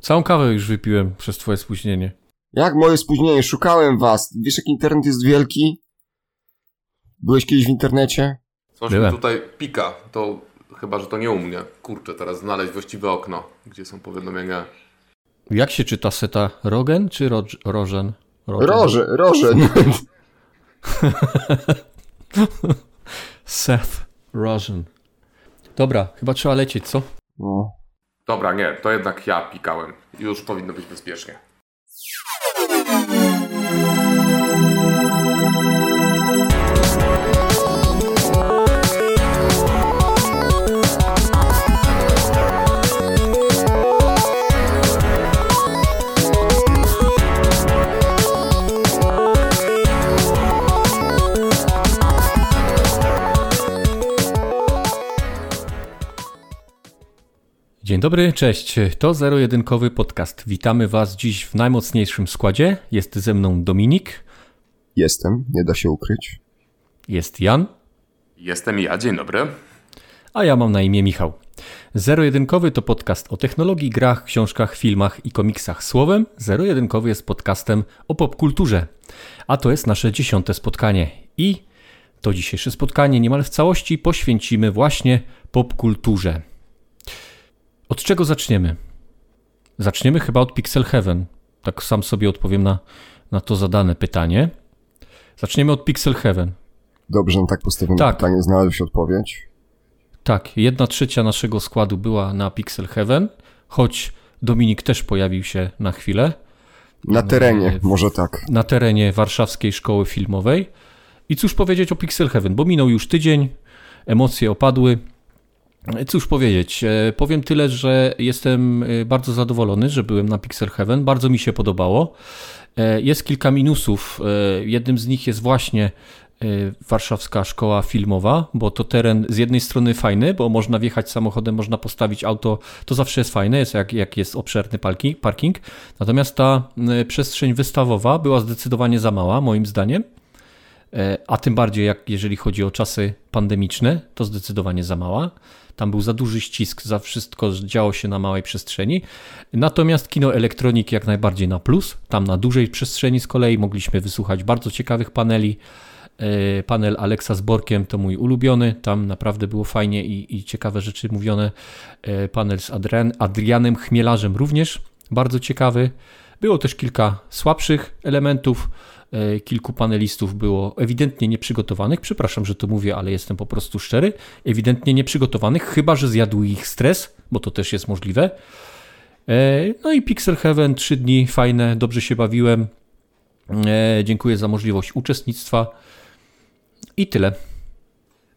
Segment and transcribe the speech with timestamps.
[0.00, 2.12] Całą kawę już wypiłem przez twoje spóźnienie.
[2.52, 3.42] Jak moje spóźnienie?
[3.42, 4.34] Szukałem was.
[4.42, 5.82] Wiesz, jak internet jest wielki?
[7.22, 8.38] Byłeś kiedyś w internecie?
[8.82, 9.94] Mi tutaj pika.
[10.12, 10.40] To
[10.76, 11.58] chyba, że to nie u mnie.
[11.82, 14.64] Kurczę, teraz znaleźć właściwe okno, gdzie są powiadomienia.
[15.50, 16.50] Jak się czyta seta?
[16.64, 18.12] Rogen czy ro Rożen?
[18.46, 19.68] Roże, Rożen.
[23.44, 24.84] Seth Rogen.
[25.76, 27.02] Dobra, chyba trzeba lecieć, co?
[27.38, 27.77] No.
[28.28, 29.92] Dobra, nie, to jednak ja pikałem.
[30.18, 31.38] Już powinno być bezpiecznie.
[57.88, 58.74] Dzień dobry, cześć.
[58.98, 60.44] To zero-jedynkowy podcast.
[60.46, 62.76] Witamy Was dziś w najmocniejszym składzie.
[62.92, 64.24] Jest ze mną Dominik.
[64.96, 66.40] Jestem, nie da się ukryć.
[67.08, 67.66] Jest Jan.
[68.36, 69.46] Jestem ja, dzień dobry.
[70.34, 71.32] A ja mam na imię Michał.
[71.94, 75.84] Zero-jedynkowy to podcast o technologii, grach, książkach, filmach i komiksach.
[75.84, 78.86] Słowem, zero-jedynkowy jest podcastem o popkulturze.
[79.46, 81.10] A to jest nasze dziesiąte spotkanie.
[81.36, 81.62] I
[82.20, 86.47] to dzisiejsze spotkanie niemal w całości poświęcimy właśnie popkulturze.
[87.88, 88.76] Od czego zaczniemy?
[89.78, 91.24] Zaczniemy chyba od Pixel Heaven.
[91.62, 92.78] Tak sam sobie odpowiem na,
[93.32, 94.50] na to zadane pytanie.
[95.36, 96.52] Zaczniemy od Pixel Heaven.
[97.08, 98.16] Dobrze, tak postawione Tak.
[98.16, 99.48] pytanie znalazłeś odpowiedź.
[100.24, 103.28] Tak, jedna trzecia naszego składu była na Pixel Heaven,
[103.68, 106.32] choć Dominik też pojawił się na chwilę
[107.04, 108.44] Na terenie, może tak.
[108.48, 110.68] na terenie Warszawskiej Szkoły Filmowej.
[111.28, 113.48] I cóż powiedzieć o Pixel Heaven, bo minął już tydzień,
[114.06, 114.98] emocje opadły.
[116.06, 121.04] Cóż powiedzieć, e, powiem tyle, że jestem e, bardzo zadowolony, że byłem na Pixel Heaven,
[121.04, 122.12] bardzo mi się podobało.
[122.76, 124.20] E, Jest kilka minusów.
[124.64, 125.90] Jednym z nich jest właśnie
[126.88, 131.78] Warszawska Szkoła Filmowa, bo to teren z jednej strony fajny, bo można wjechać samochodem, można
[131.78, 134.78] postawić auto, to zawsze jest fajne, jest jak, jak jest obszerny
[135.20, 135.58] parking.
[136.00, 136.68] Natomiast ta
[137.08, 140.04] przestrzeń wystawowa była zdecydowanie za mała, moim zdaniem.
[141.28, 145.30] A tym bardziej, jak jeżeli chodzi o czasy pandemiczne, to zdecydowanie za mała.
[145.78, 149.02] Tam był za duży ścisk, za wszystko działo się na małej przestrzeni.
[149.52, 151.96] Natomiast kino elektroniki jak najbardziej na plus.
[152.08, 155.58] Tam na dużej przestrzeni z kolei mogliśmy wysłuchać bardzo ciekawych paneli.
[156.18, 158.74] E, Panel Aleksa z Borkiem to mój ulubiony.
[158.82, 161.50] Tam naprawdę było fajnie i, i ciekawe rzeczy mówione.
[162.02, 165.90] E, Panel z Adrian, Adrianem Chmielarzem również bardzo ciekawy.
[166.40, 168.68] Było też kilka słabszych elementów.
[169.12, 172.00] E, Kilku panelistów było ewidentnie nieprzygotowanych.
[172.00, 174.12] Przepraszam, że to mówię, ale jestem po prostu szczery.
[174.44, 178.30] Ewidentnie nieprzygotowanych, chyba że zjadł ich stres, bo to też jest możliwe.
[179.28, 182.66] E, No i Pixel Heaven, trzy dni, fajne, dobrze się bawiłem.
[183.66, 185.66] E, Dziękuję za możliwość uczestnictwa.
[186.96, 187.32] I tyle.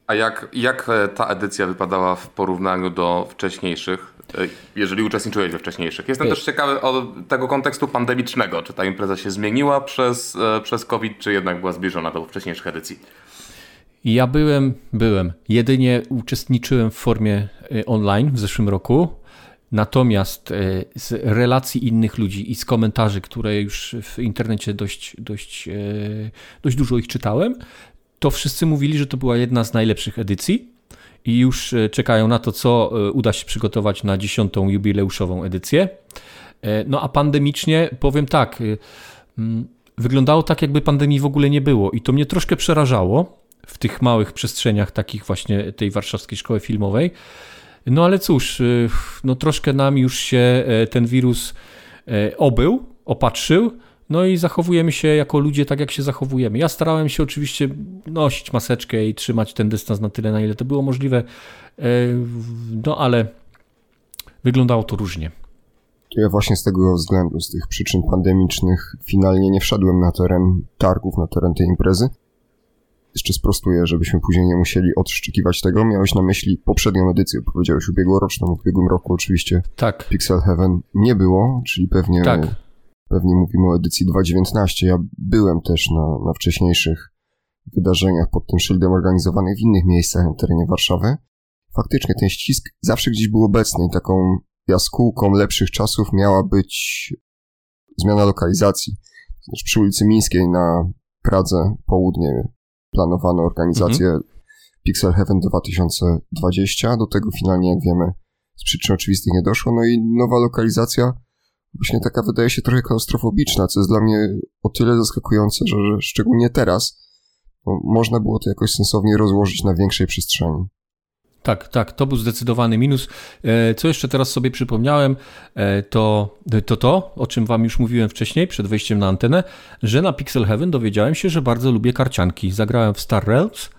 [0.07, 4.13] A jak, jak ta edycja wypadała w porównaniu do wcześniejszych,
[4.75, 6.07] jeżeli uczestniczyłeś we wcześniejszych?
[6.07, 6.37] Jestem Wiesz.
[6.37, 8.63] też ciekawy o tego kontekstu pandemicznego.
[8.63, 12.67] Czy ta impreza się zmieniła przez, e, przez COVID, czy jednak była zbliżona do wcześniejszych
[12.67, 12.99] edycji?
[14.05, 15.33] Ja byłem, byłem.
[15.49, 19.07] Jedynie uczestniczyłem w formie y, online w zeszłym roku.
[19.71, 20.53] Natomiast
[20.95, 25.69] z relacji innych ludzi i z komentarzy, które już w internecie dość, dość,
[26.63, 27.55] dość dużo ich czytałem,
[28.19, 30.69] to wszyscy mówili, że to była jedna z najlepszych edycji
[31.25, 35.89] i już y, czekają na to, co y, uda się przygotować na dziesiątą jubileuszową edycję.
[36.61, 38.63] E, No a pandemicznie powiem tak,
[39.37, 39.67] mm,
[39.97, 44.01] wyglądało tak, jakby pandemii w ogóle nie było i to mnie troszkę przerażało w tych
[44.01, 47.11] małych przestrzeniach takich właśnie tej warszawskiej szkoły filmowej.
[47.85, 48.61] No ale cóż,
[49.23, 51.53] no troszkę nam już się e, ten wirus
[52.07, 53.71] e, obył, opatrzył,
[54.11, 56.57] no i zachowujemy się jako ludzie tak, jak się zachowujemy.
[56.57, 57.69] Ja starałem się oczywiście
[58.07, 61.23] nosić maseczkę i trzymać ten dystans na tyle, na ile to było możliwe,
[61.79, 61.83] e,
[62.85, 63.27] no ale
[64.43, 65.31] wyglądało to różnie.
[66.17, 71.17] Ja właśnie z tego względu, z tych przyczyn pandemicznych, finalnie nie wszedłem na teren targów,
[71.17, 72.09] na teren tej imprezy.
[73.15, 75.85] Jeszcze sprostuję, żebyśmy później nie musieli odszczykiwać tego.
[75.85, 78.55] Miałeś na myśli poprzednią edycję, powiedziałeś ubiegłoroczną.
[78.55, 82.70] W ubiegłym roku oczywiście Tak, Pixel Heaven nie było, czyli pewnie, tak.
[83.11, 84.85] Pewnie mówimy o edycji 2.19.
[84.85, 87.13] Ja byłem też na, na wcześniejszych
[87.73, 91.15] wydarzeniach pod tym szyldem organizowanych w innych miejscach na terenie Warszawy.
[91.75, 94.37] Faktycznie ten ścisk zawsze gdzieś był obecny i taką
[94.67, 96.73] jaskółką lepszych czasów miała być
[97.97, 98.97] zmiana lokalizacji.
[99.43, 100.91] Znaczy przy ulicy Mińskiej na
[101.23, 102.47] Pradze Południe
[102.91, 104.17] planowano organizację
[104.83, 106.97] Pixel Heaven 2020.
[106.97, 108.11] Do tego finalnie, jak wiemy,
[108.55, 109.73] z przyczyn oczywistych nie doszło.
[109.75, 111.13] No i nowa lokalizacja
[111.73, 114.27] właśnie taka wydaje się trochę klaustrofobiczna, co jest dla mnie
[114.63, 117.01] o tyle zaskakujące, że, że szczególnie teraz
[117.83, 120.65] można było to jakoś sensownie rozłożyć na większej przestrzeni.
[121.43, 123.07] Tak, tak, to był zdecydowany minus.
[123.43, 125.15] E, co jeszcze teraz sobie przypomniałem,
[125.55, 126.35] e, to,
[126.65, 129.43] to to, o czym wam już mówiłem wcześniej, przed wejściem na antenę,
[129.83, 132.51] że na Pixel Heaven dowiedziałem się, że bardzo lubię karcianki.
[132.51, 133.69] Zagrałem w Star Realms,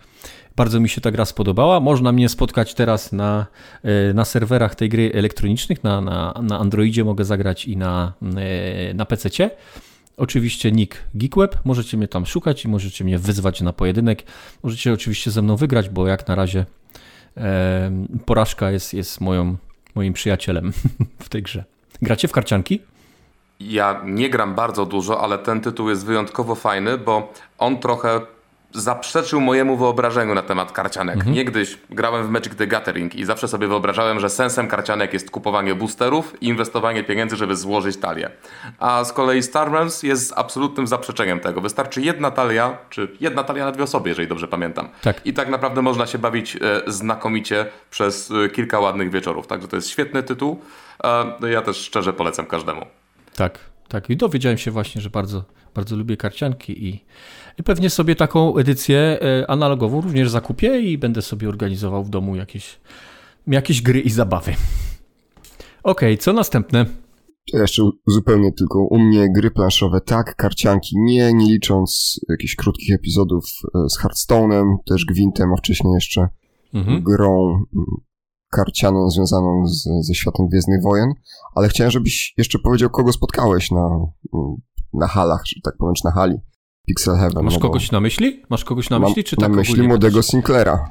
[0.57, 1.81] bardzo mi się ta gra spodobała.
[1.81, 3.47] Można mnie spotkać teraz na,
[3.83, 8.13] e, na serwerach tej gry elektronicznych, na, na, na Androidzie mogę zagrać i na,
[8.95, 9.51] na PC-cie.
[10.17, 14.23] Oczywiście nick Geekweb, możecie mnie tam szukać i możecie mnie wyzwać na pojedynek.
[14.63, 16.67] Możecie oczywiście ze mną wygrać, bo jak na razie
[18.27, 19.57] porażka jest, jest moją,
[19.95, 20.73] moim przyjacielem
[21.25, 21.65] w tej grze.
[22.03, 22.81] Gracie w karcianki?
[23.61, 28.21] Ja nie gram bardzo dużo, ale ten tytuł jest wyjątkowo fajny, bo on trochę
[28.75, 31.17] zaprzeczył mojemu wyobrażeniu na temat karcianek.
[31.17, 31.35] Mhm.
[31.35, 35.75] Niegdyś grałem w Magic the Gathering i zawsze sobie wyobrażałem, że sensem karcianek jest kupowanie
[35.75, 38.31] boosterów i inwestowanie pieniędzy, żeby złożyć talię.
[38.79, 41.61] A z kolei Star Realms jest absolutnym zaprzeczeniem tego.
[41.61, 44.89] Wystarczy jedna talia, czy jedna talia na dwie osoby, jeżeli dobrze pamiętam.
[45.03, 45.27] Tak.
[45.27, 49.47] I tak naprawdę można się bawić e, znakomicie przez e, kilka ładnych wieczorów.
[49.47, 50.61] Także to jest świetny tytuł.
[51.05, 52.87] E, ja też szczerze polecam każdemu.
[53.37, 53.59] Tak,
[53.89, 54.11] tak.
[54.11, 57.05] I dowiedziałem się właśnie, że bardzo, bardzo lubię karcianki i
[57.59, 62.37] i pewnie sobie taką edycję e, analogową również zakupię i będę sobie organizował w domu
[62.37, 62.81] jakieś,
[63.47, 64.55] jakieś gry i zabawy.
[65.83, 66.87] Ok, co następne?
[67.53, 72.95] To jeszcze zupełnie tylko u mnie gry planszowe, tak, karcianki nie, nie licząc jakichś krótkich
[72.95, 73.45] epizodów
[73.75, 76.29] e, z Hearthstone'em, też Gwintem, a wcześniej jeszcze
[76.75, 77.03] mhm.
[77.03, 77.65] grą
[78.51, 81.13] karcianą związaną z, ze światem Gwiezdnych Wojen,
[81.55, 83.89] ale chciałem, żebyś jeszcze powiedział, kogo spotkałeś na,
[84.95, 86.37] na halach, że tak powiem, czy na hali.
[86.87, 87.45] Pixel Heaven.
[87.45, 88.43] Masz no kogoś na myśli?
[88.49, 90.91] Masz kogoś na myśli, czy tak Na myśli młodego Sinclaira.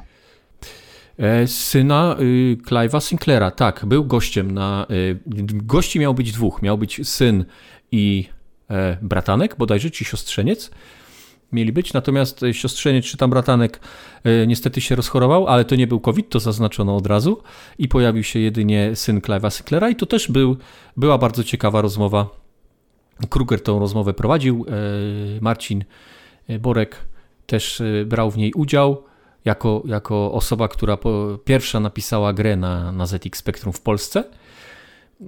[1.18, 4.86] E, syna y, Clive'a Sinclaira, tak, był gościem na...
[4.90, 5.18] Y,
[5.52, 6.62] gości miał być dwóch.
[6.62, 7.44] Miał być syn
[7.92, 8.28] i
[8.70, 10.70] e, bratanek, bodajże, czy siostrzeniec
[11.52, 13.80] mieli być, natomiast siostrzeniec czy tam bratanek
[14.24, 17.42] e, niestety się rozchorował, ale to nie był COVID, to zaznaczono od razu
[17.78, 20.56] i pojawił się jedynie syn Clive'a Sinclaira i to też był,
[20.96, 22.41] była bardzo ciekawa rozmowa
[23.30, 24.66] Kruger tą rozmowę prowadził.
[24.68, 25.84] E, Marcin
[26.60, 26.96] Borek
[27.46, 29.04] też e, brał w niej udział
[29.44, 34.24] jako, jako osoba, która po, pierwsza napisała grę na, na ZX Spectrum w Polsce.
[35.20, 35.24] E,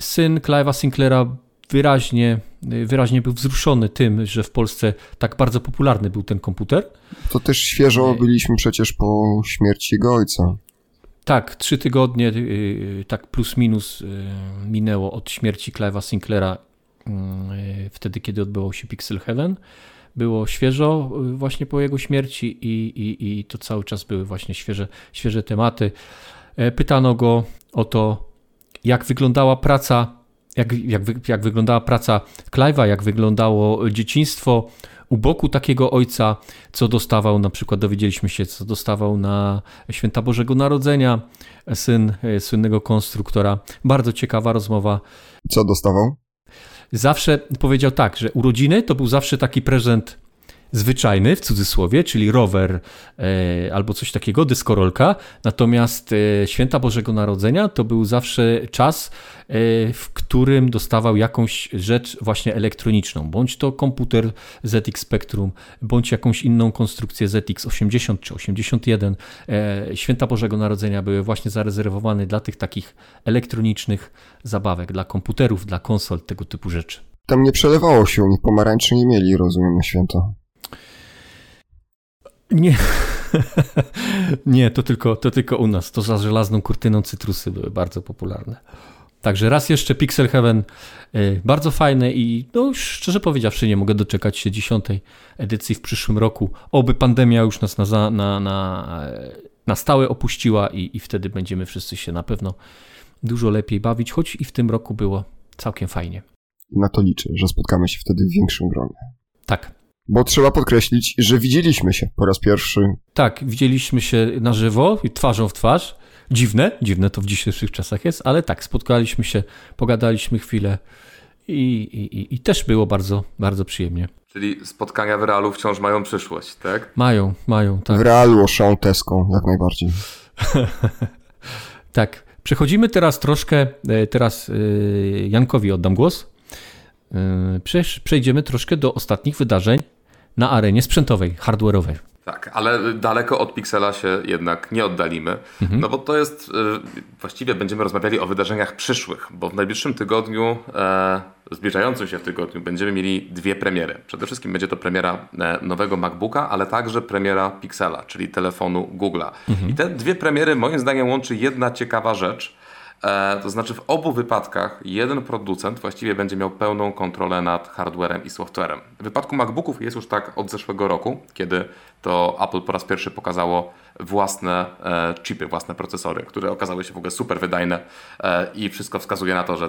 [0.00, 1.36] syn Clive'a Sinclaira
[1.70, 6.90] wyraźnie, wyraźnie był wzruszony tym, że w Polsce tak bardzo popularny był ten komputer.
[7.30, 10.56] To też świeżo byliśmy przecież po śmierci jego ojca.
[11.24, 12.32] Tak, trzy tygodnie,
[13.08, 14.02] tak plus minus
[14.66, 16.58] minęło od śmierci Clive'a Sinclaira
[17.90, 19.56] wtedy, kiedy odbywał się Pixel Heaven.
[20.16, 24.54] Było świeżo y, właśnie po jego śmierci i, i, i to cały czas były właśnie
[24.54, 25.92] świeże, świeże tematy.
[26.56, 28.30] E, pytano go o to,
[28.84, 30.16] jak wyglądała praca,
[30.56, 32.20] jak, jak, jak wyglądała praca
[32.50, 34.68] Clive'a, jak wyglądało dzieciństwo
[35.08, 36.36] u boku takiego ojca,
[36.72, 41.20] co dostawał, na przykład dowiedzieliśmy się, co dostawał na Święta Bożego Narodzenia
[41.74, 43.58] syn e, słynnego konstruktora.
[43.84, 45.00] Bardzo ciekawa rozmowa.
[45.50, 46.16] Co dostawał?
[46.92, 50.18] Zawsze powiedział tak, że urodziny to był zawsze taki prezent
[50.72, 52.80] zwyczajny, w cudzysłowie, czyli rower
[53.18, 55.16] e, albo coś takiego, dyskorolka.
[55.44, 59.10] Natomiast e, święta Bożego Narodzenia to był zawsze czas,
[59.48, 59.52] e,
[59.92, 66.72] w którym dostawał jakąś rzecz właśnie elektroniczną, bądź to komputer ZX Spectrum, bądź jakąś inną
[66.72, 69.16] konstrukcję ZX 80 czy 81.
[69.48, 74.12] E, święta Bożego Narodzenia były właśnie zarezerwowane dla tych takich elektronicznych
[74.44, 77.00] zabawek, dla komputerów, dla konsol, tego typu rzeczy.
[77.26, 80.34] Tam nie przelewało się, pomarańczy nie mieli, rozumiem, na święto.
[82.50, 82.76] Nie.
[84.46, 85.92] nie, to tylko, to tylko u nas.
[85.92, 88.56] To za żelazną kurtyną cytrusy były bardzo popularne.
[89.20, 90.64] Także raz jeszcze Pixel Heaven
[91.14, 95.00] y, bardzo fajne i no szczerze powiedziawszy nie mogę doczekać się dziesiątej
[95.38, 96.50] edycji w przyszłym roku.
[96.72, 98.86] Oby pandemia już nas na, na, na,
[99.66, 102.54] na stałe opuściła i, i wtedy będziemy wszyscy się na pewno
[103.22, 105.24] dużo lepiej bawić, choć i w tym roku było
[105.56, 106.22] całkiem fajnie.
[106.76, 108.96] Na to liczę, że spotkamy się wtedy w większym gronie.
[109.46, 109.79] Tak.
[110.12, 112.80] Bo trzeba podkreślić, że widzieliśmy się po raz pierwszy.
[113.14, 115.94] Tak, widzieliśmy się na żywo, twarzą w twarz.
[116.30, 119.42] Dziwne, dziwne to w dzisiejszych czasach jest, ale tak, spotkaliśmy się,
[119.76, 120.78] pogadaliśmy chwilę
[121.48, 124.08] i, i, i też było bardzo, bardzo przyjemnie.
[124.32, 126.92] Czyli spotkania w realu wciąż mają przyszłość, tak?
[126.96, 127.98] Mają, mają, tak.
[127.98, 129.90] W realu oszą teską, jak najbardziej.
[131.92, 132.30] tak.
[132.42, 134.52] Przechodzimy teraz troszkę, e, teraz e,
[135.28, 136.26] Jankowi oddam głos.
[137.14, 137.60] E,
[138.04, 139.80] przejdziemy troszkę do ostatnich wydarzeń
[140.40, 141.94] na arenie sprzętowej, hardware'owej.
[142.24, 145.80] Tak, ale daleko od Pixela się jednak nie oddalimy, mhm.
[145.80, 146.52] no bo to jest, y,
[147.20, 151.20] właściwie będziemy rozmawiali o wydarzeniach przyszłych, bo w najbliższym tygodniu, e,
[151.50, 154.00] zbliżającym się tygodniu, będziemy mieli dwie premiery.
[154.06, 159.30] Przede wszystkim będzie to premiera e, nowego MacBooka, ale także premiera Pixela, czyli telefonu Google'a.
[159.48, 159.70] Mhm.
[159.70, 162.54] I te dwie premiery moim zdaniem łączy jedna ciekawa rzecz,
[163.42, 168.30] to znaczy w obu wypadkach jeden producent właściwie będzie miał pełną kontrolę nad hardwarem i
[168.30, 168.80] softwarem.
[169.00, 171.64] W wypadku MacBooków jest już tak od zeszłego roku, kiedy
[172.02, 176.96] to Apple po raz pierwszy pokazało własne e, chipy, własne procesory, które okazały się w
[176.96, 177.80] ogóle super wydajne
[178.20, 179.68] e, i wszystko wskazuje na to, że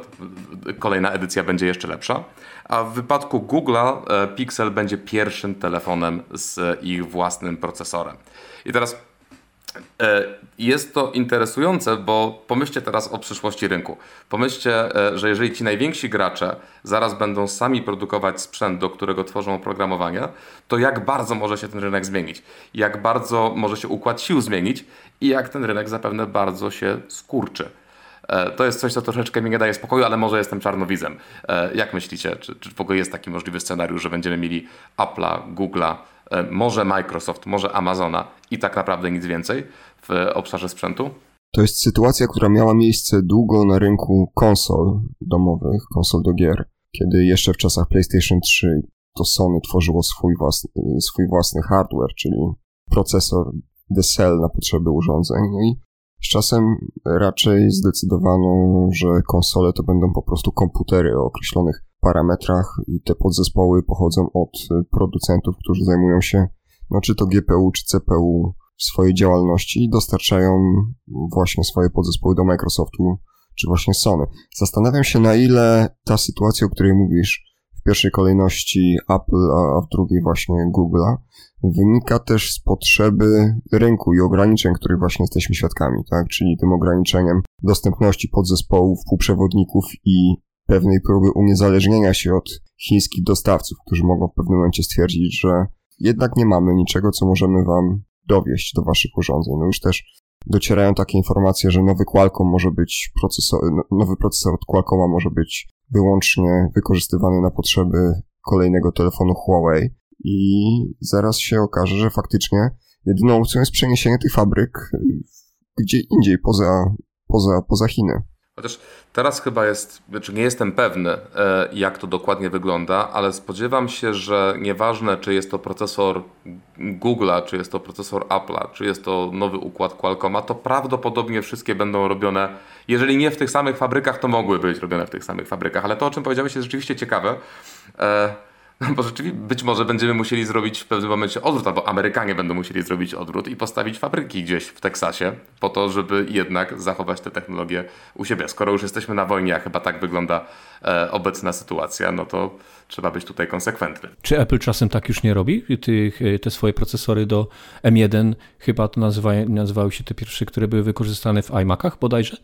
[0.79, 2.23] kolejna edycja będzie jeszcze lepsza.
[2.65, 4.01] A w wypadku Google'a
[4.35, 8.15] Pixel będzie pierwszym telefonem z ich własnym procesorem.
[8.65, 9.10] I teraz E,
[10.57, 13.97] jest to interesujące, bo pomyślcie teraz o przyszłości rynku.
[14.29, 19.55] Pomyślcie, e, że jeżeli ci najwięksi gracze zaraz będą sami produkować sprzęt, do którego tworzą
[19.55, 20.27] oprogramowanie,
[20.67, 22.43] to jak bardzo może się ten rynek zmienić?
[22.73, 24.85] Jak bardzo może się układ sił zmienić
[25.21, 27.69] i jak ten rynek zapewne bardzo się skurczy?
[28.27, 31.17] E, to jest coś, co troszeczkę mi nie daje spokoju, ale może jestem czarnowizem.
[31.75, 35.95] Jak myślicie, czy, czy w ogóle jest taki możliwy scenariusz, że będziemy mieli Apple'a, Google'a,
[35.95, 36.10] E,
[36.51, 39.63] może Microsoft, może Amazona i tak naprawdę nic więcej
[40.01, 41.09] w obszarze sprzętu?
[41.53, 47.25] To jest sytuacja, która miała miejsce długo na rynku konsol domowych, konsol do gier, kiedy
[47.25, 48.81] jeszcze w czasach PlayStation 3
[49.17, 50.69] to Sony tworzyło swój własny,
[50.99, 52.35] swój własny hardware, czyli
[52.89, 53.51] procesor
[53.95, 55.41] The Cell na potrzeby urządzeń.
[55.51, 55.79] No i
[56.23, 63.01] z czasem raczej zdecydowano, że konsole to będą po prostu komputery o określonych parametrach i
[63.01, 64.49] te podzespoły pochodzą od
[64.91, 66.47] producentów, którzy zajmują się
[66.91, 70.51] no, czy to GPU, czy CPU w swojej działalności i dostarczają
[71.33, 73.17] właśnie swoje podzespoły do Microsoftu,
[73.55, 74.25] czy właśnie Sony.
[74.57, 79.89] Zastanawiam się, na ile ta sytuacja, o której mówisz, w pierwszej kolejności Apple, a w
[79.91, 81.15] drugiej właśnie Google'a,
[81.63, 86.27] wynika też z potrzeby rynku i ograniczeń, których właśnie jesteśmy świadkami, tak?
[86.27, 90.35] Czyli tym ograniczeniem dostępności podzespołów, półprzewodników i
[90.71, 92.49] pewnej próby uniezależnienia się od
[92.87, 95.65] chińskich dostawców, którzy mogą w pewnym momencie stwierdzić, że
[95.99, 99.53] jednak nie mamy niczego, co możemy wam dowieść do waszych urządzeń.
[99.59, 100.03] No już też
[100.47, 105.29] docierają takie informacje, że nowy Qualcomm może być procesor, no, nowy procesor od Qualcomma może
[105.29, 107.97] być wyłącznie wykorzystywany na potrzeby
[108.45, 109.89] kolejnego telefonu Huawei
[110.23, 110.35] i
[111.01, 112.59] zaraz się okaże, że faktycznie
[113.05, 114.91] jedyną opcją jest przeniesienie tych fabryk
[115.77, 116.95] gdzie indziej poza,
[117.27, 118.30] poza, poza Chiny.
[118.55, 118.79] Chociaż
[119.13, 124.13] teraz chyba jest, znaczy nie jestem pewny, e, jak to dokładnie wygląda, ale spodziewam się,
[124.13, 126.21] że nieważne, czy jest to procesor
[126.77, 131.75] Google'a, czy jest to procesor Apple'a, czy jest to nowy układ Qualcomma, to prawdopodobnie wszystkie
[131.75, 132.49] będą robione,
[132.87, 135.85] jeżeli nie w tych samych fabrykach, to mogły być robione w tych samych fabrykach.
[135.85, 137.35] Ale to, o czym powiedziałeś, jest rzeczywiście ciekawe.
[137.99, 138.35] E,
[138.95, 142.81] bo rzeczywiście być może będziemy musieli zrobić w pewnym momencie odwrót, albo Amerykanie będą musieli
[142.81, 147.83] zrobić odwrót i postawić fabryki gdzieś w Teksasie, po to, żeby jednak zachować te technologie
[148.15, 148.47] u siebie.
[148.47, 150.45] Skoro już jesteśmy na wojnie, a chyba tak wygląda
[150.83, 152.57] e, obecna sytuacja, no to
[152.87, 154.09] trzeba być tutaj konsekwentny.
[154.21, 155.63] Czy Apple czasem tak już nie robi?
[155.81, 157.47] Tych, te swoje procesory do
[157.83, 162.37] M1, chyba to nazywa, nazywały się te pierwsze, które były wykorzystane w iMacach bodajże?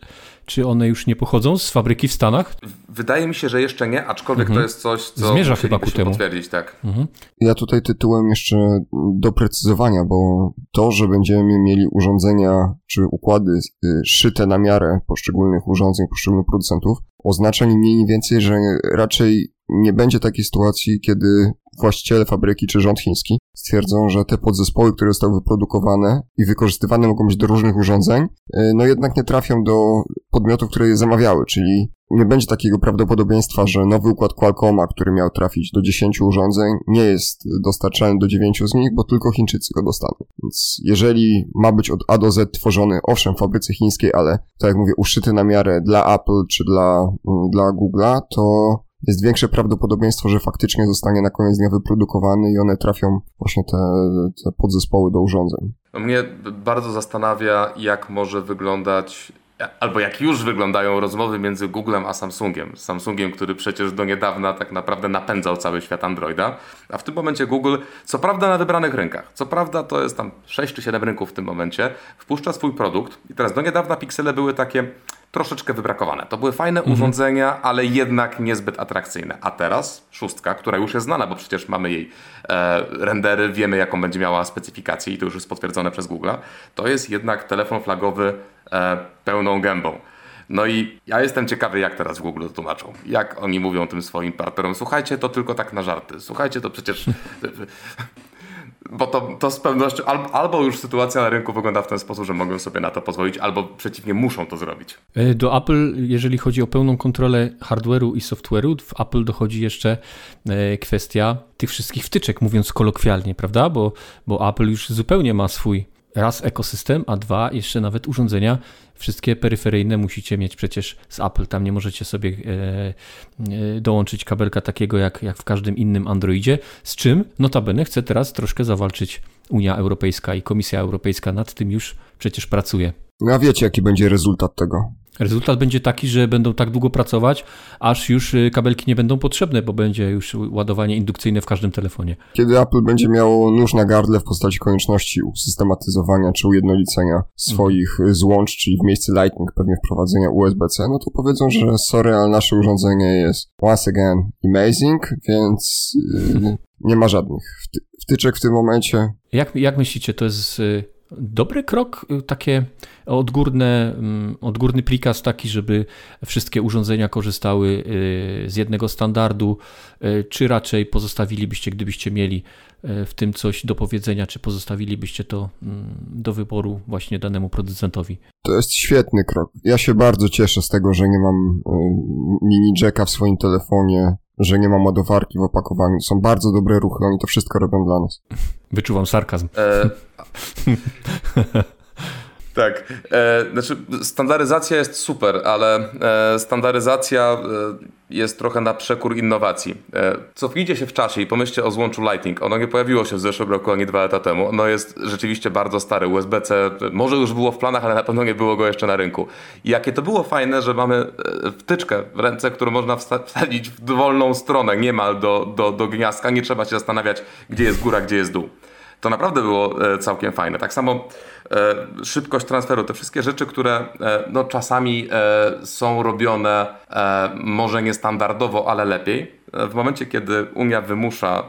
[0.46, 2.54] Czy one już nie pochodzą z fabryki w Stanach?
[2.88, 4.58] Wydaje mi się, że jeszcze nie, aczkolwiek mhm.
[4.58, 6.10] to jest coś, co Zmierza chyba ku temu.
[6.10, 6.27] potwierdzić.
[6.50, 6.80] Tak.
[6.84, 7.06] Mhm.
[7.40, 8.80] Ja tutaj tytułem jeszcze
[9.14, 13.52] doprecyzowania, bo to, że będziemy mieli urządzenia czy układy
[13.84, 18.58] y, szyte na miarę poszczególnych urządzeń, poszczególnych producentów, oznacza nie mniej, nie więcej, że
[18.92, 24.92] raczej nie będzie takiej sytuacji, kiedy właściciele fabryki czy rząd chiński stwierdzą, że te podzespoły,
[24.92, 29.62] które zostały wyprodukowane i wykorzystywane mogą być do różnych urządzeń, y, no jednak nie trafią
[29.64, 35.12] do podmiotów, które je zamawiały, czyli nie będzie takiego prawdopodobieństwa, że nowy układ Qualcomma, który
[35.12, 39.72] miał trafić do 10 urządzeń, nie jest dostarczany do 9 z nich, bo tylko Chińczycy
[39.74, 40.14] go dostaną.
[40.42, 44.68] Więc jeżeli ma być od A do Z tworzony, owszem, w fabryce chińskiej, ale tak
[44.68, 48.74] jak mówię, uszyty na miarę dla Apple czy dla, mm, dla Google'a, to
[49.06, 53.76] jest większe prawdopodobieństwo, że faktycznie zostanie na koniec dnia wyprodukowany i one trafią właśnie te,
[54.44, 55.72] te podzespoły do urządzeń.
[55.94, 56.24] Mnie
[56.64, 59.32] bardzo zastanawia, jak może wyglądać
[59.80, 62.76] albo jak już wyglądają rozmowy między Googlem a Samsungiem.
[62.76, 66.56] Samsungiem, który przecież do niedawna tak naprawdę napędzał cały świat Androida,
[66.88, 70.30] a w tym momencie Google, co prawda na wybranych rynkach, co prawda to jest tam
[70.46, 74.32] 6 czy 7 rynków w tym momencie, wpuszcza swój produkt i teraz do niedawna piksele
[74.32, 74.84] były takie
[75.30, 76.26] troszeczkę wybrakowane.
[76.28, 76.94] To były fajne mhm.
[76.94, 79.38] urządzenia, ale jednak niezbyt atrakcyjne.
[79.40, 82.10] A teraz szóstka, która już jest znana, bo przecież mamy jej
[82.48, 86.30] e, rendery, wiemy jaką będzie miała specyfikację i to już jest potwierdzone przez Google,
[86.74, 88.34] to jest jednak telefon flagowy
[88.72, 89.98] e, pełną gębą.
[90.48, 92.92] No i ja jestem ciekawy, jak teraz w Google to tłumaczą.
[93.06, 96.20] Jak oni mówią tym swoim partnerom, słuchajcie, to tylko tak na żarty.
[96.20, 97.06] Słuchajcie, to przecież
[98.92, 102.24] bo to, to z pewnością albo, albo już sytuacja na rynku wygląda w ten sposób,
[102.24, 104.94] że mogą sobie na to pozwolić, albo przeciwnie muszą to zrobić.
[105.14, 109.98] E, do Apple, jeżeli chodzi o pełną kontrolę hardware'u i software'u, w Apple dochodzi jeszcze
[110.48, 113.70] e, kwestia tych wszystkich wtyczek, mówiąc kolokwialnie, prawda?
[113.70, 113.92] Bo,
[114.26, 118.58] bo Apple już zupełnie ma swój raz ekosystem, a dwa jeszcze nawet urządzenia
[118.98, 121.46] wszystkie peryferyjne musicie mieć przecież z Apple.
[121.46, 122.94] Tam nie możecie sobie e,
[123.76, 126.58] e, dołączyć kabelka takiego jak, jak w każdym innym Androidzie.
[126.82, 131.96] Z czym notabene chce teraz troszkę zawalczyć Unia Europejska i Komisja Europejska nad tym już
[132.18, 132.92] przecież pracuje.
[133.20, 134.92] No a wiecie, jaki będzie rezultat tego?
[135.18, 137.44] Rezultat będzie taki, że będą tak długo pracować,
[137.80, 142.16] aż już y, kabelki nie będą potrzebne, bo będzie już ładowanie indukcyjne w każdym telefonie.
[142.32, 148.14] Kiedy Apple będzie miało nóż na gardle w postaci konieczności usystematyzowania czy ujednolicenia swoich mhm.
[148.14, 152.56] złącz, czyli w miejsce Lightning pewnie wprowadzenia USB-C, no to powiedzą, że sorry, ale nasze
[152.56, 155.92] urządzenie jest once again amazing, więc
[156.42, 157.42] yy, nie ma żadnych
[158.02, 159.12] wtyczek w tym momencie.
[159.32, 162.64] Jak, jak myślicie, to jest y, dobry krok, y, takie
[163.06, 165.86] odgórne, mm, odgórny prikaz taki, żeby
[166.26, 169.58] wszystkie urządzenia korzystały y, z jednego standardu,
[170.04, 172.42] y, czy raczej pozostawilibyście, gdybyście mieli
[172.82, 178.18] w tym coś do powiedzenia, czy pozostawilibyście to mm, do wyboru właśnie danemu producentowi?
[178.42, 179.50] To jest świetny krok.
[179.64, 181.62] Ja się bardzo cieszę z tego, że nie mam
[182.42, 186.00] mini jacka w swoim telefonie, że nie mam ładowarki w opakowaniu.
[186.00, 188.22] Są bardzo dobre ruchy, oni to wszystko robią dla nas.
[188.72, 189.48] Wyczuwam sarkazm.
[189.56, 189.90] E...
[192.58, 192.92] tak.
[193.12, 195.88] E, znaczy, standaryzacja jest super, ale
[196.34, 197.38] e, standaryzacja e,
[198.10, 199.74] jest trochę na przekór innowacji.
[199.94, 202.42] E, cofnijcie się w czasie i pomyślcie o złączu Lightning.
[202.42, 204.48] Ono nie pojawiło się w zeszłym roku ani dwa lata temu.
[204.48, 206.08] Ono jest rzeczywiście bardzo stare.
[206.08, 209.26] USB-C może już było w planach, ale na pewno nie było go jeszcze na rynku.
[209.64, 213.80] I jakie to było fajne, że mamy e, wtyczkę w ręce, którą można wsadzić w
[213.80, 216.30] dowolną stronę, niemal do, do, do gniazdka.
[216.30, 218.48] Nie trzeba się zastanawiać, gdzie jest góra, gdzie jest dół.
[219.00, 220.58] To naprawdę było e, całkiem fajne.
[220.58, 221.08] Tak samo
[221.50, 225.08] e, szybkość transferu, te wszystkie rzeczy, które e, no, czasami
[225.64, 226.66] są robione
[227.34, 229.38] może niestandardowo, ale lepiej.
[229.70, 231.44] W momencie, kiedy Unia wymusza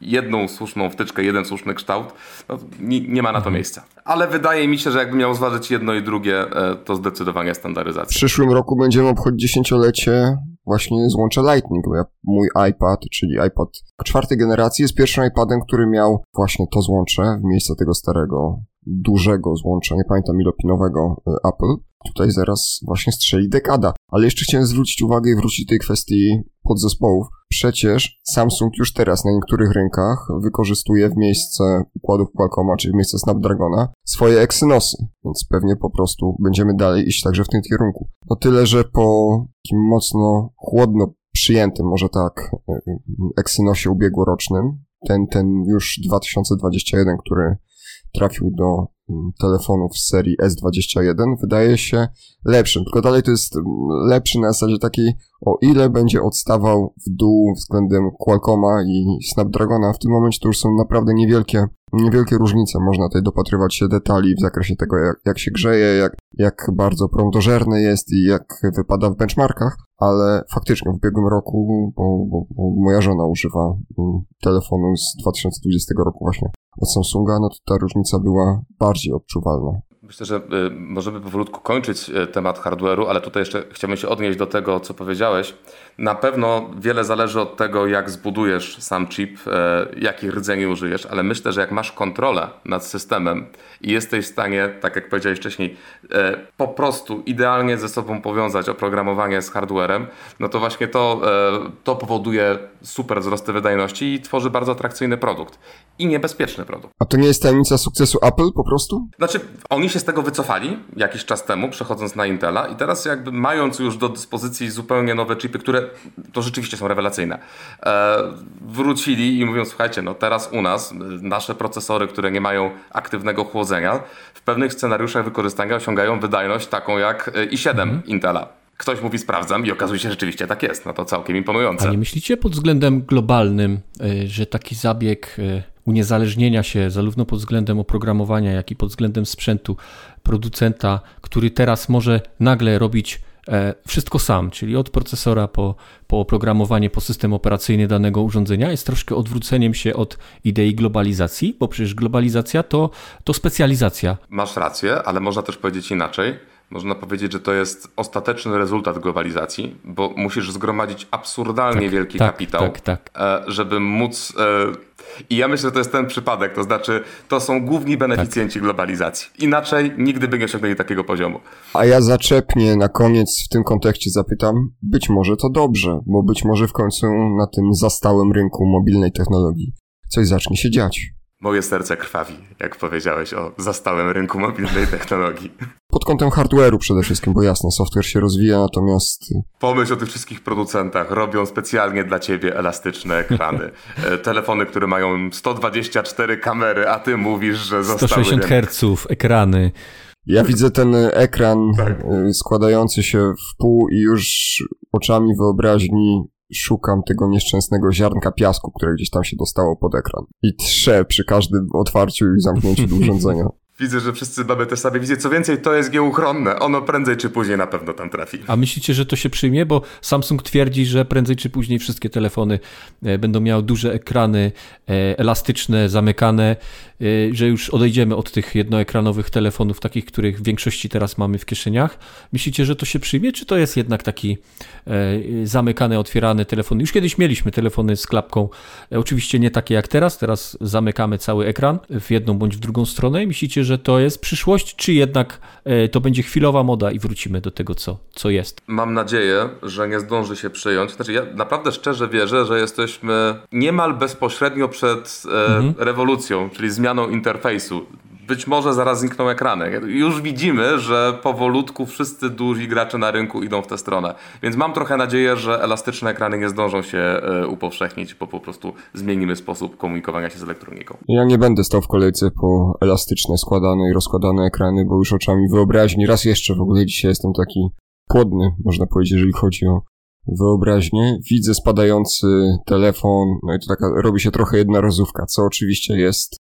[0.00, 2.12] jedną słuszną wtyczkę, jeden słuszny kształt,
[2.48, 3.54] no, nie, ma na to mhm.
[3.54, 3.84] miejsca.
[4.04, 6.44] Ale wydaje mi się, że jakby miał zważyć jedno i drugie,
[6.84, 8.04] to zdecydowanie standaryzacja.
[8.04, 11.84] W przyszłym roku będziemy obchodzić dziesięciolecie właśnie złącze Lightning.
[12.24, 13.68] Mój iPad, czyli iPad
[14.04, 19.56] czwartej generacji, jest pierwszym iPadem, który miał właśnie to złącze w miejsce tego starego, dużego
[19.56, 21.85] złącza, nie pamiętam ilopinowego y, Apple.
[22.06, 23.92] Tutaj zaraz właśnie strzeli dekada.
[24.08, 27.26] Ale jeszcze chciałem zwrócić uwagę i wrócić do tej kwestii podzespołów.
[27.48, 33.18] Przecież Samsung już teraz na niektórych rynkach wykorzystuje w miejsce układów Qualcomma, czyli w miejsce
[33.18, 38.08] Snapdragona, swoje Exynosy, więc pewnie po prostu będziemy dalej iść także w tym kierunku.
[38.30, 42.50] No tyle, że po takim mocno chłodno przyjętym, może tak,
[43.38, 47.56] Exynosie ubiegłorocznym, ten, ten już 2021, który
[48.14, 48.95] trafił do
[49.40, 52.08] telefonów z serii S21 wydaje się
[52.44, 53.66] lepszym, tylko dalej to jest mm,
[54.08, 55.12] lepszy na zasadzie takiej,
[55.46, 60.58] o ile będzie odstawał w dół względem Qualcomma i Snapdragona, w tym momencie to już
[60.58, 65.38] są naprawdę niewielkie, niewielkie różnice, można tutaj dopatrywać się detali w zakresie tego, jak, jak
[65.38, 70.94] się grzeje, jak, jak bardzo prądożerny jest i jak wypada w benchmarkach, ale faktycznie w
[70.94, 73.64] ubiegłym roku, bo, bo, bo moja żona używa
[73.98, 79.80] mm, telefonu z 2020 roku właśnie od Samsunga, no to ta różnica była bardziej odczuwalna.
[80.06, 80.40] Myślę, że y,
[80.70, 84.94] możemy powolutku kończyć y, temat hardware'u, ale tutaj jeszcze chciałbym się odnieść do tego, co
[84.94, 85.54] powiedziałeś.
[85.98, 91.22] Na pewno wiele zależy od tego, jak zbudujesz sam chip, e, jakich rdzeni użyjesz, ale
[91.22, 93.46] myślę, że jak masz kontrolę nad systemem
[93.80, 95.76] i jesteś w stanie, tak jak powiedziałeś wcześniej,
[96.56, 100.06] po prostu idealnie ze sobą powiązać oprogramowanie z hardwarem,
[100.40, 101.20] no to właśnie to,
[101.84, 105.58] to powoduje super wzrosty wydajności i tworzy bardzo atrakcyjny produkt.
[105.98, 106.94] I niebezpieczny produkt.
[106.98, 109.08] A to nie jest tajemnica sukcesu Apple po prostu?
[109.18, 113.32] Znaczy, oni się z tego wycofali jakiś czas temu, przechodząc na Intela i teraz jakby
[113.32, 115.82] mając już do dyspozycji zupełnie nowe chipy, które
[116.32, 117.38] to rzeczywiście są rewelacyjne,
[117.86, 118.16] e,
[118.60, 124.00] wrócili i mówią, słuchajcie, no teraz u nas nasze procesory, które nie mają aktywnego chłodzenia,
[124.34, 128.02] w pewnych scenariuszach wykorzystania osiągają wydajność taką jak e, i7 mhm.
[128.06, 128.48] Intela.
[128.76, 130.86] Ktoś mówi sprawdzam i okazuje się, że rzeczywiście tak jest.
[130.86, 131.88] No to całkiem imponujące.
[131.88, 135.36] A nie myślicie pod względem globalnym, e, że taki zabieg
[135.86, 139.76] uniezależnienia się zarówno pod względem oprogramowania, jak i pod względem sprzętu
[140.22, 145.74] producenta, który teraz może nagle robić e, wszystko sam, czyli od procesora po,
[146.06, 151.68] po oprogramowanie, po system operacyjny danego urządzenia, jest troszkę odwróceniem się od idei globalizacji, bo
[151.68, 152.90] przecież globalizacja to,
[153.24, 154.16] to specjalizacja.
[154.28, 156.38] Masz rację, ale można też powiedzieć inaczej
[156.70, 162.32] Można powiedzieć, że to jest ostateczny rezultat globalizacji, bo musisz zgromadzić absurdalnie tak, wielki tak,
[162.32, 163.10] kapitał, tak, tak.
[163.16, 164.32] E, żeby móc.
[164.38, 164.72] E,
[165.30, 168.62] I ja myślę, że to jest ten przypadek, to znaczy to są główni beneficjenci tak.
[168.62, 169.28] globalizacji.
[169.38, 171.40] Inaczej nigdy by nie osiągnęli takiego poziomu.
[171.74, 176.44] A ja zaczepnie na koniec w tym kontekście zapytam, być może to dobrze, bo być
[176.44, 177.06] może w końcu
[177.38, 179.72] na tym zastałym rynku mobilnej technologii
[180.08, 181.00] coś zacznie się dziać.
[181.40, 185.52] Moje serce krwawi, jak powiedziałeś o zastałym rynku mobilnej technologii.
[185.90, 189.34] Pod kątem hardware'u przede wszystkim, bo jasne, software się rozwija, natomiast...
[189.58, 191.10] Pomyśl o tych wszystkich producentach.
[191.10, 193.70] Robią specjalnie dla ciebie elastyczne ekrany.
[194.04, 198.24] E, telefony, które mają 124 kamery, a ty mówisz, że zostały...
[198.24, 199.72] 160 Hz, ekrany.
[200.26, 202.04] Ja widzę ten ekran tak.
[202.04, 204.56] E, składający się w pół i już
[204.92, 210.24] oczami wyobraźni szukam tego nieszczęsnego ziarnka piasku, które gdzieś tam się dostało pod ekran.
[210.42, 213.48] I trzę przy każdym otwarciu i zamknięciu urządzenia.
[213.80, 215.16] Widzę, że wszyscy mamy te same wizje.
[215.16, 216.58] Co więcej, to jest nieuchronne.
[216.58, 218.38] Ono prędzej czy później na pewno tam trafi.
[218.46, 219.66] A myślicie, że to się przyjmie?
[219.66, 222.58] Bo Samsung twierdzi, że prędzej czy później wszystkie telefony
[223.02, 224.52] e, będą miały duże ekrany,
[224.88, 226.56] e, elastyczne, zamykane,
[227.00, 231.46] e, że już odejdziemy od tych jednoekranowych telefonów, takich, których w większości teraz mamy w
[231.46, 231.98] kieszeniach.
[232.32, 234.38] Myślicie, że to się przyjmie, czy to jest jednak taki
[235.44, 236.80] zamykany, otwierany telefon?
[236.80, 238.48] Już kiedyś mieliśmy telefony z klapką,
[238.90, 240.18] oczywiście nie takie jak teraz.
[240.18, 243.26] Teraz zamykamy cały ekran w jedną bądź w drugą stronę.
[243.26, 247.50] Myślicie, że to jest przyszłość, czy jednak e, to będzie chwilowa moda i wrócimy do
[247.50, 248.60] tego, co, co jest?
[248.66, 250.92] Mam nadzieję, że nie zdąży się przyjąć.
[250.92, 255.74] Znaczy, ja naprawdę szczerze wierzę, że jesteśmy niemal bezpośrednio przed e, mhm.
[255.78, 257.86] rewolucją, czyli zmianą interfejsu
[258.26, 259.70] być może zaraz znikną ekrany.
[259.86, 264.14] Już widzimy, że powolutku wszyscy duzi gracze na rynku idą w tę stronę.
[264.42, 268.72] Więc mam trochę nadzieję, że elastyczne ekrany nie zdążą się e, upowszechnić, bo po prostu
[268.94, 270.96] zmienimy sposób komunikowania się z elektroniką.
[271.08, 275.42] Ja nie będę stał w kolejce po elastyczne, składane i rozkładane ekrany, bo już oczami
[275.52, 276.06] wyobraźni.
[276.06, 277.68] Raz jeszcze w ogóle dzisiaj jestem taki
[278.08, 279.82] płodny, można powiedzieć, jeżeli chodzi o
[280.40, 281.18] wyobraźnię.
[281.30, 282.26] Widzę spadający
[282.66, 286.45] telefon, no i to taka robi się trochę jedna rozówka, co oczywiście jest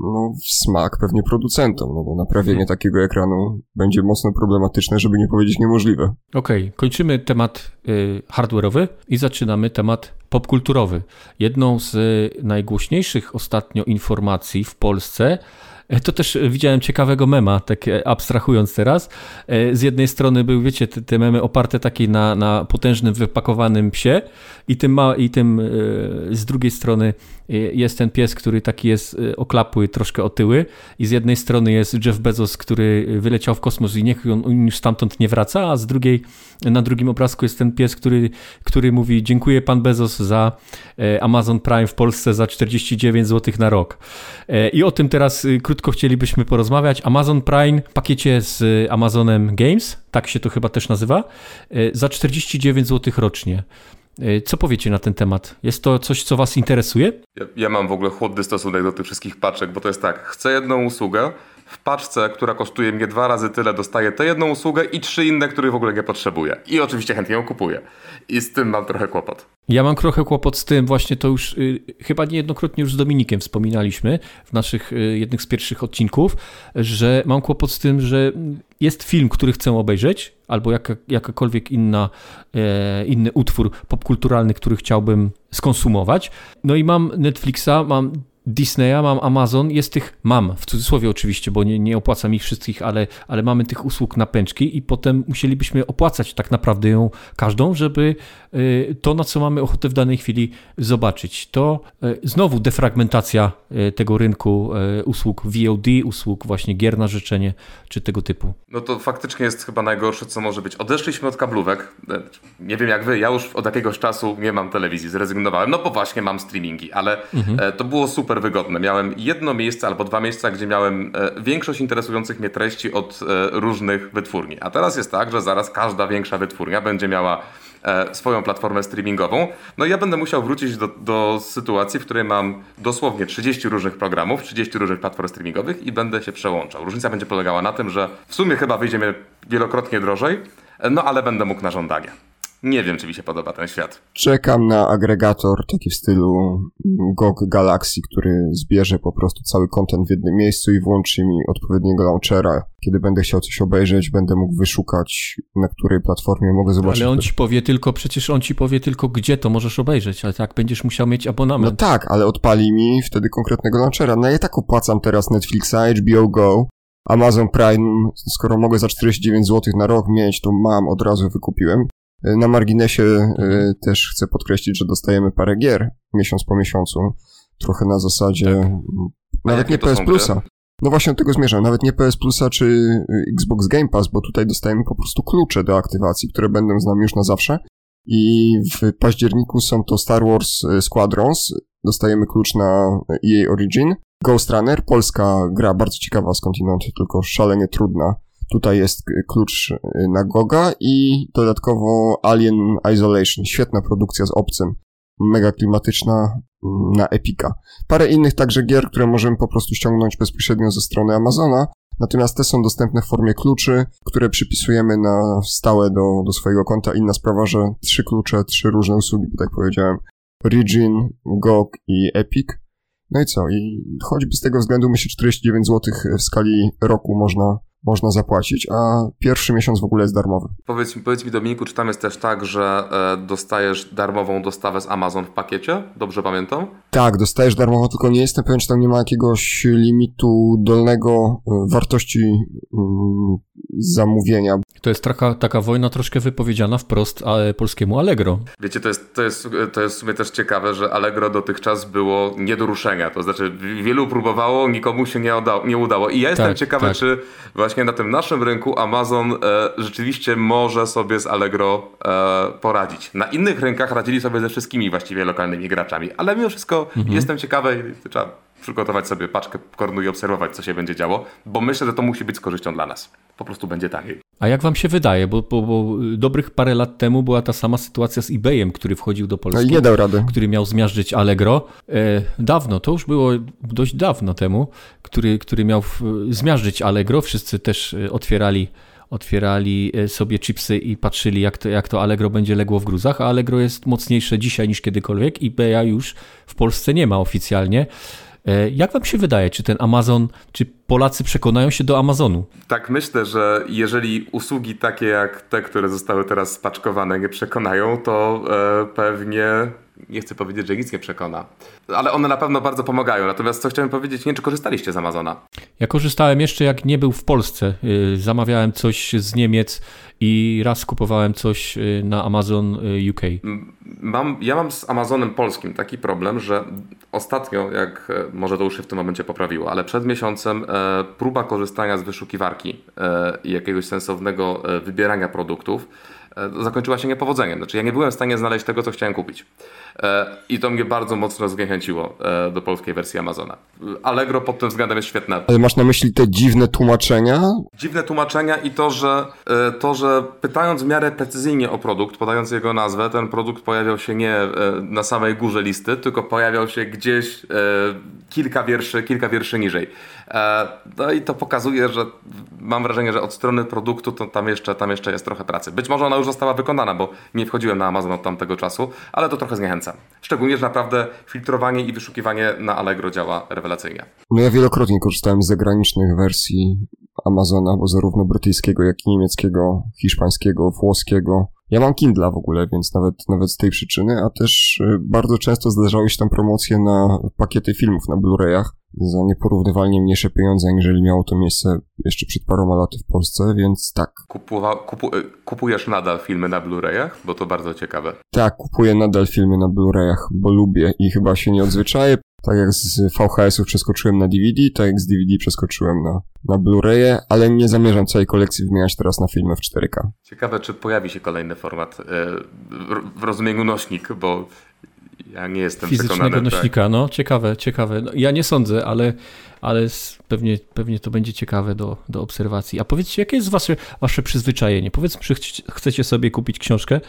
[0.00, 5.28] no, w smak pewnie producentom, no bo naprawienie takiego ekranu będzie mocno problematyczne, żeby nie
[5.28, 6.14] powiedzieć niemożliwe.
[6.34, 6.72] Okej, okay.
[6.76, 11.02] kończymy temat y, hardware'owy i zaczynamy temat popkulturowy.
[11.38, 15.38] Jedną z y, najgłośniejszych ostatnio informacji w Polsce
[15.98, 19.08] to też widziałem ciekawego mema, tak e, abstrahując teraz.
[19.46, 23.90] E, z jednej strony był, wiecie, te, te memy oparte takiej na, na potężnym, wypakowanym
[23.90, 24.22] psie
[24.68, 25.60] i tym, ma, i tym
[26.30, 27.14] z drugiej strony
[27.72, 30.66] jest ten pies, który taki jest oklapły, troszkę otyły
[30.98, 34.76] i z jednej strony jest Jeff Bezos, który wyleciał w kosmos i niech on już
[34.76, 36.22] stamtąd nie wraca, a z drugiej,
[36.64, 38.30] na drugim obrazku jest ten pies, który,
[38.64, 40.52] który mówi dziękuję pan Bezos za
[41.20, 43.98] Amazon Prime w Polsce za 49 zł na rok.
[44.72, 47.02] I o tym teraz krótko krótko chcielibyśmy porozmawiać.
[47.04, 51.24] Amazon Prime w pakiecie z Amazonem Games, tak się to chyba też nazywa,
[51.70, 53.62] e, za 49 zł rocznie.
[54.18, 55.56] E, co powiecie na ten temat?
[55.62, 57.12] Jest to coś, co Was interesuje?
[57.36, 60.24] Ja, ja, mam w ogóle chłodny stosunek do tych wszystkich paczek, bo to jest tak,
[60.24, 61.32] chcę jedną usługę,
[61.70, 65.48] w paczce, która kosztuje mnie dwa razy tyle, dostaję tę jedną usługę i trzy inne,
[65.48, 66.56] których w ogóle nie potrzebuję.
[66.66, 67.80] I oczywiście chętnie ją kupuję.
[68.28, 69.46] I z tym mam trochę kłopot.
[69.68, 73.40] Ja mam trochę kłopot z tym, właśnie to już y, chyba niejednokrotnie już z Dominikiem
[73.40, 76.36] wspominaliśmy w naszych y, jednych z pierwszych odcinków,
[76.74, 78.32] że mam kłopot z tym, że
[78.80, 82.10] jest film, który chcę obejrzeć, albo jaka, jakakolwiek inna,
[82.54, 86.30] e, inny utwór popkulturalny, który chciałbym skonsumować.
[86.64, 88.12] No i mam Netflixa, mam
[88.46, 92.82] Disneya, mam Amazon, jest tych, mam, w cudzysłowie oczywiście, bo nie, nie opłacam ich wszystkich,
[92.82, 97.74] ale, ale mamy tych usług na pęczki i potem musielibyśmy opłacać tak naprawdę ją każdą,
[97.74, 98.16] żeby
[98.54, 101.48] y, to, na co mamy ochotę w danej chwili zobaczyć.
[101.50, 104.70] To y, znowu defragmentacja y, tego rynku
[105.04, 107.54] usług VOD, usług właśnie gier na życzenie,
[107.88, 108.54] czy tego typu.
[108.68, 110.76] No to faktycznie jest chyba najgorsze, co może być.
[110.76, 111.92] Odeszliśmy od kablówek.
[112.60, 115.90] Nie wiem jak wy, ja już od jakiegoś czasu nie mam telewizji, zrezygnowałem, no bo
[115.90, 117.72] właśnie mam streamingi, ale mhm.
[117.72, 118.80] to było super super wygodne.
[118.80, 123.60] Miałem jedno miejsce albo dwa miejsca, gdzie miałem e, większość interesujących mnie treści od e,
[123.60, 124.60] różnych wytwórni.
[124.60, 127.42] A teraz jest tak, że zaraz każda większa wytwórnia będzie miała
[127.82, 129.48] e, swoją platformę streamingową.
[129.78, 133.98] No i ja będę musiał wrócić do, do sytuacji, w której mam dosłownie 30 różnych
[133.98, 136.84] programów, 30 różnych platform streamingowych i będę się przełączał.
[136.84, 139.06] Różnica będzie polegała na tym, że w sumie chyba wyjdzie mi
[139.48, 140.40] wielokrotnie drożej,
[140.90, 142.29] no ale będę mógł na żądanie.
[142.62, 144.02] Nie wiem, czy mi się podoba ten świat.
[144.12, 146.60] Czekam na agregator taki w stylu
[147.14, 152.04] GOG Galaxy, który zbierze po prostu cały kontent w jednym miejscu i włączy mi odpowiedniego
[152.04, 152.62] launchera.
[152.84, 157.02] Kiedy będę chciał coś obejrzeć, będę mógł wyszukać, na której platformie mogę zobaczyć.
[157.02, 160.34] Ale on ci powie tylko, przecież on ci powie tylko, gdzie to możesz obejrzeć, ale
[160.34, 161.72] tak, będziesz musiał mieć abonament.
[161.72, 164.16] No tak, ale odpali mi wtedy konkretnego launchera.
[164.16, 166.66] No ja tak opłacam teraz Netflixa, HBO Go,
[167.08, 171.86] Amazon Prime, skoro mogę za 49 zł na rok mieć, to mam, od razu wykupiłem.
[172.22, 173.74] Na marginesie mhm.
[173.82, 177.00] też chcę podkreślić, że dostajemy parę gier miesiąc po miesiącu.
[177.58, 178.70] Trochę na zasadzie tak.
[179.44, 180.42] nawet nie PS Plusa.
[180.82, 181.62] No właśnie do tego zmierzam.
[181.62, 185.64] Nawet nie PS Plusa czy y, Xbox Game Pass, bo tutaj dostajemy po prostu klucze
[185.64, 187.58] do aktywacji, które będą z nami już na zawsze.
[188.06, 191.54] I w październiku są to Star Wars Squadrons.
[191.84, 193.94] Dostajemy klucz na EA Origin.
[194.24, 198.14] Ghost Runner, polska gra, bardzo ciekawa skądinąd, tylko szalenie trudna.
[198.52, 199.74] Tutaj jest y, klucz
[200.08, 203.44] na Goga i dodatkowo Alien Isolation.
[203.44, 204.74] Świetna produkcja z obcym.
[205.20, 206.40] Mega klimatyczna,
[206.96, 207.54] na Epika.
[207.86, 211.66] Parę innych także gier, które możemy po prostu ściągnąć bezpośrednio ze strony Amazona,
[212.00, 216.94] natomiast te są dostępne w formie kluczy, które przypisujemy na stałe do, do swojego konta.
[216.94, 219.96] Inna sprawa, że trzy klucze, trzy różne usługi, tak powiedziałem,
[220.44, 222.46] Origin, GOG i Epic.
[223.10, 223.48] No i co?
[223.48, 229.02] I choćby z tego względu myślę 49 zł w skali roku można można zapłacić, a
[229.18, 230.48] pierwszy miesiąc w ogóle jest darmowy.
[230.66, 234.88] Powiedz, powiedz mi Dominiku, czy tam jest też tak, że e, dostajesz darmową dostawę z
[234.88, 235.82] Amazon w pakiecie?
[235.96, 236.66] Dobrze pamiętam?
[236.90, 241.50] Tak, dostajesz darmowo, tylko nie jestem pewien, czy tam nie ma jakiegoś limitu dolnego e,
[241.72, 242.20] wartości
[242.74, 243.36] mm,
[243.78, 244.56] zamówienia.
[244.82, 248.38] To jest taka, taka wojna troszkę wypowiedziana wprost ale polskiemu Allegro.
[248.60, 252.34] Wiecie, to jest, to, jest, to jest w sumie też ciekawe, że Allegro dotychczas było
[252.38, 253.10] nie do ruszenia.
[253.10, 255.66] To znaczy wielu próbowało, nikomu się nie, udało.
[255.66, 256.08] Nie udało.
[256.08, 256.96] I ja jestem tak, ciekawy, tak.
[256.96, 257.18] czy
[257.54, 259.36] właśnie na tym naszym rynku Amazon e,
[259.78, 263.10] rzeczywiście może sobie z Allegro e, poradzić.
[263.14, 267.12] Na innych rynkach radzili sobie ze wszystkimi właściwie lokalnymi graczami, ale mimo wszystko mhm.
[267.12, 271.60] jestem ciekawy i trzeba przygotować sobie paczkę kornu i obserwować, co się będzie działo, bo
[271.60, 273.12] myślę, że to musi być z korzyścią dla nas.
[273.36, 274.20] Po prostu będzie taniej.
[274.40, 277.78] A jak wam się wydaje, bo, bo, bo dobrych parę lat temu była ta sama
[277.78, 279.66] sytuacja z eBayem, który wchodził do Polski.
[279.66, 280.24] No nie dał rady.
[280.28, 281.66] Który miał zmiażdżyć Allegro.
[281.88, 283.30] E, dawno, to już było
[283.62, 284.68] dość dawno temu,
[285.02, 285.82] który, który miał
[286.30, 287.20] zmiażdżyć Allegro.
[287.20, 288.68] Wszyscy też e, otwierali
[289.10, 293.20] otwierali e, sobie chipsy i patrzyli, jak to, jak to Allegro będzie legło w gruzach,
[293.20, 295.34] a Allegro jest mocniejsze dzisiaj niż kiedykolwiek.
[295.42, 296.14] eBaya już
[296.46, 297.86] w Polsce nie ma oficjalnie.
[298.46, 302.44] E, jak wam się wydaje, czy ten Amazon, czy Polacy przekonają się do Amazonu?
[302.68, 308.44] Tak, myślę, że jeżeli usługi takie jak te, które zostały teraz spaczkowane, nie przekonają, to
[308.82, 309.44] e, pewnie
[310.08, 311.44] nie chcę powiedzieć, że nic nie przekona,
[311.88, 313.26] ale one na pewno bardzo pomagają.
[313.26, 315.36] Natomiast co chciałem powiedzieć, nie czy korzystaliście z Amazona?
[315.80, 317.74] Ja korzystałem jeszcze jak nie był w Polsce.
[317.84, 319.82] Y, zamawiałem coś z Niemiec
[320.20, 323.20] i raz kupowałem coś y, na Amazon y, UK.
[324.00, 326.64] Mam, ja mam z Amazonem polskim taki problem, że
[327.12, 331.04] ostatnio, jak e, może to już się w tym momencie poprawiło, ale przed miesiącem e,
[331.18, 335.88] próba korzystania z wyszukiwarki e, i jakiegoś sensownego wybierania produktów
[336.60, 337.58] zakończyła się niepowodzeniem.
[337.58, 339.46] Znaczy ja nie byłem w stanie znaleźć tego, co chciałem kupić.
[340.02, 343.56] E, I to mnie bardzo mocno zniechęciło e, do polskiej wersji Amazona.
[344.02, 345.40] Allegro pod tym względem jest świetne.
[345.48, 347.42] Ale masz na myśli te dziwne tłumaczenia?
[347.74, 352.50] Dziwne tłumaczenia i to, że e, to, że pytając w miarę precyzyjnie o produkt, podając
[352.50, 354.38] jego nazwę, ten produkt pojawiał się nie
[354.82, 357.46] na samej górze listy, tylko pojawiał się gdzieś
[358.30, 359.86] kilka wierszy, kilka wierszy niżej.
[360.98, 362.06] No i to pokazuje, że
[362.60, 365.72] mam wrażenie, że od strony produktu to tam jeszcze, tam jeszcze jest trochę pracy.
[365.72, 369.28] Być może ona już została wykonana, bo nie wchodziłem na Amazon od tamtego czasu, ale
[369.28, 369.96] to trochę zniechęca.
[370.20, 374.04] Szczególnie, że naprawdę filtrowanie i wyszukiwanie na Allegro działa rewelacyjnie.
[374.30, 376.86] No ja wielokrotnie korzystałem z zagranicznych wersji
[377.24, 381.46] Amazona, bo zarówno brytyjskiego, jak i niemieckiego, hiszpańskiego, włoskiego.
[381.70, 385.38] Ja mam Kindla w ogóle, więc nawet, nawet z tej przyczyny, a też y, bardzo
[385.38, 391.02] często zdarzały się tam promocje na pakiety filmów na Blu-rayach za nieporównywalnie mniejsze pieniądze, aniżeli
[391.02, 394.12] miało to miejsce jeszcze przed paroma laty w Polsce, więc tak.
[394.28, 397.10] Kupuwa, kupu, y, kupujesz nadal filmy na Blu-rayach?
[397.24, 398.12] Bo to bardzo ciekawe.
[398.30, 402.18] Tak, kupuję nadal filmy na Blu-rayach, bo lubię i chyba się nie odzwyczaję.
[402.42, 407.18] Tak jak z VHS-ów przeskoczyłem na DVD, tak jak z DVD przeskoczyłem na, na Blu-raye,
[407.28, 410.08] ale nie zamierzam całej kolekcji wymieniać teraz na filmy w 4K.
[410.22, 412.04] Ciekawe, czy pojawi się kolejny format yy,
[413.16, 414.48] w rozumieniu nośnik, bo
[415.34, 416.50] ja nie jestem Fizycznego przekonany.
[416.50, 416.52] Tak.
[416.52, 416.90] nośnika, tak.
[416.90, 418.02] no ciekawe, ciekawe.
[418.02, 419.12] No, ja nie sądzę, ale,
[419.60, 419.86] ale
[420.28, 422.80] pewnie, pewnie to będzie ciekawe do, do obserwacji.
[422.80, 424.90] A powiedzcie, jakie jest wasze, wasze przyzwyczajenie?
[424.90, 425.34] Powiedzmy, że
[425.70, 427.00] chcecie sobie kupić książkę,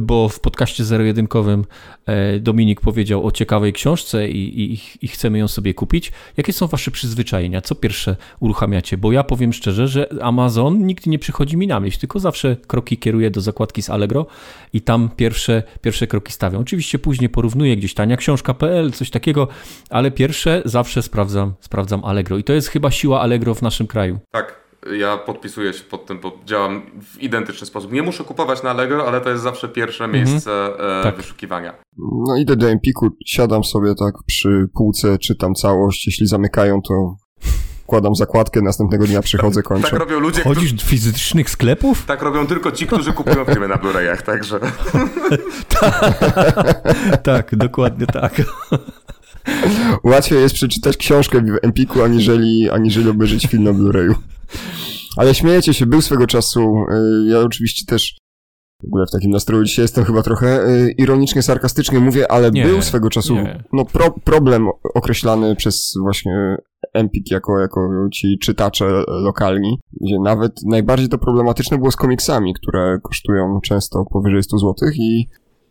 [0.00, 1.64] bo w podcaście zero-jedynkowym
[2.06, 6.12] e, Dominik powiedział o ciekawej książce i, i, i, chcemy ją sobie kupić.
[6.36, 7.60] Jakie są wasze przyzwyczajenia?
[7.60, 8.96] Co pierwsze uruchamiacie?
[8.96, 12.98] Bo ja powiem szczerze, że Amazon nigdy nie przychodzi mi na myśl, tylko zawsze kroki
[12.98, 14.26] kieruję do zakładki z Allegro
[14.72, 16.62] i tam pierwsze, pierwsze kroki stawiam.
[16.62, 19.48] Oczywiście później porównuję gdzieś tania książka.pl, coś takiego,
[19.90, 24.18] ale pierwsze zawsze sprawdzam, sprawdzam Allegro i to jest chyba siła Allegro w naszym kraju.
[24.30, 24.67] Tak,
[24.98, 27.92] ja podpisuję się pod tym, bo działam w identyczny sposób.
[27.92, 30.24] Nie muszę kupować na Allegro, ale to jest zawsze pierwsze mhm.
[30.24, 30.50] miejsce
[31.00, 31.16] e, tak.
[31.16, 31.74] wyszukiwania.
[32.26, 36.06] No idę do Empiku, siadam sobie tak przy półce, czytam całość.
[36.06, 37.16] Jeśli zamykają, to
[37.88, 39.90] wkładam zakładkę, następnego dnia przychodzę, kończę.
[39.90, 42.06] Tak robią ludzie, Chodzisz do fizycznych sklepów?
[42.06, 44.60] Tak robią tylko ci, którzy kupują filmy na Blu-rayach, także...
[47.22, 48.32] tak, dokładnie tak.
[50.04, 54.14] Łatwiej jest przeczytać książkę w Empiku, aniżeli, aniżeli obejrzeć film na Blu-rayu.
[55.16, 56.60] Ale śmiejecie się, był swego czasu,
[56.92, 58.18] y, ja oczywiście też
[58.82, 62.64] w ogóle w takim nastroju dzisiaj jestem chyba trochę y, ironicznie, sarkastycznie mówię, ale Nie,
[62.64, 63.64] był swego czasu nie.
[63.72, 66.56] no, pro, problem określany przez właśnie
[66.94, 72.98] Empik jako, jako ci czytacze lokalni, gdzie nawet najbardziej to problematyczne było z komiksami, które
[73.02, 75.28] kosztują często powyżej 100 zł i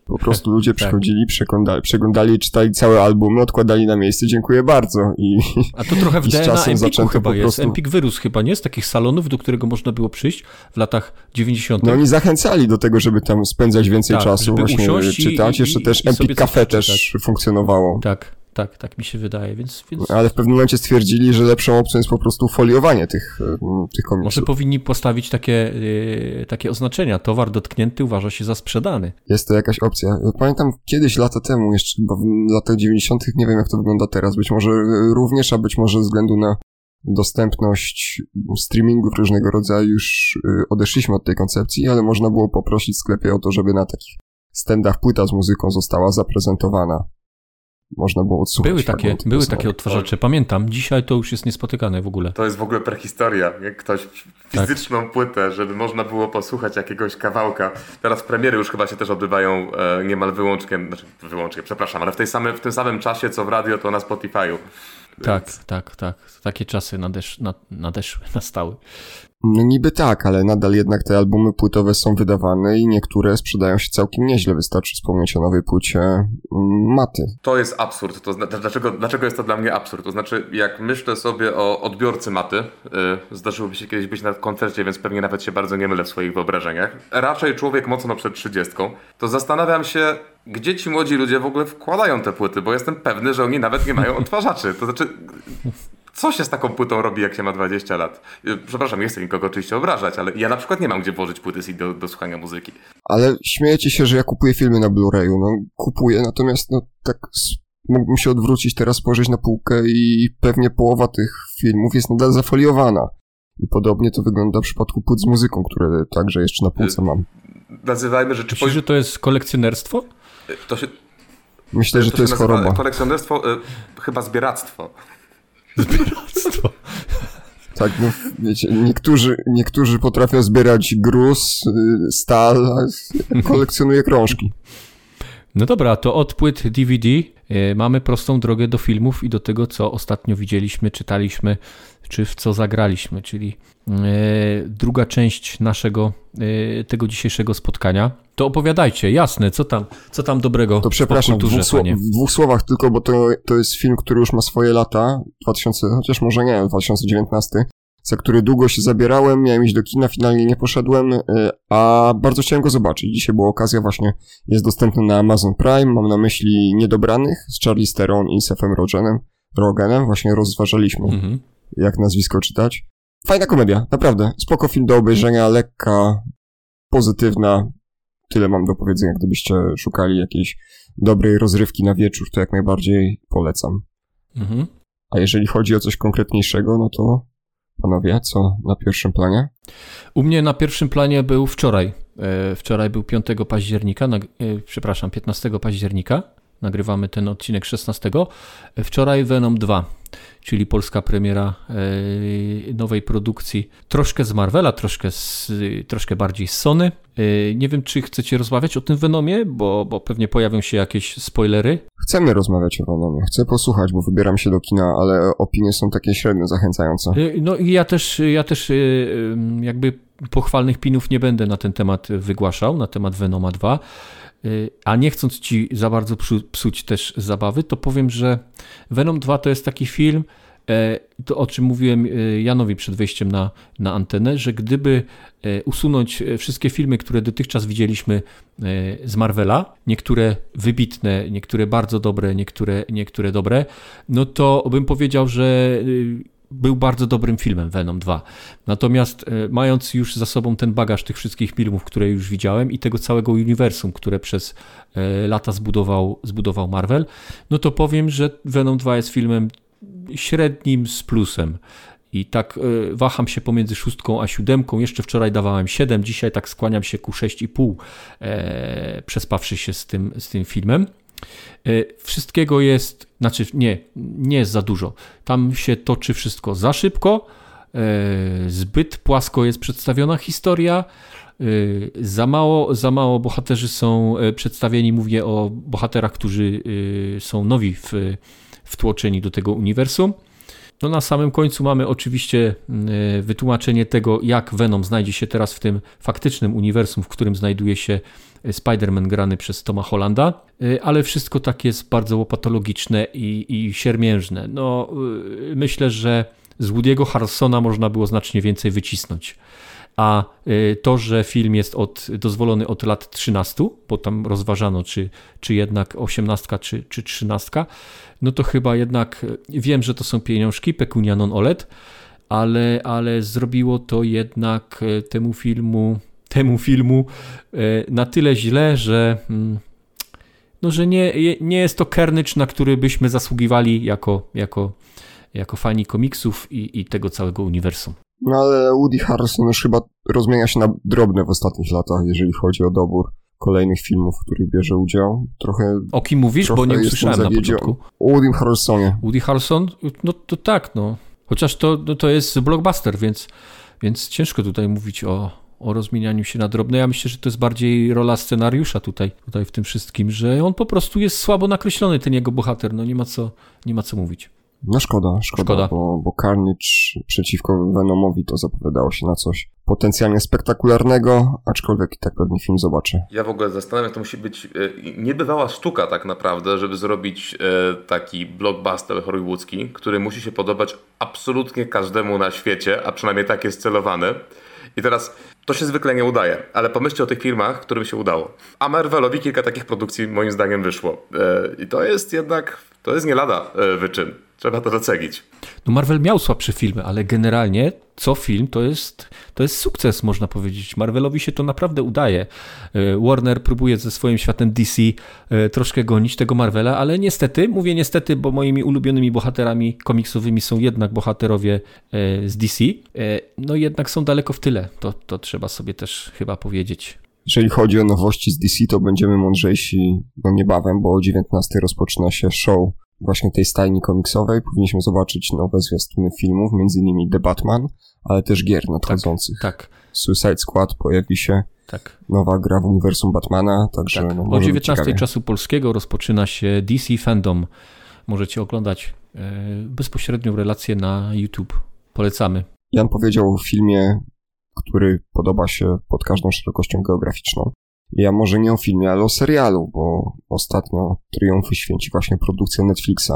[0.08, 0.78] po prostu ludzie Tak.
[0.78, 5.38] przychodzili, przeglądali, przeglądali, czytali całe albumy, odkładali na miejsce, dziękuję bardzo i
[5.74, 7.42] A to trochę w DNA Empiku chyba jest.
[7.44, 8.56] prostu- Empik wyrósł chyba, nie?
[8.56, 11.84] Z takich salonów, do którego można było przyjść w latach 90.
[11.84, 15.60] no oni zachęcali do tego, żeby tam spędzać więcej Tak, czasu, żeby właśnie czytać.
[15.60, 18.00] i- Jeszcze i- też Empik Cafe też funkcjonowało.
[18.04, 21.80] Tak, tak, tak mi się wydaje, więc, więc Ale w pewnym momencie stwierdzili, że lepszą
[21.80, 23.58] opcją jest po prostu foliowanie tych, e,
[23.96, 24.44] tych może komiksów.
[24.46, 27.20] powinni postawić takie, yy, takie oznaczenia.
[27.20, 29.12] Towar dotknięty uważa się za sprzedany.
[29.30, 30.18] Jest to jakaś opcja.
[30.40, 34.36] Pamiętam kiedyś, lata temu, jeszcze chyba w latach 90., nie wiem jak to wygląda teraz,
[34.36, 36.56] być może e, również, a być może ze względu na
[37.04, 38.22] dostępność
[38.58, 43.34] streamingów różnego rodzaju już e, odeszliśmy od tej koncepcji, ale można było poprosić w sklepie
[43.36, 44.16] o to, żeby na takich
[44.52, 47.04] stendach płyta z muzyką została zaprezentowana.
[47.98, 49.50] Można było odsłuchać Były takie, były piosenek.
[49.60, 50.70] takie odtwarzacze, pamiętam.
[50.70, 52.32] Dzisiaj to już jest niespotykane w ogóle.
[52.32, 53.54] To jest w ogóle prehistoria.
[53.62, 54.08] Jak ktoś
[54.50, 57.72] fizyczną płytę, żeby można było posłuchać jakiegoś kawałka.
[58.02, 62.16] Teraz premiery już chyba się też odbywają e, niemal wyłącznie, znaczy wyłącznie, przepraszam, ale w,
[62.16, 64.58] tej same, w tym samym czasie co w radio, to na Spotify'u.
[65.24, 66.16] Tak, tak, tak.
[66.44, 68.76] Takie czasy nadesz, nad, nadeszły, nastały.
[69.44, 73.90] No niby tak, ale nadal jednak te albumy płytowe są wydawane i niektóre sprzedają się
[73.90, 74.56] całkiem nieźle.
[74.56, 76.28] Wystarczy wspomnieć o nowej płycie mm,
[76.96, 77.24] Maty.
[77.42, 78.22] To jest absurd.
[78.22, 80.04] To dlaczego, dlaczego jest to dla mnie absurd?
[80.04, 84.34] To znaczy, jak myślę sobie o odbiorcy maty, yy, zdarzyło mi się kiedyś być na
[84.34, 86.98] koncercie, więc pewnie nawet się bardzo nie mylę w swoich wyobrażeniach.
[87.12, 90.16] Raczej człowiek mocno przed trzydziestką, to zastanawiam się,
[90.48, 93.88] gdzie ci młodzi ludzie w ogóle wkładają te płyty, bo jestem pewny, że oni nawet
[93.88, 94.74] nie mają odtwarzaczy.
[94.74, 95.08] To znaczy,
[96.18, 98.22] co się z taką płytą robi, jak się ma 20 lat?
[98.44, 101.40] Yy, Przepraszam, nie chcę nikogo oczywiście obrażać, ale ja na przykład nie mam gdzie włożyć
[101.40, 102.72] płyty CD do, do słuchania muzyki.
[103.04, 105.40] Ale śmiejecie się, że ja kupuję filmy na Blu-rayu.
[105.40, 107.18] No kupuję, natomiast no tak
[107.90, 113.08] mógłbym się odwrócić teraz, spojrzeć na półkę i pewnie połowa tych filmów jest nadal zafoliowana.
[113.60, 117.24] I podobnie to wygląda w przypadku płyt z muzyką, które także jeszcze na półce mam.
[117.84, 118.56] Nazywajmy rzeczy...
[118.56, 120.04] Myślisz, że to jest kolekcjonerstwo?
[120.68, 120.88] To się,
[121.74, 122.74] Myślę, że to się jest choroba.
[122.74, 123.60] Kolekcjonerstwo, y,
[124.02, 124.90] chyba zbieractwo.
[125.78, 126.70] Zbieractwo.
[127.76, 131.64] Tak, no wiecie, niektórzy, niektórzy potrafią zbierać gruz,
[132.08, 132.88] y, stal,
[133.44, 134.52] kolekcjonuję krążki.
[135.58, 139.68] No dobra, to od płyt DVD y, mamy prostą drogę do filmów i do tego,
[139.68, 141.58] co ostatnio widzieliśmy, czytaliśmy,
[142.10, 143.94] czy w co zagraliśmy, czyli y,
[144.68, 146.14] druga część naszego,
[146.82, 148.12] y, tego dzisiejszego spotkania.
[148.36, 152.32] To opowiadajcie, jasne, co tam, co tam dobrego To przepraszam, w dwóch, sło- w dwóch
[152.32, 156.46] słowach tylko, bo to, to jest film, który już ma swoje lata, 2000, chociaż może
[156.46, 157.50] nie, 2019,
[158.10, 161.22] za który długo się zabierałem, miałem iść do kina, finalnie nie poszedłem, y,
[161.70, 163.14] a bardzo chciałem go zobaczyć.
[163.14, 164.14] Dzisiaj była okazja, właśnie
[164.48, 169.20] jest dostępny na Amazon Prime, mam na myśli Niedobranych z Charlie Theron i Sefem Rogenem,
[169.58, 171.40] Rogenem, właśnie rozważaliśmy, Mhm.
[171.78, 172.86] jak nazwisko czytać.
[173.28, 176.22] Fajna komedia, naprawdę, spoko film do obejrzenia, lekka,
[176.90, 177.72] pozytywna,
[178.30, 180.58] tyle mam do powiedzenia, gdybyście szukali jakiejś
[180.98, 183.82] dobrej rozrywki na wieczór, to jak najbardziej polecam.
[184.36, 184.66] Mhm.
[185.12, 187.26] A jeżeli chodzi o coś konkretniejszego, no to
[187.82, 189.50] panowie, co na pierwszym planie?
[190.14, 191.94] U mnie na pierwszym planie był wczoraj.
[192.20, 194.20] E, Wczoraj był 5 października, e,
[194.66, 196.24] przepraszam, 15 października.
[196.62, 198.12] Nagrywamy ten odcinek 16.
[198.76, 199.86] E, Wczoraj Venom 2,
[200.42, 201.74] czyli polska premiera e,
[202.74, 203.70] nowej produkcji.
[203.88, 205.52] Troszkę z Marvela, troszkę, z,
[205.88, 206.92] troszkę bardziej z Sony.
[207.18, 211.18] E, Nie wiem, czy chcecie rozmawiać o tym Venomie, bo, bo pewnie pojawią się jakieś
[211.18, 211.80] spoilery.
[212.08, 216.16] Chcemy rozmawiać o Venomie, chcę posłuchać, bo wybieram się do kina, ale opinie są takie
[216.16, 217.12] średnio zachęcające.
[217.18, 218.72] Y, No i ja też, ja też
[219.62, 219.94] jakby
[220.32, 223.80] pochwalnych pinów nie będę na ten temat wygłaszał, na temat Venoma 2.
[224.46, 228.40] Y, A nie chcąc ci za bardzo psu- psuć też zabawy, to powiem, że
[228.92, 230.24] Venom 2 to jest taki film,
[230.70, 235.04] e, to o czym mówiłem e, Janowi przed wejściem na, na antenę, że gdyby
[235.44, 238.22] e, usunąć wszystkie filmy, które dotychczas widzieliśmy
[239.06, 243.66] z Marvela, niektóre wybitne, niektóre bardzo dobre, niektóre, niektóre dobre,
[244.10, 248.22] no to bym powiedział, że y, był bardzo dobrym filmem Venom 2.
[248.68, 252.80] Natomiast e, mając już za sobą ten bagaż tych wszystkich filmów, które już widziałem i
[252.80, 254.56] tego całego uniwersum, które przez
[254.96, 257.06] e, lata zbudował, zbudował Marvel,
[257.50, 259.48] no to powiem, że Venom 2 jest filmem
[260.16, 261.58] średnim z plusem.
[262.14, 264.80] I tak y, waham się pomiędzy szóstką a siódemką.
[264.80, 267.76] Jeszcze wczoraj dawałem 7, dzisiaj tak skłaniam się ku 6,5,
[268.22, 270.88] e, przespawszy się z tym, z tym filmem.
[271.66, 271.70] E,
[272.04, 273.78] wszystkiego jest, znaczy nie,
[274.18, 274.94] nie jest za dużo.
[275.26, 277.26] Tam się toczy wszystko za szybko,
[277.76, 277.80] e,
[278.48, 280.84] zbyt płasko jest przedstawiona historia.
[282.02, 284.94] Za mało, za mało bohaterzy są przedstawieni.
[284.94, 286.62] Mówię o bohaterach, którzy
[287.20, 287.92] są nowi w,
[288.64, 290.14] wtłoczeni do tego uniwersum.
[290.82, 292.88] No na samym końcu mamy oczywiście mm,
[293.22, 298.00] wytłumaczenie tego, jak Venom znajdzie się teraz w tym faktycznym uniwersum, w którym znajduje się
[298.46, 304.48] Spider-Man grany przez Toma Hollanda, y, ale wszystko tak jest bardzo łopatologiczne i, i siermiężne.
[304.48, 304.90] No,
[305.56, 306.26] myślę, że
[306.60, 309.36] z Woody'ego Harrelsona można było znacznie więcej wycisnąć
[309.98, 315.10] a y, to, że film jest od, dozwolony od lat 13, bo tam rozważano, czy,
[315.40, 317.66] czy jednak 18, czy, czy 13,
[318.22, 321.68] no to chyba jednak wiem, że to są pieniążki, pecunia non olet,
[322.30, 327.06] ale, ale zrobiło to jednak e, temu filmu, temu filmu
[327.90, 329.60] na tyle źle, że mm,
[330.62, 334.72] no, że nie, nie jest to Carnage, na który byśmy zasługiwali jako, jako,
[335.34, 337.94] jako fani komiksów i, i tego całego uniwersum.
[338.22, 339.82] No ale Woody Harrelson już chyba
[340.14, 344.50] rozmienia się na drobne w ostatnich latach, jeżeli chodzi o dobór kolejnych filmów, w których
[344.50, 345.28] bierze udział.
[345.38, 345.80] Trochę.
[345.92, 346.52] O kim mówisz?
[346.52, 347.78] Bo nie usłyszałem na początku.
[348.00, 348.98] O Woody Harrelsonie.
[349.04, 349.68] Woody Harrelson?
[350.04, 350.98] No to tak, no.
[351.26, 353.28] Chociaż to, no, to jest blockbuster, więc,
[353.82, 356.78] więc ciężko tutaj mówić o, o rozmienianiu się na drobne.
[356.78, 360.54] Ja myślę, że to jest bardziej rola scenariusza tutaj, tutaj w tym wszystkim, że on
[360.54, 362.74] po prostu jest słabo nakreślony, ten jego bohater.
[362.74, 363.32] No nie ma co,
[363.66, 364.30] nie ma co mówić.
[364.64, 365.68] No szkoda, szkoda, szkoda.
[365.68, 372.14] Bo, bo Carnage przeciwko Venomowi to zapowiadało się na coś potencjalnie spektakularnego, aczkolwiek i tak
[372.16, 373.02] pewnie film zobaczę.
[373.12, 374.50] Ja w ogóle zastanawiam, to musi być e,
[375.02, 381.66] niebywała sztuka tak naprawdę, żeby zrobić e, taki blockbuster hollywoodzki, który musi się podobać absolutnie
[381.66, 384.08] każdemu na świecie, a przynajmniej tak jest celowany.
[384.78, 388.32] I teraz to się zwykle nie udaje, ale pomyślcie o tych filmach, którym się udało.
[388.60, 391.08] A Marvelowi kilka takich produkcji moim zdaniem wyszło.
[391.14, 394.27] E, I to jest jednak, to jest nie lada wyczyn.
[394.38, 395.24] Trzeba to docenić.
[395.66, 400.28] No Marvel miał słabsze filmy, ale generalnie co film to jest, to jest sukces, można
[400.28, 400.78] powiedzieć.
[400.78, 402.26] Marvelowi się to naprawdę udaje.
[402.74, 404.82] E, Warner próbuje ze swoim światem DC
[405.30, 410.60] e, troszkę gonić tego Marvela, ale niestety, mówię niestety, bo moimi ulubionymi bohaterami komiksowymi są
[410.60, 411.62] jednak bohaterowie
[411.92, 412.64] e, z DC,
[413.38, 414.70] no jednak są daleko w tyle.
[414.80, 417.00] To, to trzeba sobie też chyba powiedzieć.
[417.26, 422.12] Jeżeli chodzi o nowości z DC, to będziemy mądrzejsi no niebawem, bo o 19 rozpoczyna
[422.12, 422.70] się show
[423.02, 427.68] właśnie tej stajni komiksowej powinniśmy zobaczyć nowe zwiastuny filmów, między innymi The Batman,
[428.04, 429.40] ale też gier nadchodzących.
[429.42, 429.70] Tak, tak.
[429.92, 431.44] Suicide Squad pojawi się.
[431.68, 431.98] Tak.
[432.10, 434.02] Nowa gra w uniwersum Batmana, także.
[434.08, 434.18] Tak.
[434.18, 437.48] No, o 19 czasu polskiego rozpoczyna się DC Fandom.
[438.08, 439.32] Możecie oglądać e,
[439.64, 441.62] bezpośrednią relację na YouTube.
[441.94, 442.44] Polecamy.
[442.72, 444.00] Jan powiedział o filmie,
[444.56, 447.52] który podoba się pod każdą szerokością geograficzną.
[447.92, 453.14] Ja może nie o filmie, ale o serialu, bo ostatnio triumfy święci właśnie produkcja Netflixa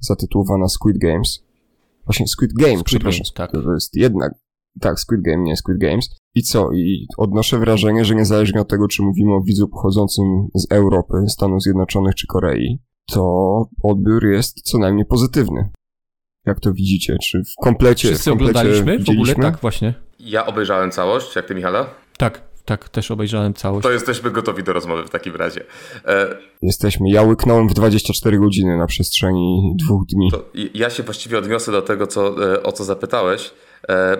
[0.00, 1.44] zatytułowana Squid Games.
[2.04, 3.22] Właśnie Squid Game, Squid przepraszam.
[3.36, 3.64] Game, tak.
[3.64, 4.34] To jest jednak,
[4.80, 6.08] tak, Squid Game, nie Squid Games.
[6.34, 6.72] I co?
[6.72, 11.62] I odnoszę wrażenie, że niezależnie od tego, czy mówimy o widzu pochodzącym z Europy, Stanów
[11.62, 15.70] Zjednoczonych czy Korei, to odbiór jest co najmniej pozytywny.
[16.46, 17.16] Jak to widzicie?
[17.22, 19.34] Czy w komplecie Wszyscy w komplecie oglądaliśmy w ogóle?
[19.34, 19.94] Tak, właśnie.
[20.18, 21.86] Ja obejrzałem całość, jak ty, Michale?
[22.18, 23.82] Tak tak, też obejrzałem całość.
[23.82, 25.64] To jesteśmy gotowi do rozmowy w takim razie.
[26.06, 26.36] E...
[26.62, 27.10] Jesteśmy.
[27.10, 30.30] Ja łyknąłem w 24 godziny na przestrzeni dwóch dni.
[30.30, 30.44] To
[30.74, 33.50] ja się właściwie odniosę do tego, co, e, o co zapytałeś.
[33.88, 34.16] E...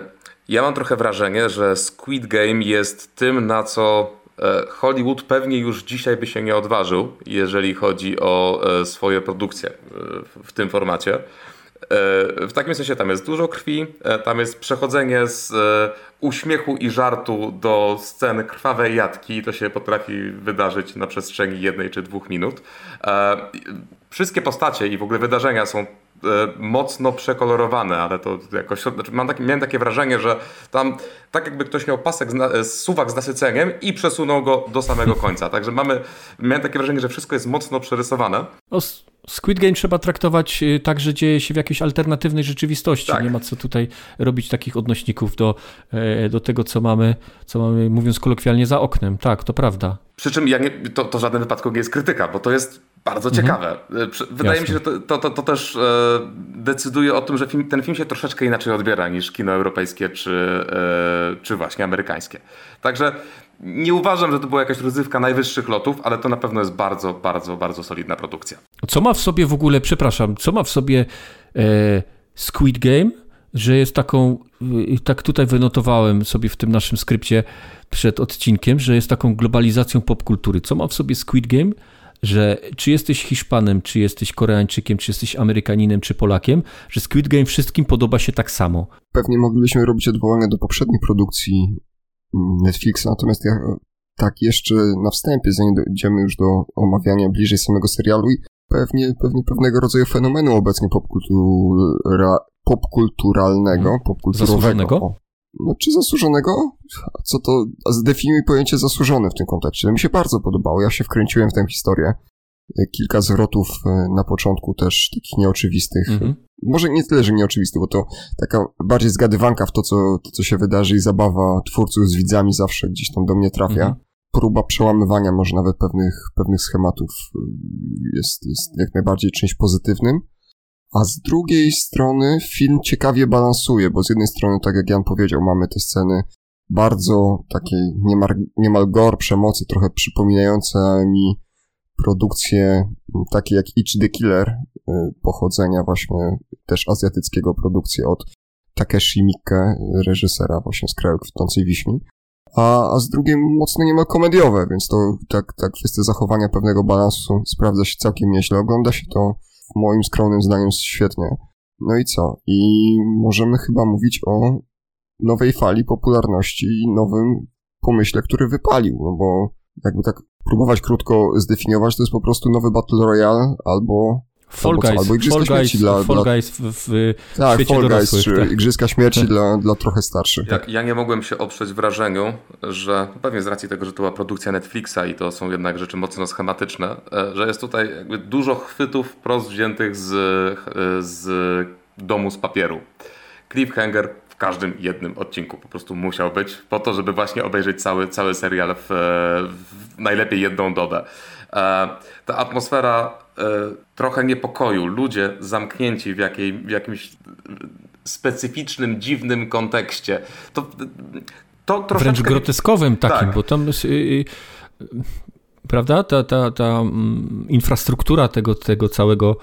[0.49, 5.83] Ja mam trochę wrażenie, że Squid Game jest tym, na co e, Hollywood pewnie już
[5.83, 9.73] dzisiaj by się nie odważył, jeżeli chodzi o e, swoje produkcje
[10.45, 11.19] w tym formacie.
[12.41, 13.87] W takim sensie tam jest dużo krwi,
[14.25, 15.53] tam jest przechodzenie z
[16.23, 19.43] uśmiechu i żartu do sceny krwawej jatki.
[19.43, 22.63] To się potrafi wydarzyć na przestrzeni jednej czy dwóch minut.
[23.05, 23.37] E,
[24.11, 25.87] wszystkie postacie i w ogóle wydarzenia są e,
[26.57, 30.37] mocno przekolorowane, ale to jakoś, znaczy mam takie, miałem takie wrażenie, że
[30.71, 30.97] tam
[31.31, 32.31] tak jakby ktoś miał pasek,
[32.61, 35.49] z, suwak z nasyceniem i przesunął go do samego końca.
[35.49, 36.01] Także mamy,
[36.39, 38.45] miałem takie wrażenie, że wszystko jest mocno przerysowane.
[39.29, 43.13] Squid Game trzeba traktować y, tak, że dzieje się w jakiejś alternatywnej rzeczywistości.
[43.13, 43.25] Tak.
[43.25, 45.55] Nie ma co tutaj robić takich odnośników do,
[45.93, 47.15] e, do tego, co mamy,
[47.47, 49.19] co mamy, mówiąc kolokwialnie, za oknem.
[49.19, 49.97] Tak, to prawda.
[50.17, 52.83] Przy czym ja nie, to, to w żadnym wypadku nie jest krytyka, bo to jest
[53.05, 53.47] bardzo mhm.
[53.47, 53.73] ciekawe.
[53.73, 54.61] E, wydaje Jasne.
[54.61, 55.81] mi się, że to, to, to, też e,
[56.55, 60.65] decyduje o tym, że film, ten film się troszeczkę inaczej odbiera niż kino europejskie czy,
[61.43, 62.41] czy właśnie amerykańskie.
[62.81, 63.13] Także
[63.61, 67.15] nie uważam, że to była jakaś rozrywka najwyższych lotów, ale to na pewno jest bardzo,
[67.15, 68.59] bardzo, bardzo solidna produkcja.
[68.89, 71.05] Co ma w sobie w ogóle, przepraszam, co ma w sobie
[71.57, 72.03] e,
[72.35, 73.11] Squid Game
[73.55, 74.39] że jest taką,
[75.05, 77.45] tak tutaj wynotowałem sobie w tym naszym skrypcie
[77.91, 80.61] przed odcinkiem, że jest taką globalizacją popkultury.
[80.61, 81.71] Co ma w sobie Squid Game?
[82.23, 87.45] Że czy jesteś Hiszpanem, czy jesteś Koreańczykiem, czy jesteś Amerykaninem, czy Polakiem, że Squid Game
[87.45, 88.87] wszystkim podoba się tak samo.
[89.13, 91.77] Pewnie moglibyśmy robić odwołania do poprzednich produkcji
[92.63, 93.53] Netflixa, natomiast ja
[94.17, 94.75] tak jeszcze
[95.05, 98.37] na wstępie, zanim dojdziemy już do omawiania bliżej samego serialu i
[98.69, 104.01] pewnie, pewnie pewnego rodzaju fenomenu obecnie popkultura, popkulturalnego, hmm.
[104.05, 105.15] popkulturowego.
[105.61, 106.71] No, czy zasłużonego?
[107.25, 109.93] Co to, zdefiniuj pojęcie zasłużone w tym kontekście.
[109.93, 112.15] Mi się bardzo podobało, ja się wkręciłem w tę historię.
[112.93, 116.09] Kilka zwrotów e, na początku też takich nieoczywistych.
[116.11, 116.35] Mhm.
[116.63, 118.05] Może nie tyle, że nieoczywistych, bo to
[118.41, 122.53] taka bardziej zgadywanka w to, co, to, co się wydarzy i zabawa twórców z widzami
[122.53, 123.87] zawsze gdzieś tam do mnie trafia.
[123.87, 123.95] Mhm
[124.33, 127.39] próba przełamywania może nawet pewnych, pewnych schematów y,
[128.17, 130.21] jest, jest jak najbardziej czymś pozytywnym.
[130.95, 135.41] A z drugiej strony film ciekawie balansuje, bo z jednej strony, tak jak Jan powiedział,
[135.41, 136.23] mamy te sceny
[136.71, 141.41] bardzo takiej niemal, niemal gore przemocy, trochę przypominające mi
[141.97, 142.85] produkcje
[143.31, 148.25] takie jak Itch the Killer, y, pochodzenia właśnie też azjatyckiego produkcji od
[148.75, 149.75] Takeshi Miike,
[150.07, 152.01] reżysera właśnie z kraju kwitnącej wiśni
[152.57, 157.43] a, a z drugiej mocno niemal komediowe, więc to tak, tak kwestia zachowania pewnego balansu
[157.47, 158.59] sprawdza się całkiem nieźle.
[158.59, 159.35] Ogląda się to
[159.77, 161.37] moim skromnym zdaniem świetnie.
[161.81, 162.41] No i co?
[162.47, 164.59] I możemy chyba mówić o
[165.21, 167.47] nowej fali popularności i nowym
[167.81, 172.71] pomyśle, który wypalił, no bo jakby tak próbować krótko zdefiniować, to jest po prostu nowy
[172.71, 177.15] Battle Royale albo Fall Guys, albo Igrzyska Fall Śmierci Guys, dla, Fall Guys w, w
[177.37, 178.53] tak, świecie Fall Guys, czy tak.
[178.53, 179.29] Igrzyska Śmierci tak.
[179.29, 180.49] dla, dla trochę starszych.
[180.49, 184.13] Ja, ja, nie mogłem się oprzeć wrażeniu, że pewnie z racji tego, że to była
[184.13, 188.55] produkcja Netflixa i to są jednak rzeczy mocno schematyczne, e, że jest tutaj jakby dużo
[188.55, 191.69] chwytów wprost wziętych z, e, z
[191.99, 192.81] domu z papieru.
[193.53, 198.35] Cliffhanger każdym jednym odcinku po prostu musiał być, po to, żeby właśnie obejrzeć cały, cały
[198.35, 201.05] serial w, w najlepiej jedną dobę.
[201.53, 201.89] E,
[202.27, 203.43] ta atmosfera e,
[203.95, 207.13] trochę niepokoju, ludzie zamknięci w, jakiej, w jakimś
[208.05, 210.21] specyficznym, dziwnym kontekście.
[210.53, 210.71] To,
[211.65, 211.99] to troszeczkę...
[211.99, 213.35] Wręcz groteskowym takim, tak.
[213.35, 214.25] bo tam yy,
[215.69, 219.37] prawda, ta, ta, ta mm, infrastruktura tego, tego całego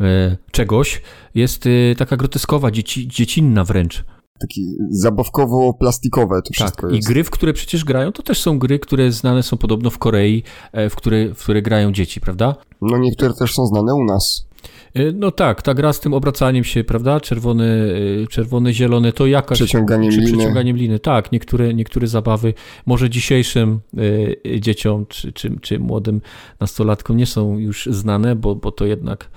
[0.00, 1.02] yy, czegoś
[1.34, 4.04] jest yy, taka groteskowa, dzieci, dziecinna wręcz
[4.38, 7.08] taki zabawkowo-plastikowe to wszystko tak, jest.
[7.08, 9.98] I gry, w które przecież grają, to też są gry, które znane są podobno w
[9.98, 12.54] Korei, e, w które, w które grają dzieci, prawda?
[12.82, 14.46] No niektóre też są znane u nas.
[14.94, 17.20] E, no tak, ta gra z tym obracaniem się, prawda?
[17.20, 17.64] Czerwone,
[18.22, 19.58] e, czerwone zielone, to jakaś...
[19.58, 20.32] Przeciąganiem liny.
[20.32, 21.32] Przeciąganiem liny, tak.
[21.32, 22.54] Niektóre, niektóre zabawy
[22.86, 26.20] może dzisiejszym y, dzieciom czy, czy, czy młodym
[26.60, 29.30] nastolatkom nie są już znane, bo, bo to jednak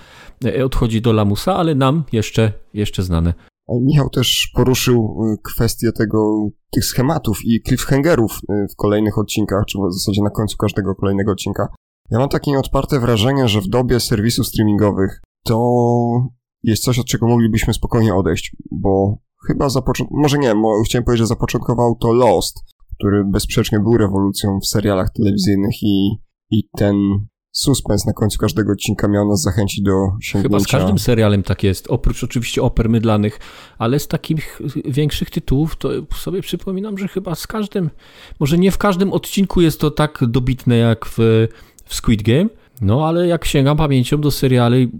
[0.65, 3.33] odchodzi do lamusa, ale nam jeszcze, jeszcze znane.
[3.81, 9.77] Michał też poruszył y, kwestię tego, tych schematów i cliffhangerów y, w kolejnych odcinkach, czy
[9.77, 11.67] w zasadzie na końcu każdego kolejnego odcinka.
[12.11, 15.59] Ja mam takie nieodparte wrażenie, że w dobie serwisów streamingowych to
[16.63, 19.17] jest coś, od czego moglibyśmy spokojnie odejść, bo
[19.47, 20.53] chyba zapoczątkował, może nie,
[20.85, 22.59] chciałem powiedzieć, że zapoczątkował to Lost,
[22.95, 26.09] który bezsprzecznie był rewolucją w serialach telewizyjnych i,
[26.51, 26.95] i ten
[27.51, 29.91] suspens na końcu każdego odcinka miał nas zachęcić do
[30.21, 30.49] sięgnięcia.
[30.49, 33.39] Chyba z każdym serialem tak jest, oprócz oczywiście oper mydlanych,
[33.77, 37.89] ale z takich większych tytułów to sobie przypominam, że chyba z każdym,
[38.39, 41.17] może nie w każdym odcinku jest to tak dobitne jak w,
[41.85, 42.49] w Squid Game,
[42.81, 44.91] no ale jak sięgam pamięcią do seriali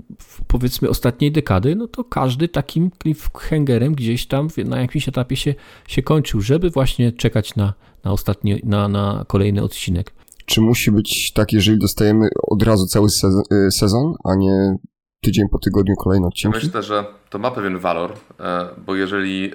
[0.47, 5.55] powiedzmy ostatniej dekady, no to każdy takim cliffhangerem gdzieś tam na jakimś etapie się,
[5.87, 7.73] się kończył, żeby właśnie czekać na,
[8.03, 10.18] na, ostatni, na, na kolejny odcinek.
[10.49, 14.75] Czy musi być tak, jeżeli dostajemy od razu cały y, sezon, a nie
[15.21, 16.59] tydzień po tygodniu kolejne odcinki?
[16.65, 19.51] Myślę, że to ma pewien walor, e, bo jeżeli e,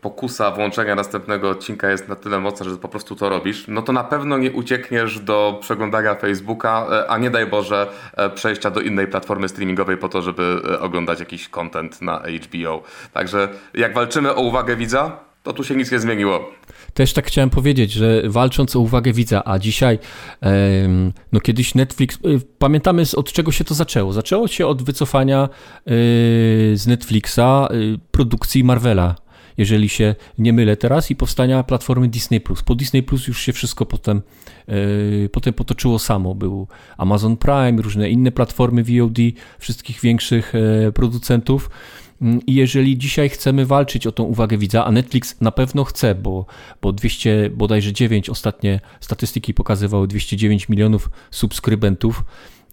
[0.00, 3.92] pokusa włączenia następnego odcinka jest na tyle mocna, że po prostu to robisz, no to
[3.92, 7.86] na pewno nie uciekniesz do przeglądania Facebooka, e, a nie daj Boże
[8.34, 12.82] przejścia do innej platformy streamingowej po to, żeby oglądać jakiś content na HBO.
[13.12, 16.50] Także jak walczymy o uwagę widza, to tu się nic nie zmieniło.
[16.94, 19.98] Też tak chciałem powiedzieć, że walcząc o uwagę widza, a dzisiaj,
[21.32, 24.12] no kiedyś Netflix, y, pamiętamy od czego się to zaczęło.
[24.12, 25.90] Zaczęło się od wycofania y,
[26.74, 29.14] z Netflixa y, produkcji Marvela
[29.58, 32.40] jeżeli się nie mylę teraz, i powstania platformy Disney+.
[32.40, 34.22] Po Disney Plus już się wszystko potem,
[35.32, 36.34] potem potoczyło samo.
[36.34, 39.18] Był Amazon Prime, różne inne platformy VOD
[39.58, 40.52] wszystkich większych
[40.94, 41.70] producentów.
[42.22, 46.14] Mm, I jeżeli dzisiaj chcemy walczyć o tą uwagę widza, a Netflix na pewno chce,
[46.14, 46.46] bo,
[46.82, 52.24] bo 200, bodajże 9, ostatnie statystyki pokazywały 209 milionów subskrybentów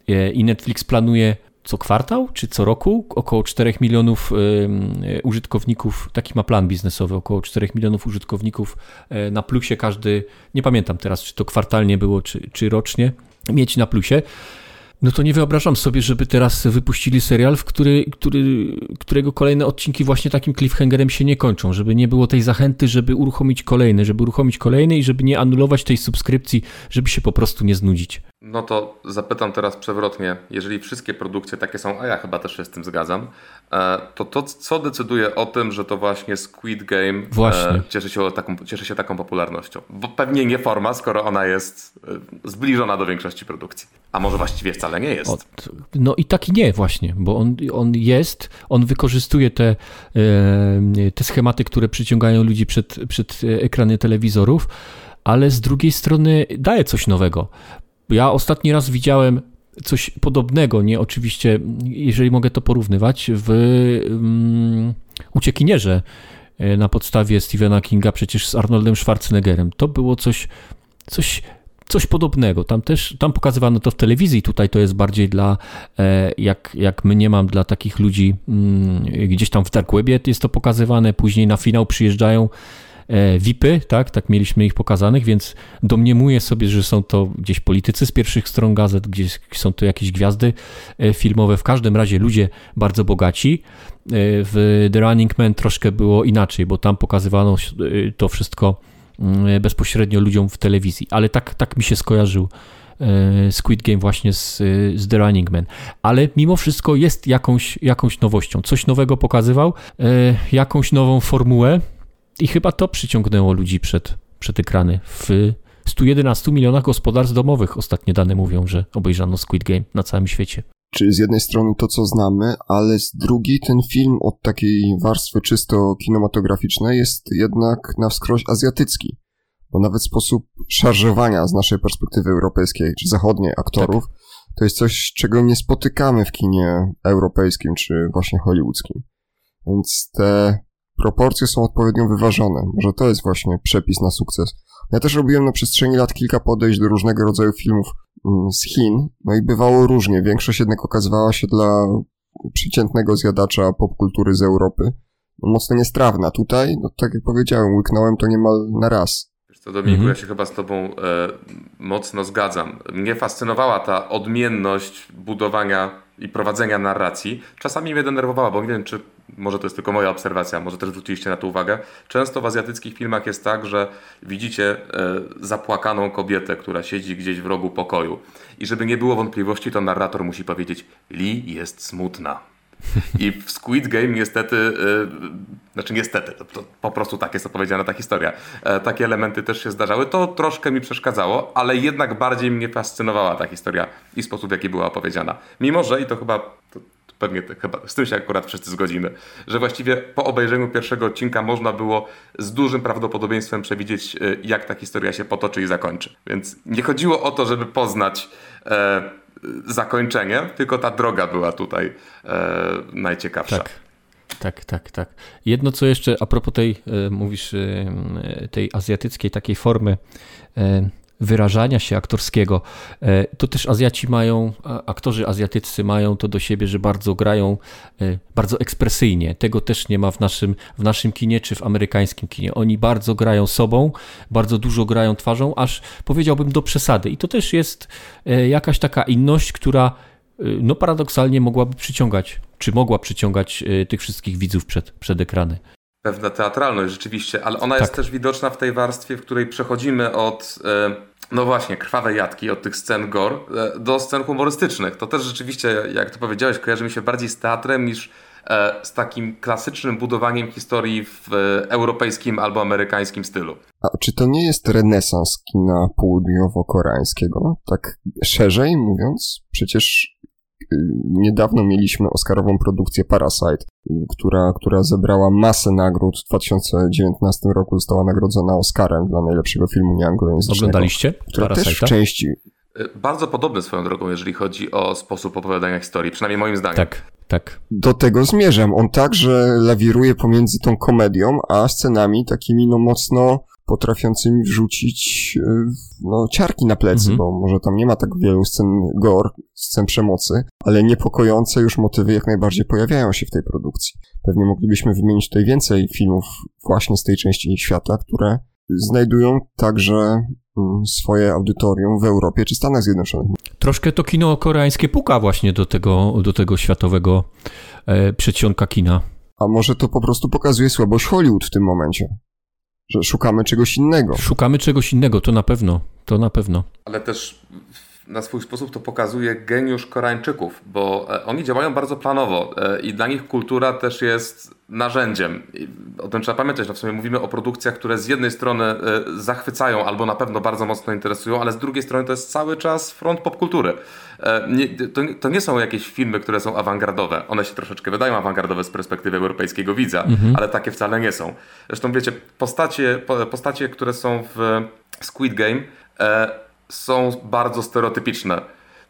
[0.07, 4.33] e, i Netflix planuje co kwartał czy co roku około 4 milionów
[5.23, 8.77] użytkowników, taki ma plan biznesowy, około 4 milionów użytkowników
[9.31, 10.23] na plusie każdy,
[10.53, 13.11] nie pamiętam teraz, czy to kwartalnie było, czy, czy rocznie,
[13.49, 14.21] mieć na plusie
[15.01, 20.03] no to nie wyobrażam sobie, żeby teraz wypuścili serial, w który, który, którego kolejne odcinki
[20.03, 24.23] właśnie takim cliffhangerem się nie kończą, żeby nie było tej zachęty, żeby uruchomić kolejny, żeby
[24.23, 28.21] uruchomić kolejny i żeby nie anulować tej subskrypcji, żeby się po prostu nie znudzić.
[28.41, 32.65] No to zapytam teraz przewrotnie, jeżeli wszystkie produkcje takie są, a ja chyba też się
[32.65, 33.27] z tym zgadzam,
[33.71, 37.81] e, to to co decyduje o tym, że to właśnie Squid Game e, właśnie.
[37.89, 39.81] Cieszy, się taką, cieszy się taką popularnością?
[39.89, 41.99] Bo pewnie nie forma, skoro ona jest
[42.43, 43.87] e, zbliżona do większości produkcji.
[44.11, 45.29] A może właściwie wcale nie jest.
[45.29, 49.75] Od, no i taki nie właśnie, bo on, on jest, on wykorzystuje te,
[51.15, 54.67] te schematy, które przyciągają ludzi przed, przed ekrany telewizorów,
[55.23, 57.49] ale z drugiej strony daje coś nowego.
[58.09, 59.41] Ja ostatni raz widziałem
[59.83, 63.49] coś podobnego, nie oczywiście, jeżeli mogę to porównywać, w
[64.09, 64.93] um,
[65.33, 66.01] Uciekinierze
[66.57, 69.71] e, na podstawie Stephena Kinga przecież z Arnoldem Schwarzeneggerem.
[69.77, 70.47] To było coś,
[71.05, 71.41] coś,
[71.87, 72.63] coś podobnego.
[72.63, 75.57] Tam też, tam pokazywano to w telewizji, tutaj to jest bardziej dla,
[75.99, 80.19] e, jak, jak mnie nie mam, dla takich ludzi mm, gdzieś tam w Dark Webie
[80.27, 82.49] jest to pokazywane, później na finał przyjeżdżają
[83.39, 88.11] VIPy, tak, tak mieliśmy ich pokazanych, więc domniemuję sobie, że są to gdzieś politycy z
[88.11, 90.53] pierwszych stron gazet, gdzieś są to jakieś gwiazdy
[90.99, 93.61] e, filmowe, w każdym razie ludzie bardzo bogaci.
[93.63, 97.55] E, w The Running Man troszkę było inaczej, bo tam pokazywano
[98.17, 98.81] to wszystko
[99.19, 102.49] mm, bezpośrednio ludziom w telewizji, ale tak, tak mi się skojarzył
[103.51, 104.57] Squid Game właśnie z,
[104.95, 105.65] z The Running Man.
[106.01, 108.61] Ale mimo wszystko jest jakąś, jakąś nowością.
[108.61, 109.73] Coś nowego pokazywał,
[110.51, 111.79] jakąś nową formułę,
[112.39, 114.99] i chyba to przyciągnęło ludzi przed, przed ekrany.
[115.05, 115.29] W
[115.87, 120.63] 111 milionach gospodarstw domowych ostatnie dane mówią, że obejrzano Squid Game na całym świecie.
[120.91, 125.41] Czyli z jednej strony to, co znamy, ale z drugiej ten film od takiej warstwy
[125.41, 129.17] czysto kinematograficznej jest jednak na wskroś azjatycki.
[129.71, 134.17] Bo nawet sposób szarżowania z naszej perspektywy europejskiej czy zachodniej aktorów tak.
[134.57, 139.03] to jest coś, czego nie spotykamy w kinie europejskim czy właśnie hollywoodzkim.
[139.67, 140.59] Więc te
[140.97, 142.61] proporcje są odpowiednio wyważone.
[142.73, 144.55] Może to jest właśnie przepis na sukces.
[144.91, 147.87] Ja też robiłem na przestrzeni lat kilka podejść do różnego rodzaju filmów
[148.25, 150.21] mm, z Chin, no i bywało różnie.
[150.21, 151.85] Większość jednak okazywała się dla
[152.53, 154.93] przeciętnego zjadacza popkultury z Europy
[155.43, 156.31] no, mocno niestrawna.
[156.31, 159.33] Tutaj, no tak jak powiedziałem, łyknąłem to niemal na raz.
[159.49, 160.09] Wiesz co, Dominiku, mhm.
[160.09, 160.91] ja się chyba z tobą e,
[161.79, 162.79] mocno zgadzam.
[162.93, 167.41] Mnie fascynowała ta odmienność budowania i prowadzenia narracji.
[167.59, 168.99] Czasami mnie denerwowała, bo nie wiem, czy
[169.37, 171.79] może to jest tylko moja obserwacja, może też zwróciliście na to uwagę.
[172.07, 173.87] Często w azjatyckich filmach jest tak, że
[174.23, 174.77] widzicie e,
[175.39, 178.19] zapłakaną kobietę, która siedzi gdzieś w rogu pokoju.
[178.59, 182.39] I żeby nie było wątpliwości, to narrator musi powiedzieć: Li jest smutna.
[183.19, 185.09] I w Squid Game niestety, yy,
[185.73, 188.33] znaczy niestety, to, to, po prostu tak jest opowiedziana ta historia.
[188.63, 190.05] E, takie elementy też się zdarzały.
[190.05, 194.69] To troszkę mi przeszkadzało, ale jednak bardziej mnie fascynowała ta historia i sposób, w jaki
[194.69, 195.37] była opowiedziana.
[195.59, 196.79] Mimo, że i to chyba, to, to
[197.27, 199.11] pewnie chyba z tym się akurat wszyscy zgodzimy,
[199.47, 202.07] że właściwie po obejrzeniu pierwszego odcinka można było
[202.39, 206.15] z dużym prawdopodobieństwem przewidzieć, e, jak ta historia się potoczy i zakończy.
[206.27, 208.29] Więc nie chodziło o to, żeby poznać.
[208.65, 209.25] E,
[209.65, 211.93] zakończenie, tylko ta droga była tutaj
[212.25, 212.31] e,
[212.93, 213.57] najciekawsza.
[213.57, 213.69] Tak.
[214.39, 215.09] Tak, tak, tak.
[215.45, 219.97] Jedno co jeszcze a propos tej, e, mówisz, e, tej azjatyckiej takiej formy
[221.19, 222.61] wyrażania się aktorskiego.
[223.01, 224.53] E, to też Azjaci mają,
[224.85, 227.57] aktorzy azjatyccy mają to do siebie, że bardzo grają
[228.01, 229.35] e, bardzo ekspresyjnie.
[229.35, 232.53] Tego też nie ma w naszym, w naszym kinie czy w amerykańskim kinie.
[232.53, 233.91] Oni bardzo grają sobą,
[234.31, 237.09] bardzo dużo grają twarzą, aż powiedziałbym do przesady.
[237.09, 237.87] I to też jest
[238.25, 239.91] e, jakaś taka inność, która
[240.39, 245.59] no paradoksalnie mogłaby przyciągać, czy mogła przyciągać tych wszystkich widzów przed, przed ekrany
[246.05, 247.81] pewna teatralność rzeczywiście, ale ona tak.
[247.81, 250.95] jest też widoczna w tej warstwie, w której przechodzimy od, e,
[251.31, 254.95] no właśnie, krwawej jatki, od tych scen gore e, do scen humorystycznych.
[254.95, 258.09] To też rzeczywiście, jak to powiedziałeś, kojarzy mi się bardziej z teatrem niż
[258.47, 261.29] e, z takim klasycznym budowaniem historii w
[261.69, 263.55] europejskim albo amerykańskim stylu.
[263.81, 267.55] A czy to nie jest renesans kina południowo-koreańskiego?
[267.65, 270.14] Tak szerzej mówiąc, przecież
[271.05, 273.65] niedawno mieliśmy Oscarową produkcję Parasite,
[274.09, 276.19] która, która zebrała masę nagród.
[276.25, 280.59] W 2019 roku została nagrodzona Oscarem dla najlepszego filmu nieanglojęzycznego.
[280.59, 281.13] Oglądaliście?
[281.27, 282.27] Która też w części...
[282.79, 286.75] Y, bardzo podobny swoją drogą, jeżeli chodzi o sposób opowiadania historii, przynajmniej moim zdaniem.
[286.75, 287.59] Tak, tak.
[287.71, 288.73] Do tego zmierzam.
[288.73, 295.39] On także lawiruje pomiędzy tą komedią, a scenami takimi no mocno potrafiącymi wrzucić
[296.01, 297.17] no, ciarki na plecy, mhm.
[297.17, 298.67] bo może tam nie ma tak wielu scen
[299.01, 303.93] gore, scen przemocy, ale niepokojące już motywy jak najbardziej pojawiają się w tej produkcji.
[304.23, 306.25] Pewnie moglibyśmy wymienić tutaj więcej filmów
[306.67, 308.39] właśnie z tej części świata, które
[308.69, 309.95] znajdują także
[310.57, 313.31] mm, swoje audytorium w Europie czy Stanach Zjednoczonych.
[313.59, 317.23] Troszkę to kino koreańskie puka właśnie do tego, do tego światowego
[317.85, 319.01] e, przedsionka kina.
[319.39, 322.17] A może to po prostu pokazuje słabość Hollywood w tym momencie?
[322.89, 324.17] Że szukamy czegoś innego.
[324.17, 325.81] Szukamy czegoś innego, to na pewno.
[326.05, 326.63] To na pewno.
[326.85, 327.45] Ale też
[328.07, 332.93] na swój sposób to pokazuje geniusz Koreańczyków, bo e, oni działają bardzo planowo e, i
[332.93, 335.43] dla nich kultura też jest narzędziem.
[335.53, 336.67] I o tym trzeba pamiętać.
[336.67, 338.77] No w sumie mówimy o produkcjach, które z jednej strony e,
[339.17, 342.91] zachwycają albo na pewno bardzo mocno interesują, ale z drugiej strony to jest cały czas
[342.91, 343.73] front popkultury.
[344.47, 347.27] Nie, to, to, nie są jakieś filmy, które są awangardowe.
[347.27, 350.35] One się troszeczkę wydają awangardowe z perspektywy europejskiego widza, mhm.
[350.35, 351.33] ale takie wcale nie są.
[351.67, 353.01] Zresztą wiecie, postacie,
[353.31, 354.61] postacie które są w
[355.01, 355.61] Squid Game
[356.69, 358.41] są bardzo stereotypiczne.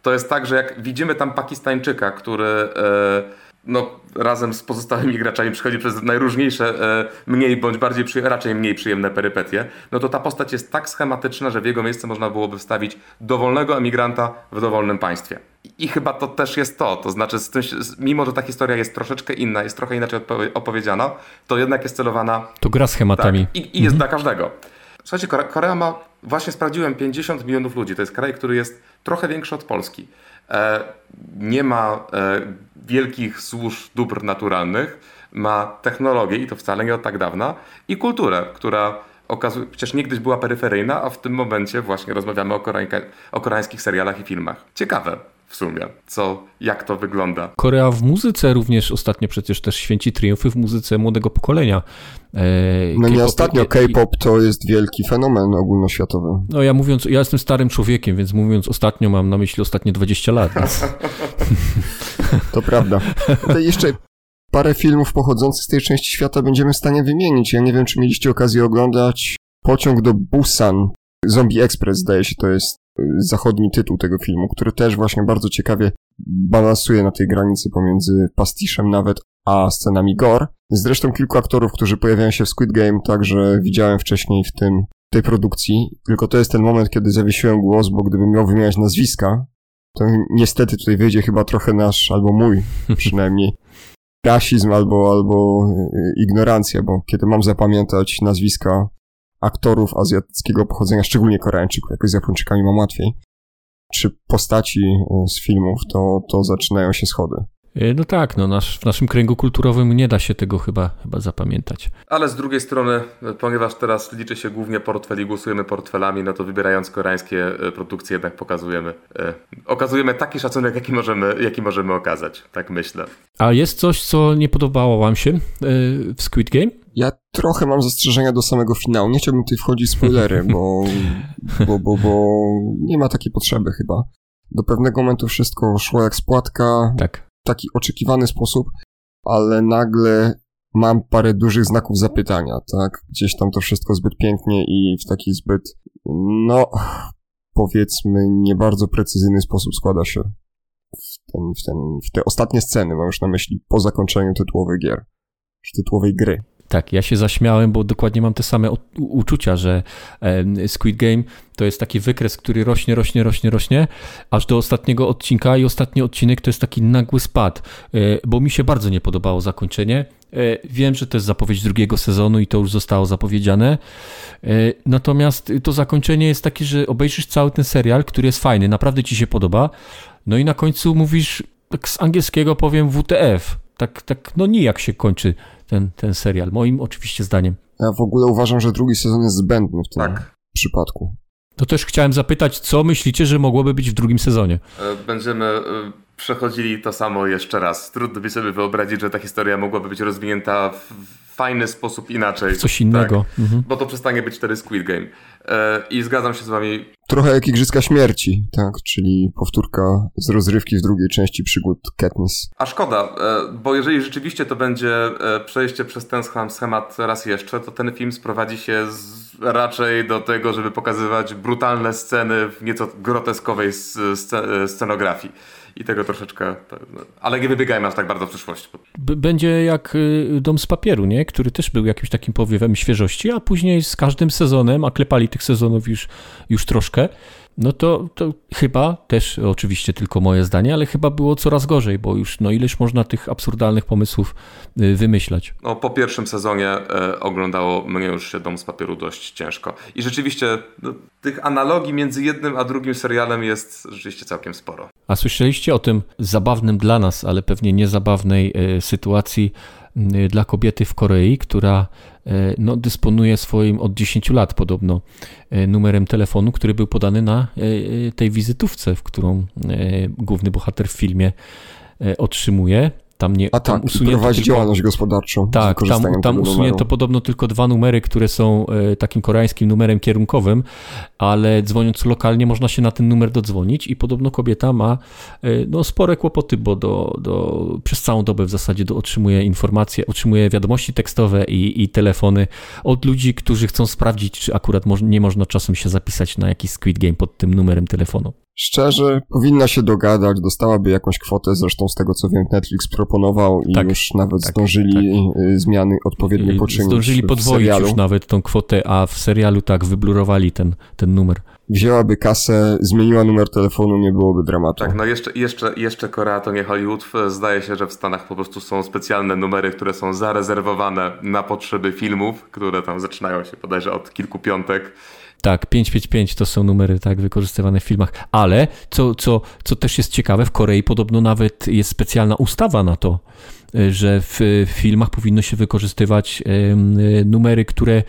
[0.01, 3.23] To jest tak, że jak widzimy tam Pakistańczyka, który e,
[3.67, 9.09] no, razem z pozostałymi graczami przychodzi przez najróżniejsze, e, mniej bądź bardziej, raczej mniej przyjemne
[9.09, 12.97] perypetie, no to ta postać jest tak schematyczna, że w jego miejsce można byłoby wstawić
[13.21, 15.39] dowolnego emigranta w dowolnym państwie.
[15.77, 16.95] I chyba to też jest to.
[16.95, 17.61] To znaczy, tym,
[17.99, 20.19] mimo że ta historia jest troszeczkę inna, jest trochę inaczej
[20.53, 21.11] opowiedziana,
[21.47, 22.47] to jednak jest celowana.
[22.59, 23.45] To gra schematami.
[23.45, 23.97] Tak, i, i jest mhm.
[23.97, 24.51] dla każdego.
[25.05, 25.93] Słuchajcie, Korea ma,
[26.23, 27.95] właśnie sprawdziłem, 50 milionów ludzi.
[27.95, 30.07] To jest kraj, który jest trochę większy od Polski.
[30.49, 30.83] E,
[31.39, 32.41] nie ma e,
[32.87, 34.99] wielkich złóż dóbr naturalnych,
[35.31, 37.55] ma technologię i to wcale nie od tak dawna
[37.87, 42.63] i kulturę, która okazuje, przecież niegdyś była peryferyjna, a w tym momencie właśnie rozmawiamy o,
[43.31, 44.65] o koreańskich serialach i filmach.
[44.75, 47.49] Ciekawe w sumie, co, jak to wygląda.
[47.55, 51.81] Korea w muzyce również ostatnio przecież też święci triumfy w muzyce młodego pokolenia.
[52.97, 56.27] No nie ostatnio K-pop to jest wielki fenomen ogólnoświatowy.
[56.49, 60.31] No ja mówiąc, ja jestem starym człowiekiem, więc mówiąc ostatnio mam na myśli ostatnie 20
[60.31, 60.51] lat.
[60.55, 60.85] Więc...
[62.53, 63.01] to prawda.
[63.47, 63.93] To jeszcze
[64.51, 67.53] parę filmów pochodzących z tej części świata będziemy w stanie wymienić.
[67.53, 70.87] Ja nie wiem, czy mieliście okazję oglądać Pociąg do Busan.
[71.25, 72.77] Zombie Express, zdaje się, to jest
[73.17, 75.91] zachodni tytuł tego filmu, który też właśnie bardzo ciekawie
[76.27, 80.47] balansuje na tej granicy pomiędzy pastiszem nawet, a scenami gore.
[80.69, 84.83] Zresztą kilku aktorów, którzy pojawiają się w Squid Game, także widziałem wcześniej w tym
[85.13, 89.45] tej produkcji, tylko to jest ten moment, kiedy zawiesiłem głos, bo gdybym miał wymieniać nazwiska,
[89.97, 92.63] to niestety tutaj wyjdzie chyba trochę nasz, albo mój
[92.97, 93.51] przynajmniej,
[94.25, 98.89] rasizm albo, albo y, ignorancja, bo kiedy mam zapamiętać nazwiska
[99.45, 103.13] aktorów azjatyckiego pochodzenia, szczególnie Koreańczyków, jakoś z Japończykami mam łatwiej,
[103.93, 107.35] czy postaci e, z filmów, to, to zaczynają się schody.
[107.75, 111.19] E, no tak, no nasz, w naszym kręgu kulturowym nie da się tego chyba, chyba
[111.19, 111.89] zapamiętać.
[112.07, 113.01] Ale z drugiej strony,
[113.39, 118.35] ponieważ teraz liczy się głównie portfel i głosujemy portfelami, no to wybierając koreańskie produkcje jednak
[118.35, 119.33] pokazujemy, e,
[119.65, 123.05] okazujemy taki szacunek, jaki możemy, jaki możemy okazać, tak myślę.
[123.39, 125.39] A jest coś, co nie podobało wam się
[126.17, 126.84] w Squid Game?
[126.95, 129.09] Ja trochę mam zastrzeżenia do samego finału.
[129.09, 130.83] Nie chciałbym tutaj wchodzić w spoilery, bo,
[131.67, 132.35] bo, bo, bo
[132.79, 134.03] nie ma takiej potrzeby chyba.
[134.51, 136.93] Do pewnego momentu wszystko szło jak spłatka.
[136.97, 138.67] Tak taki oczekiwany sposób,
[139.25, 140.39] ale nagle
[140.73, 143.01] mam parę dużych znaków zapytania, tak?
[143.09, 145.77] Gdzieś tam to wszystko zbyt pięknie i w taki zbyt,
[146.47, 146.69] no,
[147.53, 150.21] powiedzmy, nie bardzo precyzyjny sposób składa się
[150.93, 151.75] w, ten, w, ten,
[152.07, 155.05] w te ostatnie sceny, mam już na myśli po zakończeniu tytułowej gier,
[155.61, 156.43] czy tytułowej gry.
[156.67, 159.83] Tak, ja się zaśmiałem, bo dokładnie mam te same uczucia, że
[160.67, 161.23] Squid Game
[161.55, 163.87] to jest taki wykres, który rośnie, rośnie, rośnie, rośnie,
[164.31, 167.61] aż do ostatniego odcinka i ostatni odcinek to jest taki nagły spad,
[167.93, 170.05] e, bo mi się bardzo nie podobało zakończenie.
[170.33, 173.77] E, wiem, że to jest zapowiedź drugiego sezonu i to już zostało zapowiedziane.
[174.43, 174.47] E,
[174.85, 179.15] natomiast to zakończenie jest takie, że obejrzysz cały ten serial, który jest fajny, naprawdę ci
[179.15, 179.69] się podoba.
[180.25, 183.57] No i na końcu mówisz, tak z angielskiego powiem WTF.
[183.77, 185.33] Tak, tak, no nijak się kończy
[185.67, 187.55] ten, ten serial, moim oczywiście zdaniem.
[187.79, 190.35] Ja w ogóle uważam, że drugi sezon jest zbędny w tym tak.
[190.55, 191.15] przypadku.
[191.55, 194.59] To też chciałem zapytać, co myślicie, że mogłoby być w drugim sezonie?
[194.79, 195.61] E, będziemy e,
[196.17, 197.91] przechodzili to samo jeszcze raz.
[197.91, 202.57] Trudno by sobie wyobrazić, że ta historia mogłaby być rozwinięta w fajny sposób inaczej.
[202.57, 203.25] Coś innego.
[203.29, 203.63] Tak, mhm.
[203.67, 205.07] Bo to przestanie być wtedy Squid Game.
[205.47, 206.85] E, I zgadzam się z wami.
[207.07, 208.73] Trochę jak Igrzyska Śmierci, tak?
[208.83, 209.81] Czyli powtórka
[210.15, 212.49] z rozrywki w drugiej części przygód Katniss.
[212.57, 217.59] A szkoda, e, bo jeżeli rzeczywiście to będzie e, przejście przez ten schemat raz jeszcze,
[217.59, 222.87] to ten film sprowadzi się z, raczej do tego, żeby pokazywać brutalne sceny w nieco
[223.01, 223.71] groteskowej
[224.67, 225.33] scenografii
[225.75, 228.69] i tego troszeczkę, no, ale nie wybiegajmy aż tak bardzo w przyszłość.
[228.97, 231.25] Będzie jak y, Dom z papieru, nie?
[231.25, 235.43] który też był jakimś takim powiewem świeżości, a później z każdym sezonem, a klepali tych
[235.43, 236.07] sezonów już,
[236.49, 237.09] już troszkę,
[237.57, 242.15] no to, to chyba, też oczywiście tylko moje zdanie, ale chyba było coraz gorzej, bo
[242.15, 244.35] już no ileż można tych absurdalnych pomysłów
[244.81, 245.53] y, wymyślać.
[245.63, 249.73] No po pierwszym sezonie e, oglądało mnie już się Dom z Papieru dość ciężko.
[249.95, 254.89] I rzeczywiście no, tych analogii między jednym a drugim serialem jest rzeczywiście całkiem sporo.
[255.07, 259.84] A słyszeliście o tym zabawnym dla nas, ale pewnie niezabawnej y, sytuacji y,
[260.29, 261.87] dla kobiety w Korei, która
[262.27, 265.01] E, no, dysponuje swoim od 10 lat podobno
[265.49, 267.47] e, numerem telefonu, który był podany na
[268.15, 269.45] tej wizytówce, w którą
[270.17, 271.31] główny bohater w filmie
[272.17, 272.91] otrzymuje.
[273.17, 275.47] Tam nie, A tam tak, usunięto prowadzi tylko, działalność gospodarczą.
[275.51, 280.63] Tak, tam, tam usunięto podobno tylko dwa numery, które są e, takim koreańskim numerem kierunkowym,
[281.17, 284.97] ale dzwoniąc lokalnie można się na ten numer dodzwonić i podobno kobieta ma
[285.41, 290.05] e, no, spore kłopoty, bo do, do, przez całą dobę w zasadzie do, otrzymuje informacje,
[290.07, 292.47] otrzymuje wiadomości tekstowe i, i telefony
[292.83, 296.71] od ludzi, którzy chcą sprawdzić, czy akurat moż, nie można czasem się zapisać na jakiś
[296.71, 298.33] Squid Game pod tym numerem telefonu.
[298.57, 303.73] Szczerze, powinna się dogadać, dostałaby jakąś kwotę, zresztą z tego co wiem, Netflix proponował i
[303.73, 304.93] tak, już nawet tak, zdążyli
[305.33, 305.43] tak.
[305.43, 306.87] Y, zmiany odpowiednio poczynić.
[306.87, 311.37] Zdążyli podwoić już nawet tą kwotę, a w serialu tak wyblurowali ten, ten numer.
[311.69, 314.83] Wzięłaby kasę, zmieniła numer telefonu, nie byłoby dramatu.
[314.83, 317.05] Tak, no jeszcze, jeszcze, jeszcze Korea to nie Hollywood.
[317.27, 321.91] Zdaje się, że w Stanach po prostu są specjalne numery, które są zarezerwowane na potrzeby
[321.91, 324.91] filmów, które tam zaczynają się bodajże od kilku piątek
[325.45, 330.11] tak, 555 to są numery tak wykorzystywane w filmach, ale co, co, co też jest
[330.11, 333.19] ciekawe, w Korei podobno nawet jest specjalna ustawa na to,
[333.75, 336.75] e, że w filmach powinno się wykorzystywać e,
[337.25, 338.03] numery, które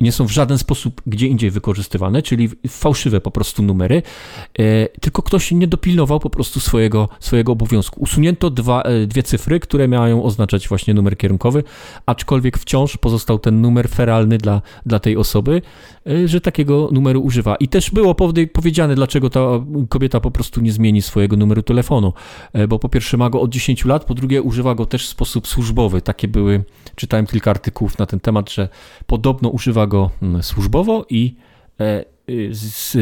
[0.00, 4.02] nie są w żaden sposób gdzie indziej wykorzystywane, czyli fałszywe po prostu numery,
[4.58, 8.00] e, tylko ktoś nie dopilnował po prostu swojego, swojego obowiązku.
[8.00, 11.64] Usunięto dwa, dwie cyfry, które miają oznaczać właśnie numer kierunkowy,
[12.06, 15.62] aczkolwiek wciąż pozostał ten numer feralny dla, dla tej osoby,
[16.24, 17.56] że takiego numeru używa.
[17.56, 18.14] I też było
[18.52, 19.40] powiedziane, dlaczego ta
[19.88, 22.12] kobieta po prostu nie zmieni swojego numeru telefonu,
[22.68, 25.48] bo po pierwsze ma go od 10 lat, po drugie używa go też w sposób
[25.48, 26.02] służbowy.
[26.02, 28.68] Takie były, czytałem kilka artykułów na ten temat, że
[29.06, 31.36] podobno używa go mm, służbowo i
[31.80, 32.04] e,
[32.50, 32.96] z,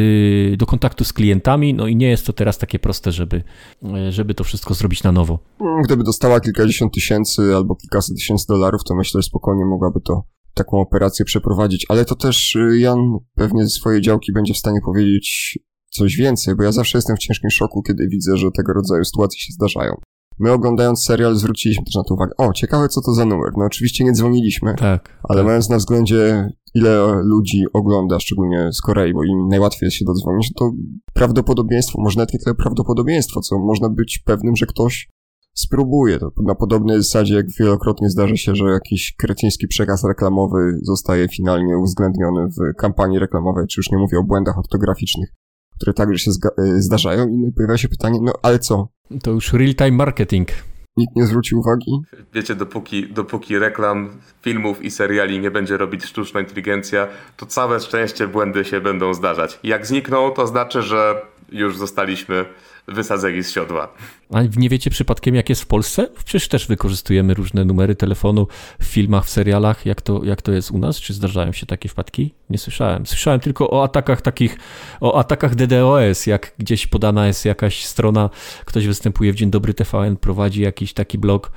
[0.59, 3.42] do kontaktu z klientami, no i nie jest to teraz takie proste, żeby,
[3.84, 5.38] e, żeby to wszystko zrobić na nowo.
[5.84, 10.22] Gdyby dostała kilkadziesiąt tysięcy albo kilkaset tysięcy dolarów, to myślę, że spokojnie mogłaby to
[10.55, 12.98] taką operację przeprowadzić, ale to też y, Jan
[13.34, 15.59] pewnie ze swojej działki będzie w stanie powiedzieć
[15.90, 19.40] coś więcej, bo ja zawsze jestem w ciężkim szoku, kiedy widzę, że tego rodzaju sytuacje
[19.40, 19.94] się zdarzają.
[20.38, 22.32] My oglądając serial zwróciliśmy też na to uwagę.
[22.38, 23.50] O, ciekawe co to za numer.
[23.57, 25.46] No oczywiście nie dzwoniliśmy, tak, ale tak.
[25.46, 30.52] mając na względzie ile ludzi ogląda, szczególnie z Korei, bo im najłatwiej jest się dodzwonić,
[30.57, 30.72] to
[31.12, 35.09] prawdopodobieństwo, może nawet nie tyle prawdopodobieństwo, co można być pewnym, że ktoś
[35.55, 36.18] spróbuje.
[36.18, 41.78] To na podobnej zasadzie, jak wielokrotnie zdarza się, że jakiś kretyński przekaz reklamowy zostaje finalnie
[41.78, 45.28] uwzględniony w kampanii reklamowej, czy już nie mówię o błędach ortograficznych,
[45.76, 46.30] które także się
[46.61, 48.88] y, zdarzają i pojawia się pytanie, no ale co?
[49.22, 50.48] To już real-time marketing.
[50.96, 51.92] Nikt nie zwróci uwagi?
[52.32, 54.11] Wiecie, dopóki, dopóki reklam,
[54.42, 59.61] filmów i seriali nie będzie robić sztuczna inteligencja, to całe szczęście błędy się będą zdarzać.
[59.62, 62.44] Jak znikną, to znaczy, że już zostaliśmy
[62.89, 63.89] wysadzeni z siodła.
[64.32, 66.09] A nie wiecie przypadkiem, jak jest w Polsce?
[66.24, 68.47] Przecież też wykorzystujemy różne numery telefonu
[68.80, 69.87] w filmach, w serialach.
[69.87, 70.97] Jak to, jak to jest u nas?
[70.97, 72.35] Czy zdarzają się takie wpadki?
[72.51, 73.07] Nie słyszałem.
[73.07, 74.59] Słyszałem tylko o atakach takich,
[75.01, 78.30] o atakach DDoS, jak gdzieś podana jest jakaś strona,
[78.64, 81.51] ktoś występuje w Dzień Dobry TVN, prowadzi jakiś taki blog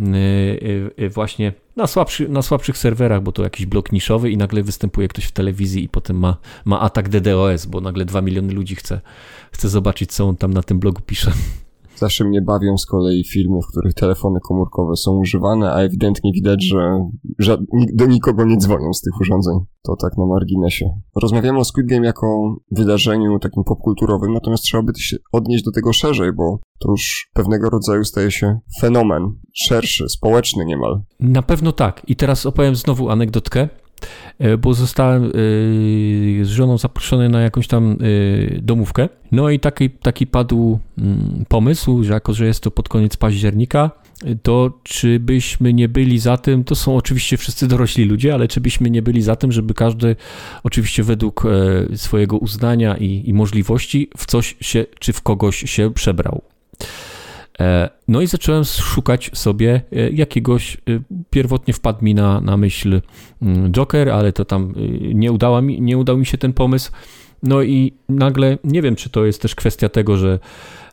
[0.00, 0.16] Y,
[0.98, 4.62] y, y, właśnie na, słabszy, na słabszych serwerach, bo to jakiś blok niszowy i nagle
[4.62, 8.76] występuje ktoś w telewizji i potem ma, ma atak DDoS, bo nagle 2 miliony ludzi
[8.76, 9.00] chce,
[9.52, 11.32] chce zobaczyć, co on tam na tym blogu pisze.
[11.96, 16.64] Zawsze mnie bawią z kolei filmy, w których telefony komórkowe są używane, a ewidentnie widać,
[17.38, 17.58] że,
[17.94, 19.54] do nikogo nie dzwonią z tych urządzeń.
[19.82, 20.86] To tak na marginesie.
[21.22, 25.92] Rozmawiamy o Squid Game jako wydarzeniu takim popkulturowym, natomiast trzeba by się odnieść do tego
[25.92, 29.22] szerzej, bo to już pewnego rodzaju staje się fenomen
[29.54, 31.02] szerszy, społeczny niemal.
[31.20, 32.02] Na pewno tak.
[32.06, 33.68] I teraz opowiem znowu anegdotkę.
[34.38, 35.30] E, bo zostałem e,
[36.44, 37.96] z żoną zaproszony na jakąś tam e,
[38.60, 39.08] domówkę.
[39.32, 43.90] No i taki, taki padł mm, pomysł, że jako, że jest to pod koniec października,
[44.42, 48.60] to czy byśmy nie byli za tym, to są oczywiście wszyscy dorośli ludzie, ale czy
[48.60, 50.16] byśmy nie byli za tym, żeby każdy
[50.62, 51.42] oczywiście według
[51.96, 56.42] swojego uznania i, i możliwości w coś się, czy w kogoś się przebrał.
[57.60, 60.78] E, no i zacząłem szukać sobie e, jakiegoś, e,
[61.30, 63.00] pierwotnie wpadł mi na, na myśl
[63.42, 64.74] mm, Joker, ale to tam
[65.14, 66.92] nie, udała mi, nie udał mi się ten pomysł.
[67.42, 70.38] No i nagle, nie wiem, czy to jest też kwestia tego, że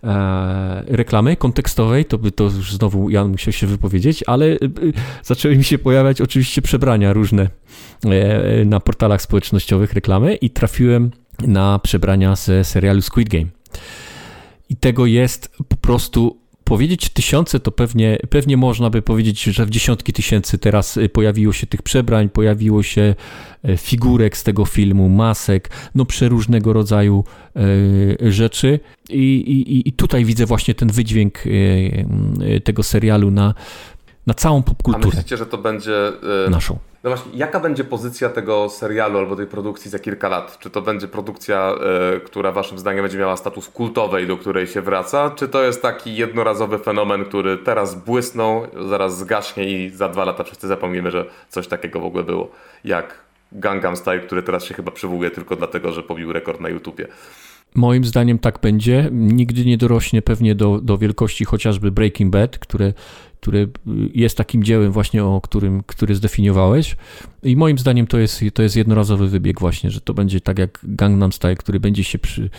[0.04, 4.58] e, reklamy kontekstowej, to by to już znowu Jan musiał się wypowiedzieć, ale e,
[5.24, 7.50] zaczęły mi się pojawiać oczywiście przebrania różne
[8.06, 11.12] e, na portalach społecznościowych reklamy i trafiłem
[11.48, 13.48] na przebrania ze serialu Squid Game.
[14.70, 19.70] I tego jest po prostu powiedzieć tysiące, to pewnie, pewnie można by powiedzieć, że w
[19.70, 23.16] dziesiątki tysięcy teraz y, pojawiło się tych przebrań, pojawiło się
[23.64, 27.24] e, figurek z tego filmu, masek, no przeróżnego rodzaju
[27.56, 28.80] e, rzeczy.
[29.10, 33.54] I, i, I tutaj widzę właśnie ten wydźwięk e, tego serialu na,
[34.28, 35.06] na całą popkulturę.
[35.06, 36.12] A myślicie, że to będzie
[36.50, 36.80] naszą?
[37.04, 40.60] No właśnie, jaka będzie pozycja tego serialu albo tej produkcji za kilka lat?
[40.60, 41.76] Czy to będzie produkcja,
[42.18, 45.32] y, która waszym zdaniem będzie miała status kultowej, do której się wraca?
[45.36, 50.44] Czy to jest taki jednorazowy fenomen, który teraz błysnął, zaraz zgaśnie i za dwa lata
[50.44, 52.50] wszyscy zapomnimy, że coś takiego w ogóle było?
[52.84, 57.08] Jak Gangnam Style, który teraz się chyba przywołuje tylko dlatego, że pobił rekord na YouTubie.
[57.76, 59.10] Moim zdaniem tak będzie.
[59.12, 62.94] Nigdy nie dorośnie pewnie do, do wielkości chociażby Breaking Bad, które
[63.44, 63.70] który
[64.14, 66.96] jest takim dziełem właśnie, o którym, który zdefiniowałeś.
[67.44, 70.80] I moim zdaniem to jest, to jest jednorazowy wybieg właśnie, że to będzie tak jak
[70.84, 72.50] Gangnam Style, który będzie się przy,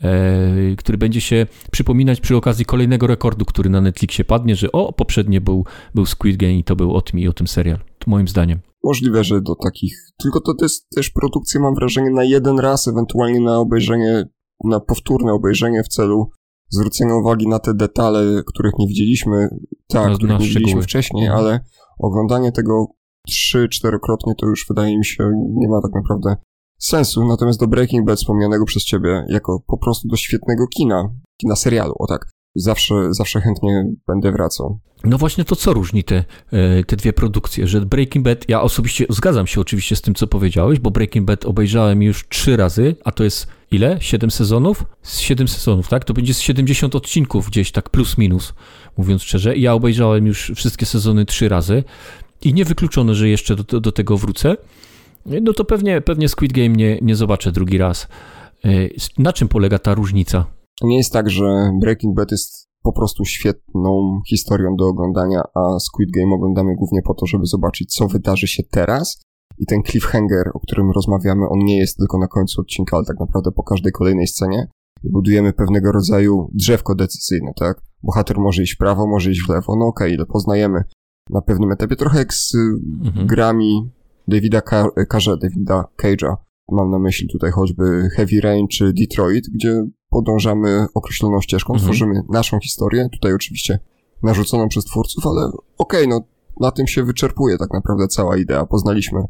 [0.00, 4.92] e, który będzie się przypominać przy okazji kolejnego rekordu, który na Netflixie padnie, że o,
[4.92, 5.64] poprzednie był,
[5.94, 7.78] był Squid Game i to był o tym i o tym serial.
[7.98, 8.58] To moim zdaniem.
[8.84, 13.40] Możliwe, że do takich, tylko to jest też produkcja, mam wrażenie, na jeden raz, ewentualnie
[13.40, 14.24] na obejrzenie,
[14.64, 16.30] na powtórne obejrzenie w celu
[16.68, 19.48] zwrócenia uwagi na te detale, których nie widzieliśmy,
[19.88, 21.44] tak, no, których nie widzieliśmy wcześniej, mhm.
[21.44, 21.60] ale
[21.98, 22.86] oglądanie tego
[23.26, 26.36] trzy, czterokrotnie to już wydaje mi się nie ma tak naprawdę
[26.78, 27.24] sensu.
[27.24, 31.94] Natomiast do Breaking Bad wspomnianego przez ciebie jako po prostu do świetnego kina, kina serialu,
[31.98, 34.78] o tak, zawsze, zawsze chętnie będę wracał.
[35.04, 39.06] No właśnie to co różni te, e, te dwie produkcje, że Breaking Bad, ja osobiście
[39.10, 43.12] zgadzam się oczywiście z tym, co powiedziałeś, bo Breaking Bad obejrzałem już trzy razy, a
[43.12, 43.96] to jest ile?
[44.00, 44.84] Siedem sezonów?
[45.02, 46.04] Z siedem sezonów, tak?
[46.04, 48.54] To będzie z 70 odcinków gdzieś tak plus minus,
[48.96, 49.56] mówiąc szczerze.
[49.56, 51.84] Ja obejrzałem już wszystkie sezony trzy razy
[52.42, 54.56] i niewykluczone, że jeszcze do, do tego wrócę.
[55.26, 58.08] No to pewnie, pewnie Squid Game nie, nie zobaczę drugi raz.
[58.64, 58.68] E,
[59.18, 60.46] na czym polega ta różnica?
[60.82, 65.78] To nie jest tak, że Breaking Bad jest po prostu świetną historią do oglądania, a
[65.78, 69.22] Squid Game oglądamy głównie po to, żeby zobaczyć, co wydarzy się teraz.
[69.58, 73.20] I ten cliffhanger, o którym rozmawiamy, on nie jest tylko na końcu odcinka, ale tak
[73.20, 74.68] naprawdę po każdej kolejnej scenie.
[75.04, 77.80] Budujemy pewnego rodzaju drzewko decyzyjne, tak?
[78.02, 79.76] Bohater może iść w prawo, może iść w lewo.
[79.76, 80.84] No okej, okay, poznajemy
[81.30, 82.54] na pewnym etapie, trochę jak z
[83.04, 83.26] mhm.
[83.26, 83.90] grami
[84.28, 84.60] Davida
[85.12, 86.36] Carze, Davida Cage'a.
[86.72, 91.86] Mam na myśli tutaj choćby Heavy Rain czy Detroit, gdzie podążamy określoną ścieżką, mhm.
[91.86, 93.78] tworzymy naszą historię, tutaj oczywiście
[94.22, 96.20] narzuconą przez twórców, ale okej, okay, no
[96.60, 98.66] na tym się wyczerpuje tak naprawdę cała idea.
[98.66, 99.24] Poznaliśmy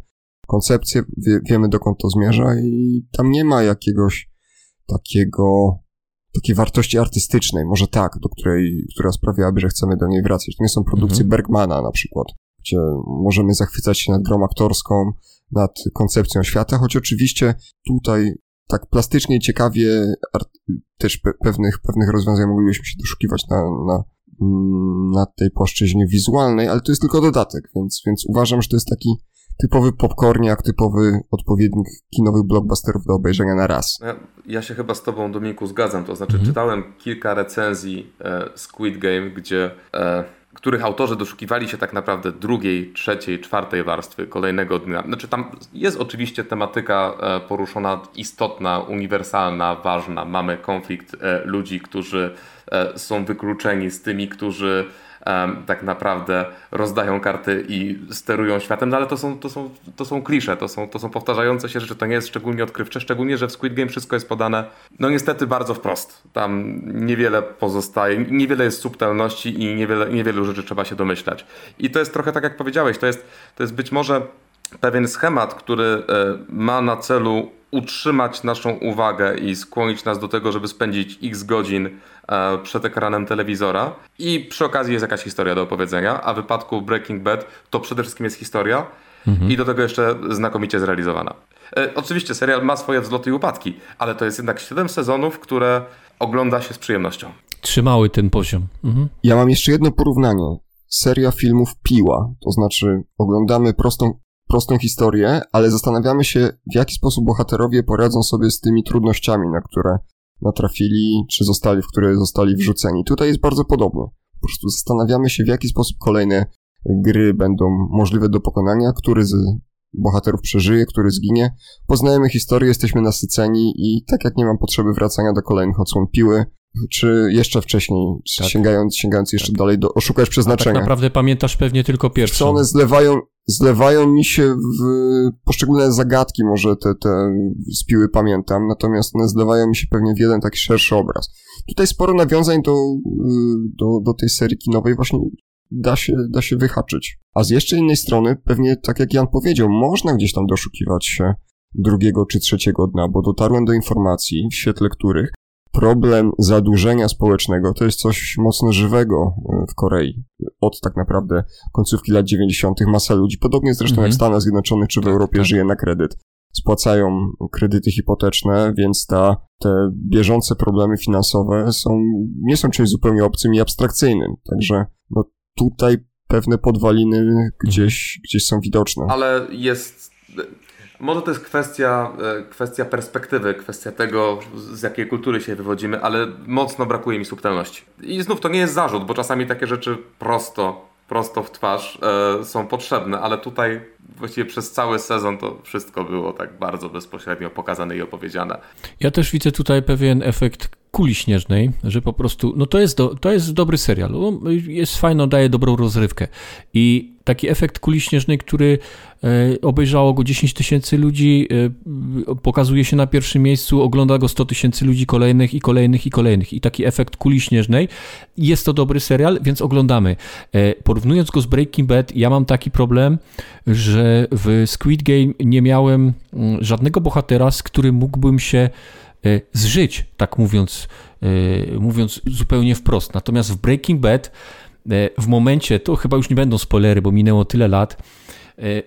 [0.47, 4.30] koncepcję, wie, wiemy dokąd to zmierza i tam nie ma jakiegoś
[4.87, 5.78] takiego,
[6.35, 10.57] takiej wartości artystycznej, może tak, do której, która sprawiałaby, że chcemy do niej wracać.
[10.57, 11.28] To nie są produkcje mhm.
[11.28, 12.26] Bergmana na przykład,
[12.59, 15.12] gdzie możemy zachwycać się nad grą aktorską,
[15.53, 17.55] nad koncepcją świata, choć oczywiście
[17.87, 18.35] tutaj
[18.72, 20.14] tak plastycznie i ciekawie
[20.98, 23.56] też pe pewnych, pewnych rozwiązań moglibyśmy się doszukiwać na,
[23.86, 24.04] na,
[24.42, 28.76] mm, na tej płaszczyźnie wizualnej, ale to jest tylko dodatek, więc, więc uważam, że to
[28.76, 29.16] jest taki
[29.62, 33.98] typowy popcorniak, typowy odpowiednik kinowych blockbusterów do obejrzenia na raz.
[34.02, 34.16] Ja,
[34.46, 36.04] ja się chyba z tobą, Dominiku, zgadzam.
[36.04, 36.46] To znaczy, mhm.
[36.46, 40.24] czytałem kilka recenzji e, Squid Game, gdzie e,
[40.55, 45.03] których autorzy doszukiwali się tak naprawdę drugiej, trzeciej, czwartej warstwy kolejnego dnia.
[45.03, 50.24] Znaczy tam jest oczywiście tematyka e, poruszona istotna, uniwersalna, ważna.
[50.24, 52.34] Mamy konflikt e, ludzi, którzy
[52.72, 54.84] e, są wykluczeni z tymi, którzy
[55.66, 60.22] tak naprawdę rozdają karty i sterują światem, no ale to są, to są, to są
[60.22, 63.48] klisze, to są, to są powtarzające się rzeczy, to nie jest szczególnie odkrywcze, szczególnie, że
[63.48, 64.64] w Squid Game wszystko jest podane,
[64.98, 66.22] no niestety bardzo wprost.
[66.32, 71.46] Tam niewiele pozostaje, niewiele jest subtelności i niewiele, niewielu rzeczy trzeba się domyślać.
[71.78, 74.22] I to jest trochę tak, jak powiedziałeś, to jest, to jest być może
[74.80, 76.02] pewien schemat, który e,
[76.48, 81.90] ma na celu utrzymać naszą uwagę i skłonić nas do tego, żeby spędzić x godzin
[82.62, 87.22] przed ekranem telewizora i przy okazji jest jakaś historia do opowiedzenia, a w wypadku Breaking
[87.22, 88.86] Bad to przede wszystkim jest historia
[89.26, 89.50] mhm.
[89.50, 91.34] i do tego jeszcze znakomicie zrealizowana.
[91.76, 95.82] E, oczywiście serial ma swoje wzloty i upadki, ale to jest jednak 7 sezonów, które
[96.18, 97.32] ogląda się z przyjemnością.
[97.60, 98.66] Trzymały ten poziom.
[98.84, 99.08] Mhm.
[99.22, 100.56] Ja mam jeszcze jedno porównanie.
[100.88, 104.18] Seria filmów Piła, to znaczy oglądamy prostą
[104.48, 109.60] prostą historię, ale zastanawiamy się, w jaki sposób bohaterowie poradzą sobie z tymi trudnościami, na
[109.60, 109.96] które
[110.43, 113.05] natrafili, czy zostali, w które zostali wrzuceni.
[113.05, 114.03] Tutaj jest bardzo podobnie.
[114.40, 116.47] Po prostu zastanawiamy się, w jaki sposób kolejne
[116.86, 119.34] gry będą możliwe do pokonania, który z
[119.93, 121.55] bohaterów przeżyje, który zginie.
[121.86, 126.45] Poznajemy historię, jesteśmy nasyceni i tak jak nie mam potrzeby wracania do kolejnych odsłon piły,
[126.90, 128.07] czy jeszcze wcześniej,
[128.38, 128.49] tak.
[128.49, 129.59] sięgając, sięgając jeszcze tak.
[129.59, 130.70] dalej do oszukać przeznaczenia.
[130.70, 132.38] A tak naprawdę pamiętasz pewnie tylko pierwszą.
[132.38, 134.84] Co one zlewają, zlewają mi się w
[135.45, 137.34] poszczególne zagadki, może te, te
[137.74, 141.30] spiły pamiętam, natomiast one zlewają mi się pewnie w jeden taki szerszy obraz.
[141.68, 142.74] Tutaj sporo nawiązań do,
[143.78, 145.18] do, do tej serii kinowej właśnie
[145.70, 147.18] da się, da się wyhaczyć.
[147.34, 151.34] A z jeszcze innej strony, pewnie tak jak Jan powiedział, można gdzieś tam doszukiwać się
[151.74, 155.32] drugiego czy trzeciego dna, bo dotarłem do informacji, w świetle których
[155.72, 160.24] problem zadłużenia społecznego to jest coś mocno żywego e, w Korei.
[160.60, 162.80] Od tak naprawdę końcówki lat 90.
[162.86, 164.06] masa ludzi, podobnie zresztą mhm.
[164.06, 165.46] jak w Stanach Zjednoczonych czy w tak, Europie, tak.
[165.46, 166.16] żyje na kredyt.
[166.52, 172.02] Spłacają kredyty hipoteczne, więc ta, te bieżące problemy finansowe są,
[172.42, 174.34] nie są czymś zupełnie obcym i abstrakcyjnym.
[174.50, 175.24] Także no,
[175.56, 175.96] tutaj
[176.28, 178.22] pewne podwaliny gdzieś, mhm.
[178.24, 179.06] gdzieś są widoczne.
[179.08, 180.10] Ale jest
[181.03, 186.26] może to jest kwestia, e, kwestia perspektywy, kwestia tego, z jakiej kultury się wywodzimy, ale
[186.46, 187.82] mocno brakuje mi subtelności.
[188.03, 191.98] I znów to nie jest zarzut, bo czasami takie rzeczy prosto, prosto w twarz
[192.40, 193.80] e, są potrzebne, ale tutaj
[194.16, 198.59] właściwie przez cały sezon to wszystko było tak bardzo bezpośrednio pokazane i opowiedziane.
[199.00, 203.14] Ja też widzę tutaj pewien efekt kuli śnieżnej, że po prostu, no to jest, do,
[203.14, 204.14] to jest dobry serial,
[204.66, 206.28] jest fajno, daje dobrą rozrywkę.
[206.74, 208.78] I taki efekt kuli śnieżnej, który
[209.24, 209.28] e,
[209.62, 211.49] obejrzało go 10 tysięcy ludzi,
[212.30, 216.11] e, pokazuje się na pierwszym miejscu, ogląda go 100 tysięcy ludzi kolejnych i kolejnych i
[216.11, 216.53] kolejnych.
[216.53, 217.88] I taki efekt kuli śnieżnej,
[218.38, 220.16] jest to dobry serial, więc oglądamy.
[220.53, 223.18] E, porównując go z Breaking Bad, ja mam taki problem,
[223.66, 228.70] że w Squid Game nie miałem mm, żadnego bohatera, z którym mógłbym się
[229.52, 230.88] zżyć, tak mówiąc,
[231.22, 233.14] e, mówiąc zupełnie wprost.
[233.14, 234.30] Natomiast w Breaking Bad,
[234.90, 238.02] e, w momencie, to chyba już nie będą spoilery, bo minęło tyle lat,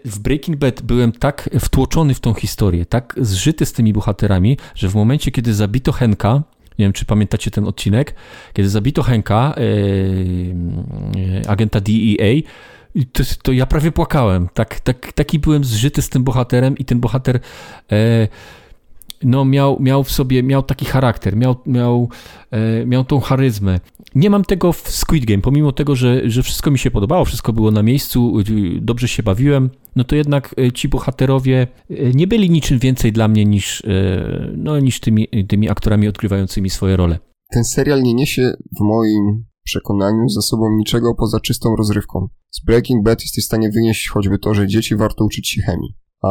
[0.05, 4.89] w Breaking Bad byłem tak wtłoczony w tą historię, tak zżyty z tymi bohaterami, że
[4.89, 6.43] w momencie, kiedy zabito Henka,
[6.79, 8.15] nie wiem, czy pamiętacie ten odcinek,
[8.53, 9.55] kiedy zabito Henka,
[11.47, 12.43] agenta DEA,
[13.11, 14.49] to, to, ja prawie płakałem.
[14.53, 17.39] Tak, tak, taki byłem zżyty z tym bohaterem i ten bohater
[19.23, 22.09] no miał, miał w sobie, miał taki charakter, miał, miał,
[22.51, 23.79] e, miał tą charyzmę.
[24.15, 27.53] Nie mam tego w Squid Game, pomimo tego, że, że wszystko mi się podobało, wszystko
[27.53, 28.37] było na miejscu,
[28.81, 33.27] dobrze się bawiłem, no to jednak e, ci bohaterowie e, nie byli niczym więcej dla
[33.27, 33.83] mnie niż,
[34.57, 37.19] no, niż tymi, tymi aktorami odgrywającymi swoje role.
[37.51, 42.27] Ten serial nie niesie w moim przekonaniu za sobą niczego poza czystą rozrywką.
[42.51, 45.95] Z Breaking Bad jesteś w stanie wynieść choćby to, że dzieci warto uczyć się chemii.
[46.23, 46.27] A,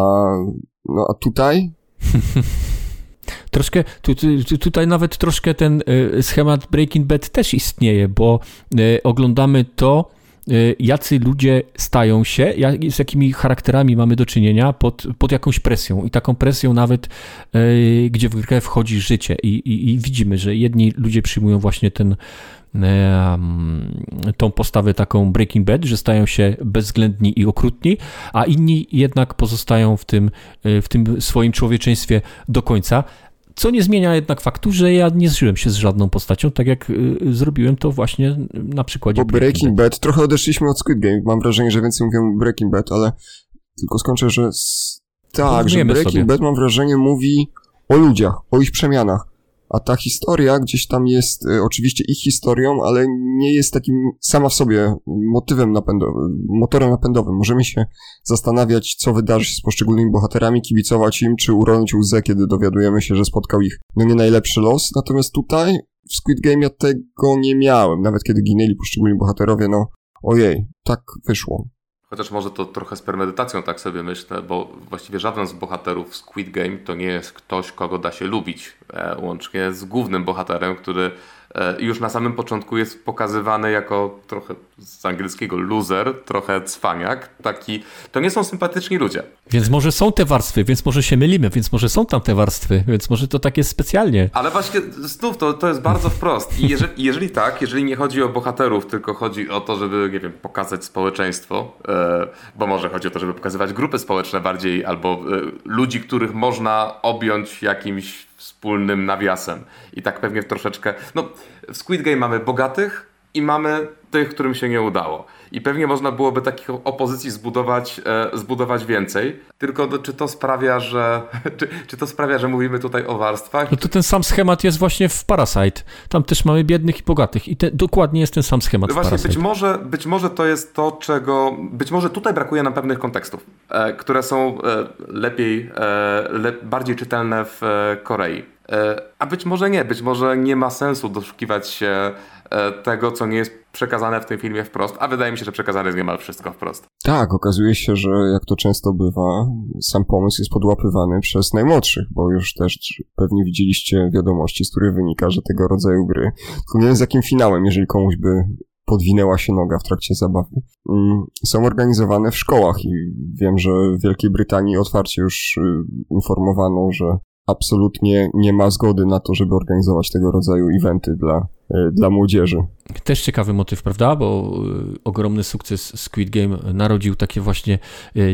[0.88, 1.72] no, a tutaj
[3.50, 4.14] Troszkę, tu,
[4.48, 5.82] tu, tutaj nawet troszkę ten
[6.18, 8.40] y, schemat Breaking Bad też istnieje, bo
[8.80, 10.10] y, oglądamy to,
[10.50, 12.54] y, jacy ludzie stają się,
[12.90, 16.04] z jakimi charakterami mamy do czynienia pod, pod jakąś presją.
[16.04, 17.08] I taką presją nawet,
[18.10, 19.36] gdzie w grę wchodzi życie.
[19.42, 22.16] I, i, I widzimy, że jedni ludzie przyjmują właśnie ten,
[24.36, 27.96] tą postawę taką Breaking Bad, że stają się bezwzględni i okrutni,
[28.32, 30.30] a inni jednak pozostają w tym,
[30.64, 33.04] w tym swoim człowieczeństwie do końca.
[33.54, 36.90] Co nie zmienia jednak faktu, że ja nie zżyłem się z żadną postacią, tak jak
[36.90, 39.92] y, zrobiłem to właśnie na przykładzie Bo Breaking, Breaking Bad.
[39.92, 40.00] Bad.
[40.00, 41.20] Trochę odeszliśmy od Squid Game.
[41.24, 43.12] Mam wrażenie, że więcej mówią Breaking Bad, ale
[43.78, 44.50] tylko skończę, że
[45.32, 46.24] tak, że Breaking sobie.
[46.24, 47.52] Bad mam wrażenie mówi
[47.88, 49.33] o ludziach, o ich przemianach
[49.68, 53.06] a ta historia gdzieś tam jest y, oczywiście ich historią, ale
[53.38, 57.36] nie jest takim sama w sobie motywem napędowym, motorem napędowym.
[57.36, 57.84] Możemy się
[58.22, 63.14] zastanawiać, co wydarzy się z poszczególnymi bohaterami, kibicować im, czy uronić łzę, kiedy dowiadujemy się,
[63.14, 64.90] że spotkał ich no nie najlepszy los.
[64.96, 65.78] Natomiast tutaj
[66.10, 68.00] w Squid Game ja tego nie miałem.
[68.00, 69.86] Nawet kiedy ginęli poszczególni bohaterowie, no
[70.22, 71.68] ojej, tak wyszło.
[72.14, 76.50] Chociaż może to trochę z premedytacją tak sobie myślę, bo właściwie żaden z bohaterów Squid
[76.50, 81.10] Game to nie jest ktoś, kogo da się lubić, e, łącznie z głównym bohaterem, który
[81.78, 87.82] już na samym początku jest pokazywany jako trochę z angielskiego loser, trochę cwaniak, taki,
[88.12, 89.22] to nie są sympatyczni ludzie.
[89.50, 92.84] Więc może są te warstwy, więc może się mylimy, więc może są tam te warstwy,
[92.88, 94.30] więc może to tak jest specjalnie.
[94.32, 98.22] Ale właśnie znów to, to jest bardzo wprost i jeżeli, jeżeli tak, jeżeli nie chodzi
[98.22, 102.26] o bohaterów, tylko chodzi o to, żeby, nie wiem, pokazać społeczeństwo, e,
[102.56, 105.20] bo może chodzi o to, żeby pokazywać grupy społeczne bardziej, albo e,
[105.64, 109.64] ludzi, których można objąć jakimś wspólnym nawiasem.
[109.92, 110.94] I tak pewnie troszeczkę.
[111.14, 111.28] No,
[111.68, 115.26] w Squid Game mamy bogatych i mamy tych, którym się nie udało.
[115.54, 119.40] I pewnie można byłoby takich opozycji zbudować, e, zbudować więcej.
[119.58, 121.22] Tylko no, czy to sprawia, że
[121.56, 123.70] czy, czy, to sprawia, że mówimy tutaj o warstwach?
[123.70, 125.82] No to ten sam schemat jest właśnie w Parasite.
[126.08, 129.18] Tam też mamy biednych i bogatych i te, dokładnie jest ten sam schemat no Właśnie
[129.18, 133.46] być może, być może to jest to, czego być może tutaj brakuje nam pewnych kontekstów,
[133.68, 138.44] e, które są e, lepiej, e, le, bardziej czytelne w e, Korei.
[138.68, 142.12] E, a być może nie, być może nie ma sensu doszukiwać się
[142.82, 145.86] tego, co nie jest przekazane w tym filmie wprost, a wydaje mi się, że przekazane
[145.88, 146.86] jest niemal wszystko wprost.
[147.04, 149.46] Tak, okazuje się, że jak to często bywa,
[149.80, 155.30] sam pomysł jest podłapywany przez najmłodszych, bo już też pewnie widzieliście wiadomości, z których wynika,
[155.30, 158.44] że tego rodzaju gry, tylko nie wiem z jakim finałem, jeżeli komuś by
[158.84, 160.56] podwinęła się noga w trakcie zabawy,
[160.90, 162.92] mm, są organizowane w szkołach i
[163.40, 165.60] wiem, że w Wielkiej Brytanii otwarcie już y,
[166.10, 171.46] informowano, że absolutnie nie ma zgody na to, żeby organizować tego rodzaju eventy dla,
[171.92, 172.56] dla młodzieży.
[173.04, 174.16] Też ciekawy motyw, prawda?
[174.16, 174.58] Bo
[174.94, 177.78] y, ogromny sukces Squid Game narodził takie właśnie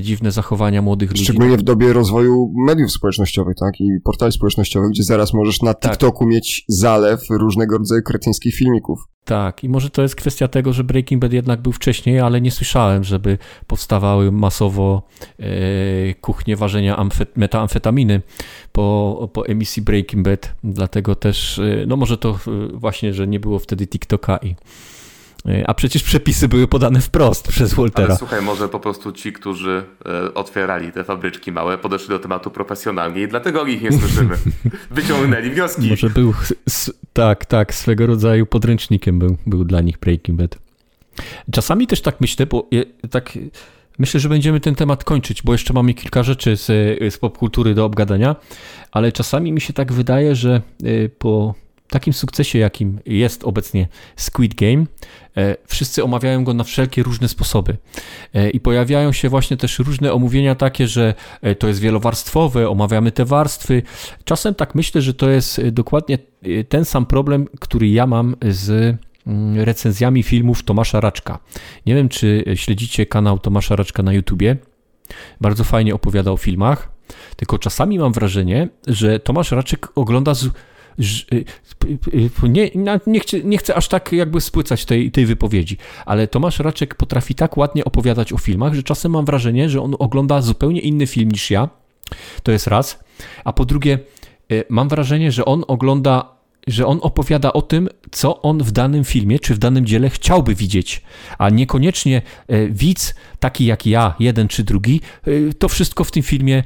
[0.01, 1.25] dziwne zachowania młodych ludzi.
[1.25, 3.81] Szczególnie w dobie rozwoju mediów społecznościowych, tak?
[3.81, 5.93] I portali społecznościowych, gdzie zaraz możesz na tak.
[5.93, 6.29] TikToku tak.
[6.29, 9.01] mieć zalew różnego rodzaju kretyńskich filmików.
[9.25, 12.51] Tak, i może to jest kwestia tego, że Breaking Bad jednak był wcześniej, ale nie
[12.51, 15.03] słyszałem, żeby powstawały masowo
[15.39, 18.23] e, kuchnie ważenia amfet metamfetaminy
[18.73, 20.55] po, po emisji Breaking Bad.
[20.65, 22.37] Dlatego też, e, no może to e,
[22.75, 24.55] właśnie, że nie było wtedy TikToka i
[25.49, 28.09] E, a przecież przepisy były podane wprost przez Waltera.
[28.09, 32.51] Ale słuchaj, może po prostu ci, którzy e, otwierali te fabryczki małe, podeszli do tematu
[32.51, 34.37] profesjonalnie i dlatego o nich nie słyszymy.
[34.91, 35.91] Wyciągnęli wnioski.
[35.91, 36.35] Może był,
[37.13, 40.59] tak, tak, swego rodzaju podręcznikiem był, był dla nich Breaking Bad.
[41.53, 42.69] Czasami też tak myślę, bo
[43.11, 43.39] tak
[43.99, 46.67] myślę, że będziemy ten temat kończyć, bo jeszcze mamy kilka rzeczy z,
[47.15, 48.37] z popkultury do obgadania,
[48.93, 51.55] ale czasami mi się tak wydaje, że e, po
[51.91, 54.87] takim sukcesie, jakim jest obecnie Squid Game,
[55.37, 57.77] e, wszyscy omawiają go na wszelkie różne sposoby.
[58.35, 63.13] E, I pojawiają się właśnie też różne omówienia takie, że e, to jest wielowarstwowe, omawiamy
[63.13, 63.83] te warstwy.
[64.25, 66.19] Czasem tak myślę, że to jest dokładnie
[66.69, 68.97] ten sam problem, który ja mam z
[69.27, 71.39] mm, recenzjami filmów Tomasza Raczka.
[71.87, 74.57] Nie wiem, czy śledzicie kanał Tomasza Raczka na YouTubie.
[75.41, 76.93] Bardzo fajnie opowiada o filmach.
[77.37, 80.49] Tylko czasami mam wrażenie, że Tomasz Raczek ogląda z
[82.43, 82.71] nie,
[83.07, 85.77] nie, chcę, nie chcę aż tak jakby spłycać tej, tej wypowiedzi,
[86.07, 89.97] ale Tomasz Raczek potrafi tak ładnie opowiadać o filmach, że czasem mam wrażenie, że on
[89.99, 91.69] ogląda zupełnie inny film niż ja.
[92.43, 93.05] To jest raz.
[93.45, 93.99] A po drugie,
[94.53, 99.05] y, mam wrażenie, że on ogląda że on opowiada o tym, co on w danym
[99.05, 101.03] filmie czy w danym dziele chciałby widzieć,
[101.39, 106.23] a niekoniecznie e, widz, taki jak ja, jeden czy drugi, e, to wszystko w tym
[106.23, 106.63] filmie, e,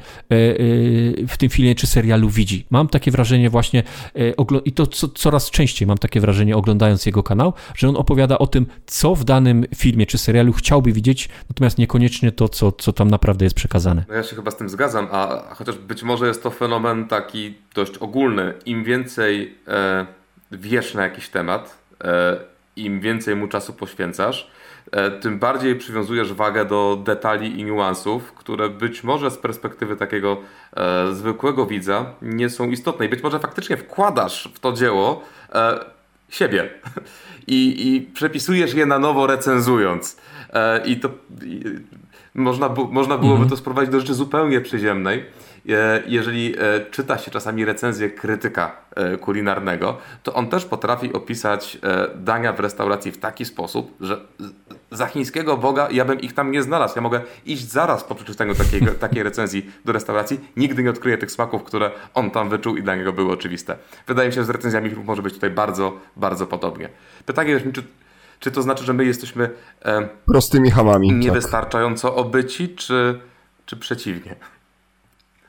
[1.28, 2.66] w tym filmie czy serialu widzi.
[2.70, 3.82] Mam takie wrażenie właśnie,
[4.64, 8.66] i to coraz częściej mam takie wrażenie oglądając jego kanał, że on opowiada o tym,
[8.86, 13.44] co w danym filmie czy serialu chciałby widzieć, natomiast niekoniecznie to, co, co tam naprawdę
[13.44, 14.04] jest przekazane.
[14.08, 17.54] No ja się chyba z tym zgadzam, a chociaż być może jest to fenomen taki
[17.74, 18.54] dość ogólny.
[18.66, 20.06] Im więcej e,
[20.52, 22.36] wiesz na jakiś temat, e,
[22.76, 24.50] im więcej mu czasu poświęcasz,
[24.92, 30.36] e, tym bardziej przywiązujesz wagę do detali i niuansów, które być może z perspektywy takiego
[30.76, 33.06] e, zwykłego widza nie są istotne.
[33.06, 35.22] I być może faktycznie wkładasz w to dzieło
[35.52, 35.84] e,
[36.28, 36.70] siebie
[37.46, 40.16] I, i przepisujesz je na nowo recenzując.
[40.52, 41.08] E, I to
[41.44, 41.64] i,
[42.34, 43.50] można, można byłoby mhm.
[43.50, 45.24] to sprowadzić do rzeczy zupełnie przyziemnej
[46.06, 51.78] jeżeli e, czyta się czasami recenzję krytyka e, kulinarnego, to on też potrafi opisać
[52.14, 54.20] dania w restauracji w taki sposób, że
[54.94, 56.92] za chińskiego Boga ja bym ich tam nie znalazł.
[56.96, 60.40] Ja mogę iść zaraz po przeczytaniu takiej, takiej recenzji do restauracji.
[60.56, 63.76] Nigdy nie odkryję tych smaków, które on tam wyczuł i dla niego były oczywiste.
[64.06, 66.88] Wydaje mi się, że z recenzjami może być tutaj bardzo, bardzo podobnie.
[67.26, 67.82] Pytanie brzmi, czy,
[68.40, 69.50] czy to znaczy, że my jesteśmy
[69.84, 71.08] e, prostymi hamami?
[71.08, 71.18] Tak.
[71.18, 72.18] Niewystarczająco tak.
[72.18, 73.20] obyci, czy,
[73.66, 74.36] czy przeciwnie?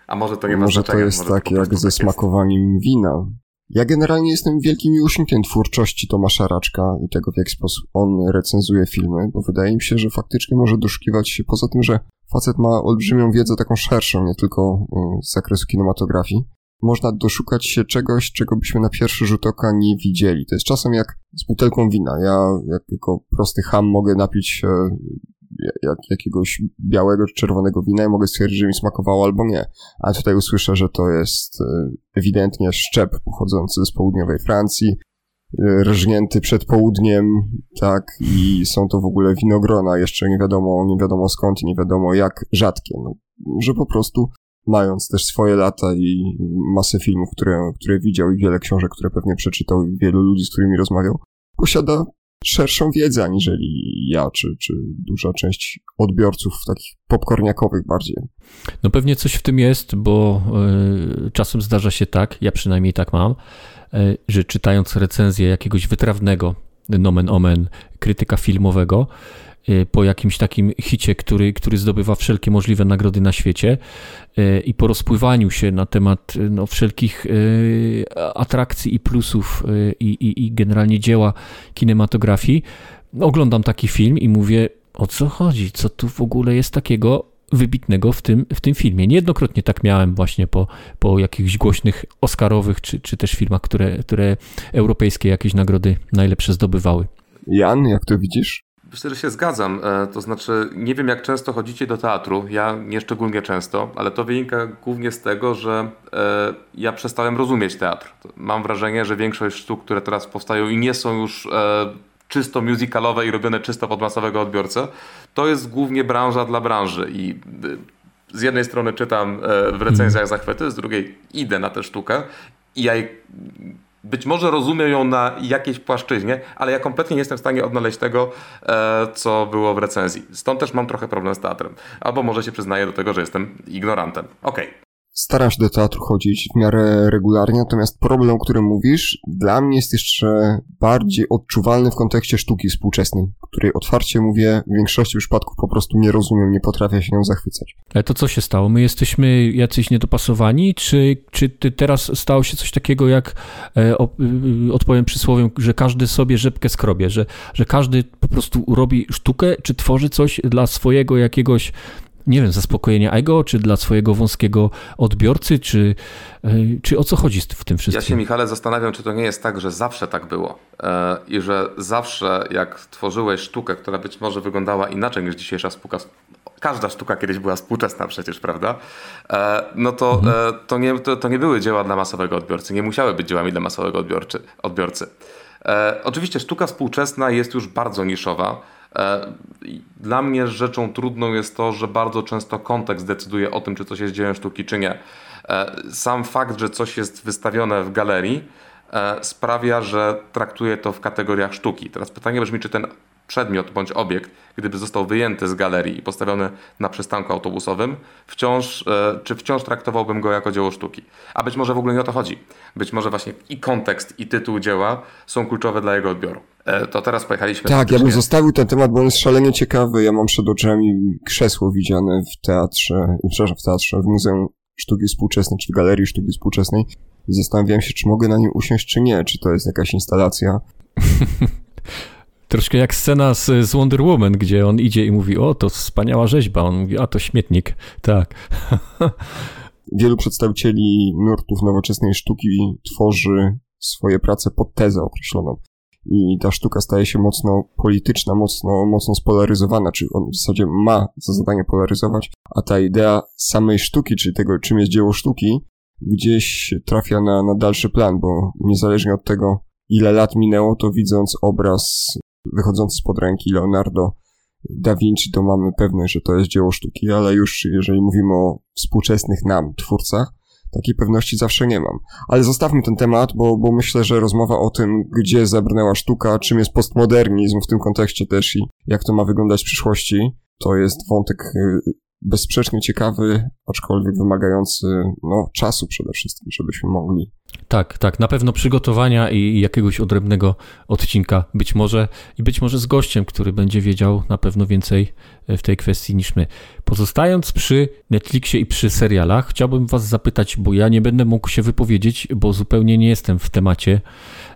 [0.07, 3.25] A może to nie Może to jest może tak jak ze tak smakowaniem wina.
[3.69, 8.85] Ja generalnie jestem wielkim miłośnikiem twórczości Tomasza Raczka i tego, w jaki sposób on recenzuje
[8.85, 11.99] filmy, bo wydaje mi się, że faktycznie może doszukiwać się, poza tym, że
[12.31, 14.87] facet ma olbrzymią wiedzę taką szerszą, nie tylko
[15.19, 16.43] y, z zakresu kinematografii,
[16.81, 20.45] można doszukać się czegoś, czego byśmy na pierwszy rzut oka nie widzieli.
[20.45, 22.11] To jest czasem jak z butelką wina.
[22.23, 22.37] Ja
[22.67, 24.67] jak jako prosty ham mogę napić się
[25.83, 29.65] jak, jakiegoś białego czy czerwonego wina i mogę stwierdzić, że mi smakowało albo nie.
[29.99, 31.65] A tutaj usłyszę, że to jest e,
[32.15, 34.95] ewidentnie szczep pochodzący z południowej Francji,
[35.59, 37.25] e, rżnięty przed południem,
[37.79, 42.13] tak, i są to w ogóle winogrona, jeszcze nie wiadomo, nie wiadomo skąd nie wiadomo
[42.13, 43.13] jak rzadkie, no,
[43.61, 44.29] że po prostu
[44.67, 46.37] mając też swoje lata i
[46.75, 50.51] masę filmów, które, które widział i wiele książek, które pewnie przeczytał i wielu ludzi, z
[50.51, 51.19] którymi rozmawiał,
[51.57, 52.05] posiada
[52.43, 54.73] szerszą wiedzę aniżeli ja, czy, czy
[55.07, 58.15] duża część odbiorców takich popcorniakowych bardziej.
[58.83, 60.41] No pewnie coś w tym jest, bo
[61.27, 63.35] y, czasem zdarza się tak, ja przynajmniej tak mam,
[63.93, 66.55] y, że czytając recenzję jakiegoś wytrawnego
[66.89, 69.07] nomen omen krytyka filmowego
[69.91, 73.77] po jakimś takim hicie, który, który zdobywa wszelkie możliwe nagrody na świecie
[74.37, 77.25] y, i po rozpływaniu się na temat no, wszelkich
[78.35, 79.63] atrakcji i plusów
[79.99, 81.33] i, i, i generalnie dzieła
[81.73, 82.63] kinematografii,
[83.19, 88.11] oglądam taki film i mówię, o co chodzi, co tu w ogóle jest takiego wybitnego
[88.11, 89.07] w tym, w tym filmie.
[89.07, 90.67] Niejednokrotnie tak miałem właśnie po,
[90.99, 94.37] po jakichś głośnych Oscarowych, czy, czy też filmach, które, które
[94.73, 97.05] europejskie jakieś nagrody najlepsze zdobywały.
[97.47, 98.64] Jan, jak to widzisz?
[98.91, 99.81] Myślę, że się zgadzam.
[99.83, 102.45] E, to znaczy, nie wiem jak często chodzicie do teatru.
[102.49, 107.75] Ja nie szczególnie często, ale to wynika głównie z tego, że e, ja przestałem rozumieć
[107.75, 108.11] teatr.
[108.37, 111.93] Mam wrażenie, że większość sztuk, które teraz powstają i nie są już e,
[112.27, 114.87] czysto musicalowe i robione czysto pod masowego odbiorcę,
[115.33, 117.39] to jest głównie branża dla branży i
[118.33, 119.39] z jednej strony czytam
[119.73, 120.27] w recenzjach mhm.
[120.27, 122.23] zachwyty, z drugiej idę na tę sztukę
[122.75, 122.93] i ja
[124.05, 127.97] być może rozumiem ją na jakiejś płaszczyźnie, ale ja kompletnie nie jestem w stanie odnaleźć
[127.97, 128.31] tego,
[128.63, 130.25] e, co było w recenzji.
[130.31, 131.75] Stąd też mam trochę problem z teatrem.
[132.01, 134.25] Albo może się przyznaję do tego, że jestem ignorantem.
[134.43, 134.67] Okej.
[134.67, 134.84] Okay.
[135.17, 139.75] Staram się do teatru chodzić w miarę regularnie, natomiast problem, o którym mówisz, dla mnie
[139.75, 145.67] jest jeszcze bardziej odczuwalny w kontekście sztuki współczesnej, której otwarcie mówię, w większości przypadków po
[145.67, 147.75] prostu nie rozumiem, nie potrafię się nią zachwycać.
[147.93, 148.69] Ale to co się stało?
[148.69, 153.35] My jesteśmy jacyś niedopasowani, czy, czy teraz stało się coś takiego jak,
[153.77, 154.09] e, o,
[154.69, 159.55] y, odpowiem przysłowiem, że każdy sobie rzepkę skrobie, że, że każdy po prostu robi sztukę,
[159.63, 161.71] czy tworzy coś dla swojego jakiegoś
[162.27, 165.95] nie wiem, zaspokojenia ego, czy dla swojego wąskiego odbiorcy, czy,
[166.43, 166.49] e,
[166.81, 168.01] czy o co chodzi w tym wszystkim?
[168.01, 171.41] Ja się, Michale, zastanawiam, czy to nie jest tak, że zawsze tak było e, i
[171.41, 175.97] że zawsze jak tworzyłeś sztukę, która być może wyglądała inaczej niż dzisiejsza sztuka,
[176.59, 178.75] każda sztuka kiedyś była współczesna przecież, prawda?
[179.29, 180.55] E, no to, mhm.
[180.67, 183.61] to, nie, to, to nie były dzieła dla masowego odbiorcy, nie musiały być dziełami dla
[183.61, 184.39] masowego odbiorcy.
[184.63, 185.07] odbiorcy.
[186.03, 188.61] Oczywiście sztuka współczesna jest już bardzo niszowa,
[189.99, 193.99] dla mnie rzeczą trudną jest to, że bardzo często kontekst decyduje o tym, czy coś
[193.99, 194.99] jest dziełem sztuki, czy nie.
[195.49, 198.43] E, sam fakt, że coś jest wystawione w galerii,
[198.93, 201.89] e, sprawia, że traktuję to w kategoriach sztuki.
[201.89, 202.87] Teraz pytanie brzmi, czy ten
[203.27, 206.49] przedmiot bądź obiekt, gdyby został wyjęty z galerii i postawiony
[206.79, 207.95] na przystanku autobusowym,
[208.27, 208.85] wciąż,
[209.23, 211.01] czy wciąż traktowałbym go jako dzieło sztuki.
[211.33, 212.39] A być może w ogóle nie o to chodzi.
[212.75, 216.41] Być może właśnie i kontekst, i tytuł dzieła są kluczowe dla jego odbioru.
[216.65, 217.69] E, to teraz pojechaliśmy.
[217.69, 220.03] Tak, ja bym zostawił ten temat, bo on jest szalenie ciekawy.
[220.03, 225.57] Ja mam przed oczami krzesło widziane w teatrze, przepraszam, w teatrze, w Muzeum Sztuki Współczesnej,
[225.61, 226.85] czy w Galerii Sztuki Współczesnej.
[227.27, 230.59] I zastanawiałem się, czy mogę na nim usiąść, czy nie, czy to jest jakaś instalacja.
[232.47, 236.27] Troszkę jak scena z, z, Wonder Woman, gdzie on idzie i mówi, o, to wspaniała
[236.27, 236.61] rzeźba.
[236.61, 237.75] On mówi, a to śmietnik.
[238.01, 238.35] Tak.
[239.99, 245.57] Wielu przedstawicieli nurtów nowoczesnej sztuki tworzy swoje prace pod tezę określoną
[246.05, 251.07] i ta sztuka staje się mocno polityczna, mocno, mocno spolaryzowana, czy on w zasadzie ma
[251.17, 255.59] za zadanie polaryzować, a ta idea samej sztuki, czyli tego, czym jest dzieło sztuki,
[256.01, 259.59] gdzieś trafia na, na dalszy plan, bo niezależnie od tego,
[259.89, 262.13] ile lat minęło, to widząc obraz
[262.53, 264.11] wychodzący spod ręki Leonardo
[264.69, 268.59] da Vinci, to mamy pewność, że to jest dzieło sztuki, ale już jeżeli mówimy o
[268.75, 270.33] współczesnych nam twórcach,
[270.71, 271.99] takiej pewności zawsze nie mam.
[272.27, 276.59] Ale zostawmy ten temat, bo, bo myślę, że rozmowa o tym, gdzie zabrnęła sztuka, czym
[276.59, 281.09] jest postmodernizm w tym kontekście też i jak to ma wyglądać w przyszłości, to jest
[281.09, 281.91] wątek y,
[282.21, 284.87] bezsprzecznie ciekawy, aczkolwiek wymagający
[285.23, 287.31] no, czasu przede wszystkim, żebyśmy mogli.
[287.67, 290.55] Tak, tak, na pewno przygotowania i jakiegoś odrębnego
[290.87, 292.07] odcinka, być może
[292.37, 295.13] i być może z gościem, który będzie wiedział na pewno więcej
[295.47, 296.47] w tej kwestii niż my.
[296.83, 301.61] Pozostając przy Netflixie i przy serialach, chciałbym Was zapytać, bo ja nie będę mógł się
[301.61, 304.01] wypowiedzieć, bo zupełnie nie jestem w temacie,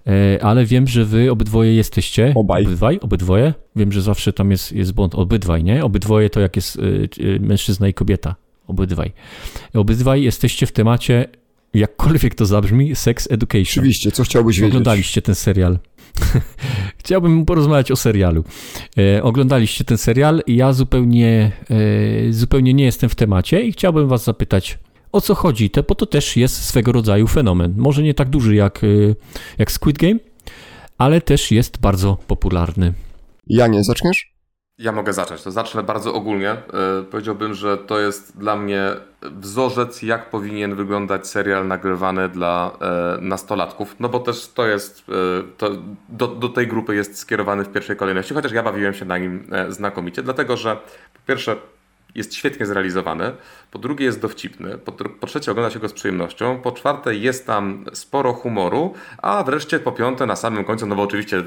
[0.08, 2.34] e, ale wiem, że Wy obydwoje jesteście.
[2.36, 2.66] Obaj.
[2.66, 3.00] Obydwaj?
[3.00, 3.54] Obydwoje?
[3.76, 5.16] Wiem, że zawsze tam jest, jest błąd.
[5.16, 5.86] Obydwaj, nie?
[5.86, 8.36] Obydwoje to jak jest e, e, mężczyzna i kobieta.
[8.68, 9.12] Obydwaj.
[9.74, 11.26] Obydwaj jesteście w temacie,
[11.74, 13.82] jakkolwiek to zabrzmi, Sex Education.
[13.82, 14.72] Oczywiście, co chciałbyś wiedzieć?
[14.72, 15.80] Oglądaliście ten serial.
[17.04, 18.44] Chciałbym porozmawiać o serialu.
[18.98, 21.52] E, oglądaliście ten serial i ja zupełnie,
[22.30, 24.80] e, zupełnie nie jestem w temacie i chciałbym was zapytać,
[25.12, 27.74] o co chodzi, te, bo to też jest swego rodzaju fenomen.
[27.78, 28.88] Może nie tak duży jak, e,
[29.58, 30.20] jak Squid Game,
[30.98, 32.94] ale też jest bardzo popularny.
[33.48, 34.39] Ja nie zaczniesz?
[34.80, 35.42] Ja mogę zacząć.
[35.44, 36.52] To zacznę bardzo ogólnie.
[36.52, 36.58] E,
[37.12, 38.92] powiedziałbym, że to jest dla mnie
[39.22, 43.96] wzorzec, jak powinien wyglądać serial nagrywany dla e, nastolatków.
[44.00, 45.14] No bo też to jest, e,
[45.58, 45.70] to
[46.10, 49.48] do, do tej grupy jest skierowany w pierwszej kolejności, chociaż ja bawiłem się na nim
[49.70, 50.76] znakomicie, dlatego że
[51.14, 51.56] po pierwsze
[52.16, 53.32] jest świetnie zrealizowany,
[53.72, 57.48] po drugie jest dowcipny, po, po, trzecie ogląda się go z przyjemnością, po czwarte jest
[57.48, 61.44] tam sporo humoru, a wreszcie po piąte na samym końcu, no bo oczywiście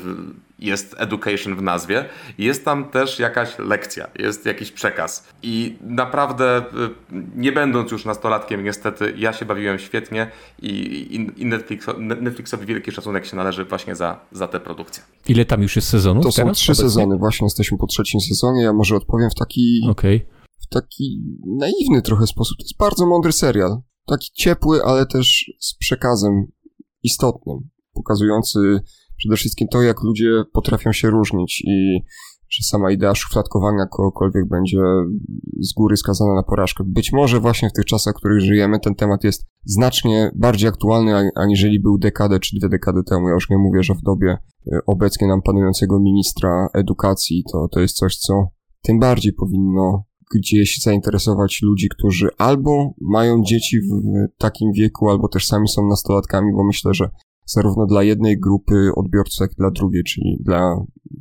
[0.59, 2.05] jest education w nazwie,
[2.39, 5.29] jest tam też jakaś lekcja, jest jakiś przekaz.
[5.43, 6.63] I naprawdę, y,
[7.37, 10.31] nie będąc już nastolatkiem niestety, ja się bawiłem świetnie
[10.63, 15.03] i, i Netflix, Netflixowi wielki szacunek się należy właśnie za, za tę produkcję.
[15.29, 16.25] Ile tam już jest sezonów?
[16.25, 16.75] To są trzy obecnie?
[16.75, 19.81] sezony, właśnie jesteśmy po trzecim sezonie, ja może odpowiem w taki...
[19.91, 20.42] Okay
[20.73, 22.59] taki naiwny trochę sposób.
[22.59, 23.81] To jest bardzo mądry serial.
[24.07, 26.47] Taki ciepły, ale też z przekazem
[27.03, 27.59] istotnym,
[27.95, 28.81] pokazujący
[29.17, 32.03] przede wszystkim to, jak ludzie potrafią się różnić i
[32.53, 34.79] że sama idea szufladkowania kogokolwiek będzie
[35.61, 36.85] z góry skazana na porażkę.
[36.87, 41.31] Być może właśnie w tych czasach, w których żyjemy, ten temat jest znacznie bardziej aktualny,
[41.37, 43.29] aniżeli był dekadę czy dwie dekady temu.
[43.29, 44.31] Ja już nie mówię, że w dobie
[44.73, 48.49] e, obecnie nam panującego ministra edukacji to, to jest coś, co
[48.83, 50.05] tym bardziej powinno
[50.35, 53.93] gdzieś zainteresować ludzi, którzy albo mają dzieci w
[54.39, 57.11] takim wieku, albo też sami są nastolatkami, bo myślę, że
[57.47, 60.77] zarówno dla jednej grupy odbiorców, jak i dla drugiej, czyli dla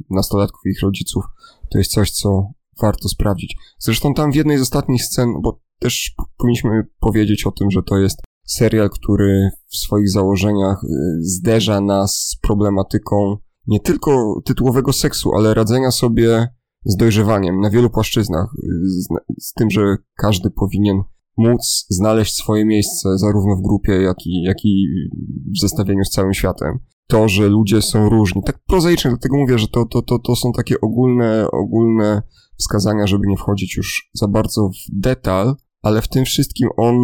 [0.09, 1.23] nastolatków i ich rodziców,
[1.71, 2.51] to jest coś, co
[2.81, 3.55] warto sprawdzić.
[3.79, 7.97] Zresztą tam w jednej z ostatnich scen, bo też powinniśmy powiedzieć o tym, że to
[7.97, 10.88] jest serial, który w swoich założeniach y,
[11.21, 16.47] zderza nas z problematyką nie tylko tytułowego seksu, ale radzenia sobie
[16.85, 18.49] z dojrzewaniem na wielu płaszczyznach,
[18.83, 19.07] z,
[19.39, 21.03] z, tym, że każdy powinien
[21.37, 24.87] móc znaleźć swoje miejsce zarówno w grupie, jak i, jak i
[25.57, 26.79] w zestawieniu z całym światem.
[27.07, 28.41] To, że ludzie są różni.
[28.45, 32.21] Tak prozaicznie, dlatego mówię, że to, to, to, to są takie ogólne, ogólne
[32.57, 36.95] wskazania, żeby nie wchodzić już za bardzo w detal, ale w tym wszystkim on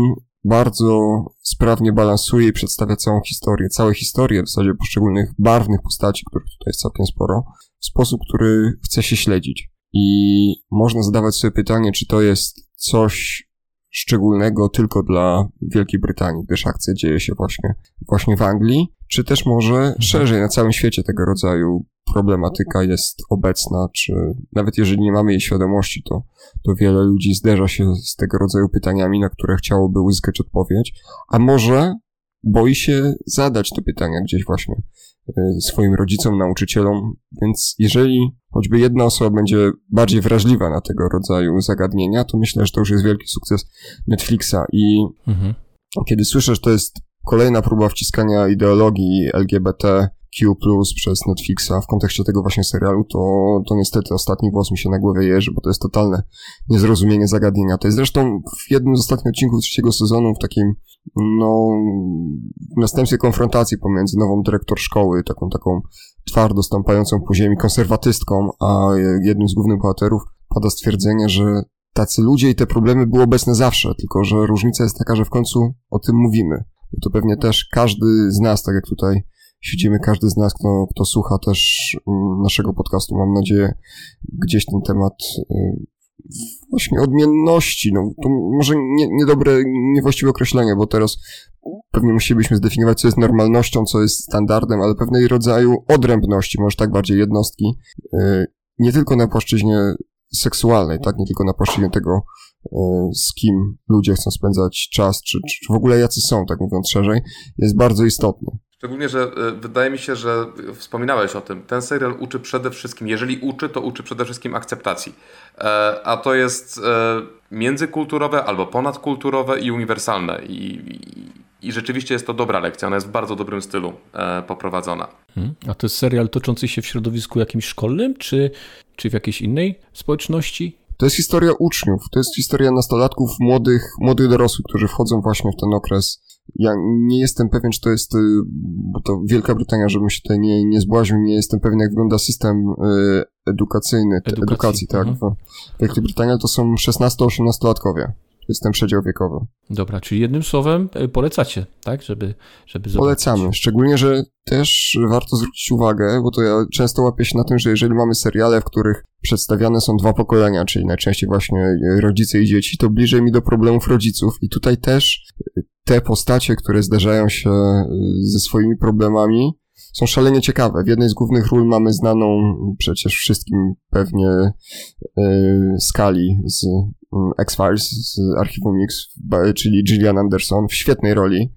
[0.44, 6.46] bardzo sprawnie balansuje i przedstawia całą historię, całe historie w zasadzie poszczególnych barwnych postaci, których
[6.46, 7.44] tutaj jest całkiem sporo,
[7.80, 9.70] w sposób, który chce się śledzić.
[9.94, 13.48] I można zadawać sobie pytanie, czy to jest coś
[13.90, 17.76] szczególnego tylko dla Wielkiej Brytanii, gdyż akcja dzieje się właśnie,
[18.08, 20.02] właśnie w Anglii, czy też może mhm.
[20.02, 24.14] szerzej na całym świecie tego rodzaju problematyka jest obecna, czy
[24.54, 26.24] nawet jeżeli nie mamy jej świadomości, to,
[26.66, 30.94] to wiele ludzi zderza się z tego rodzaju pytaniami, na które chciałoby uzyskać odpowiedź,
[31.28, 31.94] a może
[32.44, 34.76] boi się zadać te pytania gdzieś właśnie
[35.60, 42.24] swoim rodzicom, nauczycielom, więc jeżeli choćby jedna osoba będzie bardziej wrażliwa na tego rodzaju zagadnienia,
[42.24, 43.66] to myślę, że to już jest wielki sukces
[44.08, 45.54] Netflixa i mhm.
[46.08, 50.10] kiedy słyszę, że to jest kolejna próba wciskania ideologii LGBT
[50.40, 50.56] Q+,
[50.96, 53.20] przez Netflixa w kontekście tego właśnie serialu, to,
[53.68, 56.24] to niestety ostatni włos mi się na głowie jeży, bo to jest totalne
[56.70, 57.78] niezrozumienie zagadnienia.
[57.78, 60.74] To jest zresztą w jednym z ostatnich odcinków trzeciego sezonu w takim,
[61.16, 61.70] no,
[62.78, 65.82] następstwie konfrontacji pomiędzy nową dyrektor szkoły, taką, taką
[66.28, 68.90] twardo stąpającą po ziemi konserwatystką, a
[69.24, 71.44] jednym z głównych bohaterów pada stwierdzenie, że
[71.94, 75.30] tacy ludzie i te problemy były obecne zawsze, tylko że różnica jest taka, że w
[75.30, 76.64] końcu o tym mówimy.
[77.02, 79.24] To pewnie też każdy z nas, tak jak tutaj
[79.62, 83.74] siedzimy, każdy z nas, kto, kto słucha też mm, naszego podcastu, mam nadzieję,
[84.44, 85.14] gdzieś ten temat
[85.52, 85.86] y,
[86.70, 91.18] właśnie odmienności, no to może nie, niedobre, niewłaściwe określenie, bo teraz
[91.92, 96.92] pewnie musielibyśmy zdefiniować, co jest normalnością, co jest standardem, ale pewnej rodzaju odrębności, może tak
[96.92, 97.66] bardziej jednostki,
[98.14, 98.46] y,
[98.80, 99.94] nie tylko na płaszczyźnie
[100.34, 102.22] seksualnej, tak, nie tylko na płaszczyźnie tego,
[102.66, 102.70] y,
[103.16, 107.22] z kim ludzie chcą spędzać czas, czy, czy w ogóle jacy są, tak mówiąc szerzej,
[107.58, 108.58] jest bardzo istotny.
[108.78, 110.46] Szczególnie, że e, wydaje mi się, że
[110.76, 111.62] wspominałeś o tym.
[111.62, 115.16] Ten serial uczy przede wszystkim, jeżeli uczy, to uczy przede wszystkim akceptacji.
[115.58, 115.62] E,
[116.04, 117.22] a to jest e,
[117.52, 120.42] międzykulturowe albo ponadkulturowe i uniwersalne.
[120.46, 120.74] I,
[121.62, 122.88] i, i rzeczywiście jest to dobra lekcja.
[122.88, 123.94] Ona jest w bardzo dobrym stylu
[124.48, 125.08] poprowadzona.
[125.36, 125.56] Hmm.
[125.68, 128.52] A to jest serial toczący się w środowisku jakimś szkolnym, czy,
[128.96, 130.78] czy w jakiejś innej społeczności?
[130.98, 135.62] To jest historia uczniów, to jest historia nastolatków, młodych, młodych dorosłych, którzy wchodzą właśnie w
[135.62, 138.18] ten okres ja nie jestem pewien, czy to jest, y,
[138.92, 142.18] bo to Wielka Brytania, żebym się tutaj nie, nie zbłaźnił, nie jestem pewien, jak wygląda
[142.18, 145.08] system y, edukacyjny, edukacji, edukacji tak.
[145.08, 145.36] Mhm.
[145.78, 148.12] W Wielkiej Brytanii to są 16-18-latkowie.
[148.48, 149.46] Jest ten przedział wiekowy.
[149.70, 152.34] Dobra, czyli jednym słowem y, polecacie, tak, żeby,
[152.66, 153.00] żeby zobaczyć.
[153.00, 157.60] Polecamy, szczególnie, że też warto zwrócić uwagę, bo to ja często łapię się na tym,
[157.60, 162.46] że jeżeli mamy seriale, w których przedstawiane są dwa pokolenia, czyli najczęściej właśnie rodzice i
[162.46, 165.26] dzieci, to bliżej mi do problemów rodziców i tutaj też
[165.86, 167.86] te postacie, które zderzają się y,
[168.22, 169.54] ze swoimi problemami,
[169.94, 170.84] są szalenie ciekawe.
[170.84, 174.52] W jednej z głównych ról mamy znaną przecież wszystkim pewnie
[175.18, 176.66] yy, Skali z
[177.40, 179.08] X-Files, z Archiwum Mix,
[179.56, 181.52] czyli Gillian Anderson w świetnej roli,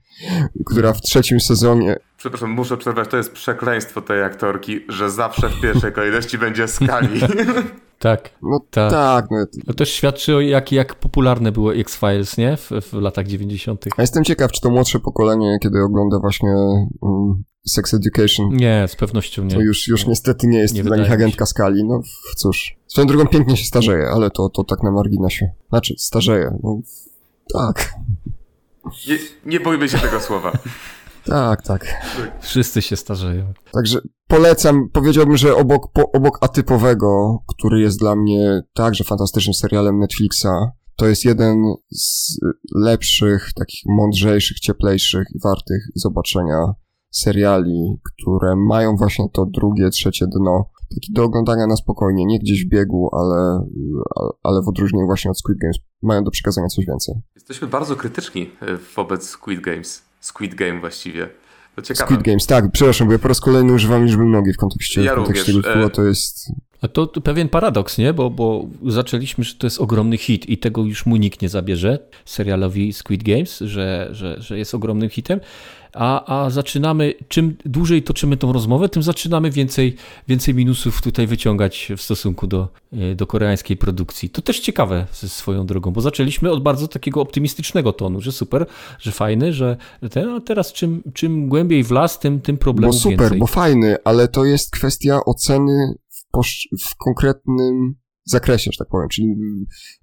[0.66, 1.97] która w trzecim sezonie...
[2.20, 7.20] Przepraszam, muszę przerwać, to jest przekleństwo tej aktorki, że zawsze w pierwszej kolejności będzie Skali.
[7.98, 8.30] Tak.
[8.42, 8.90] No tak.
[8.92, 12.56] tak no, to też świadczy o jak, jak popularne było X-Files, nie?
[12.56, 13.84] W, w latach 90.
[13.97, 16.51] A jestem ciekaw, czy to młodsze pokolenie, kiedy ogląda właśnie
[17.01, 18.48] um, Sex Education.
[18.48, 19.55] Nie, z pewnością nie.
[19.55, 21.84] To już, już niestety nie jest nie dla nich agentka skali.
[21.84, 22.01] No
[22.36, 22.76] cóż.
[22.86, 25.51] Swoją drugą pięknie się starzeje, ale to, to tak na marginesie.
[25.68, 26.59] Znaczy, starzeje.
[26.62, 26.80] No,
[27.52, 27.94] tak.
[29.09, 30.52] Nie, nie bójmy się tego słowa.
[31.24, 31.86] Tak, tak.
[32.40, 33.52] Wszyscy się starzeją.
[33.72, 39.98] Także polecam, powiedziałbym, że obok, po, obok atypowego, który jest dla mnie także fantastycznym serialem
[39.98, 40.47] Netflixa,
[40.97, 42.38] to jest jeden z
[42.74, 46.74] lepszych, takich mądrzejszych, cieplejszych i wartych zobaczenia
[47.10, 50.70] seriali, które mają właśnie to drugie, trzecie dno.
[50.94, 53.66] Taki do oglądania na spokojnie, nie gdzieś w biegu, ale,
[54.42, 57.14] ale w odróżnieniu właśnie od Squid Games mają do przekazania coś więcej.
[57.34, 60.10] Jesteśmy bardzo krytyczni e, wobec Squid Games.
[60.20, 61.28] Squid Game właściwie.
[61.76, 62.06] To ciekawe.
[62.06, 65.12] Squid Games, tak, przepraszam, bo ja po raz kolejny używam liczby mnogiej w kontekście, ja
[65.12, 65.72] w kontekście również.
[65.72, 66.52] Tytułu, to jest...
[66.82, 68.12] A to, to, pewien paradoks, nie?
[68.12, 71.98] Bo, bo zaczęliśmy, że to jest ogromny hit i tego już mu nikt nie zabierze
[72.24, 75.40] serialowi Squid Games, że, że, że jest ogromnym hitem
[75.94, 79.96] a, a zaczynamy, czym dłużej toczymy tą rozmowę, tym zaczynamy więcej,
[80.28, 84.30] więcej minusów tutaj wyciągać w stosunku do, e, do koreańskiej produkcji.
[84.30, 88.66] To też ciekawe ze swoją drogą, bo zaczęliśmy od bardzo takiego optymistycznego tonu, że super,
[88.98, 89.76] że fajny, że
[90.10, 93.38] ten, a teraz czym, czym głębiej w las, tym, tym problemów Bo super, więcej.
[93.38, 96.40] bo fajny, ale to jest kwestia oceny w,
[96.84, 97.94] w konkretnym
[98.31, 99.09] zakresie, że tak powiem.
[99.09, 99.35] Czyli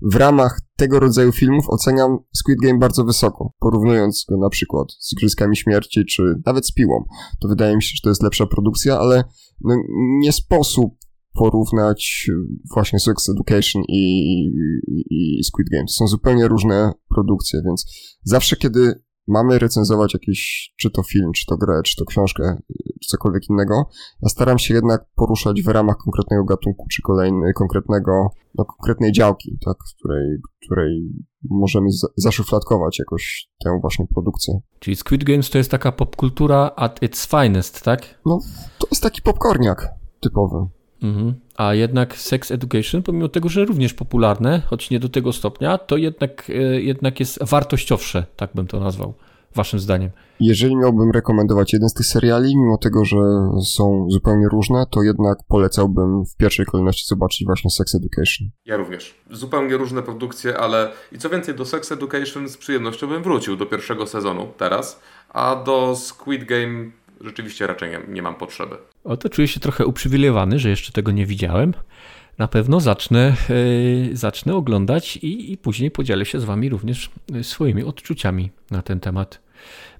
[0.02, 5.14] w ramach tego rodzaju filmów oceniam Squid Game bardzo wysoko, porównując go na przykład z
[5.14, 7.04] Igrzyskami Śmierci, czy nawet z Piłą.
[7.42, 9.24] To wydaje mi się, że to jest lepsza produkcja, ale
[9.62, 9.76] no,
[10.20, 10.94] nie sposób
[11.34, 12.30] porównać
[12.74, 14.24] właśnie Sex Education i,
[14.88, 15.86] i, i Squid Game.
[15.86, 17.86] To są zupełnie różne produkcje, więc
[18.24, 22.58] zawsze kiedy mamy recenzować jakiś, czy to film, czy to grę, czy to książkę,
[23.02, 23.90] czy cokolwiek innego,
[24.22, 29.58] ja staram się jednak poruszać w ramach konkretnego gatunku, czy kolejny, konkretnego, no, konkretnej działki,
[29.66, 31.12] tak, w której, której
[31.50, 34.60] możemy zaszufladkować jakoś tę właśnie produkcję.
[34.80, 38.22] Czyli Squid Games to jest taka popkultura at its finest, tak?
[38.26, 38.40] No,
[38.80, 39.90] to jest taki popcorniak
[40.20, 40.77] typowy.
[41.04, 41.34] Mhm.
[41.56, 45.98] A jednak Sex Education, pomimo tego, że również popularne, choć nie do tego stopnia, to
[45.98, 49.14] jednak, e, jednak jest wartościowsze, tak bym to nazwał,
[49.56, 50.12] waszym zdaniem.
[50.40, 53.18] Jeżeli miałbym rekomendować jeden z tych seriali, mimo tego, że
[53.66, 58.50] są zupełnie różne, to jednak polecałbym w pierwszej kolejności zobaczyć właśnie Sex Education.
[58.66, 59.16] Ja również.
[59.32, 63.66] Zupełnie różne produkcje, ale i co więcej, do Sex Education z przyjemnością bym wrócił do
[63.66, 65.00] pierwszego sezonu teraz,
[65.30, 66.92] a do Squid Game
[67.22, 68.76] rzeczywiście raczej nie, mam potrzeby.
[69.04, 71.74] O, to czuję się trochę uprzywilejowany, że jeszcze tego nie widziałem.
[72.38, 73.36] Na pewno zacznę,
[74.10, 78.82] yy, zacznę oglądać i, i później podzielę się z Wami również e, swoimi odczuciami na
[78.82, 79.42] ten temat.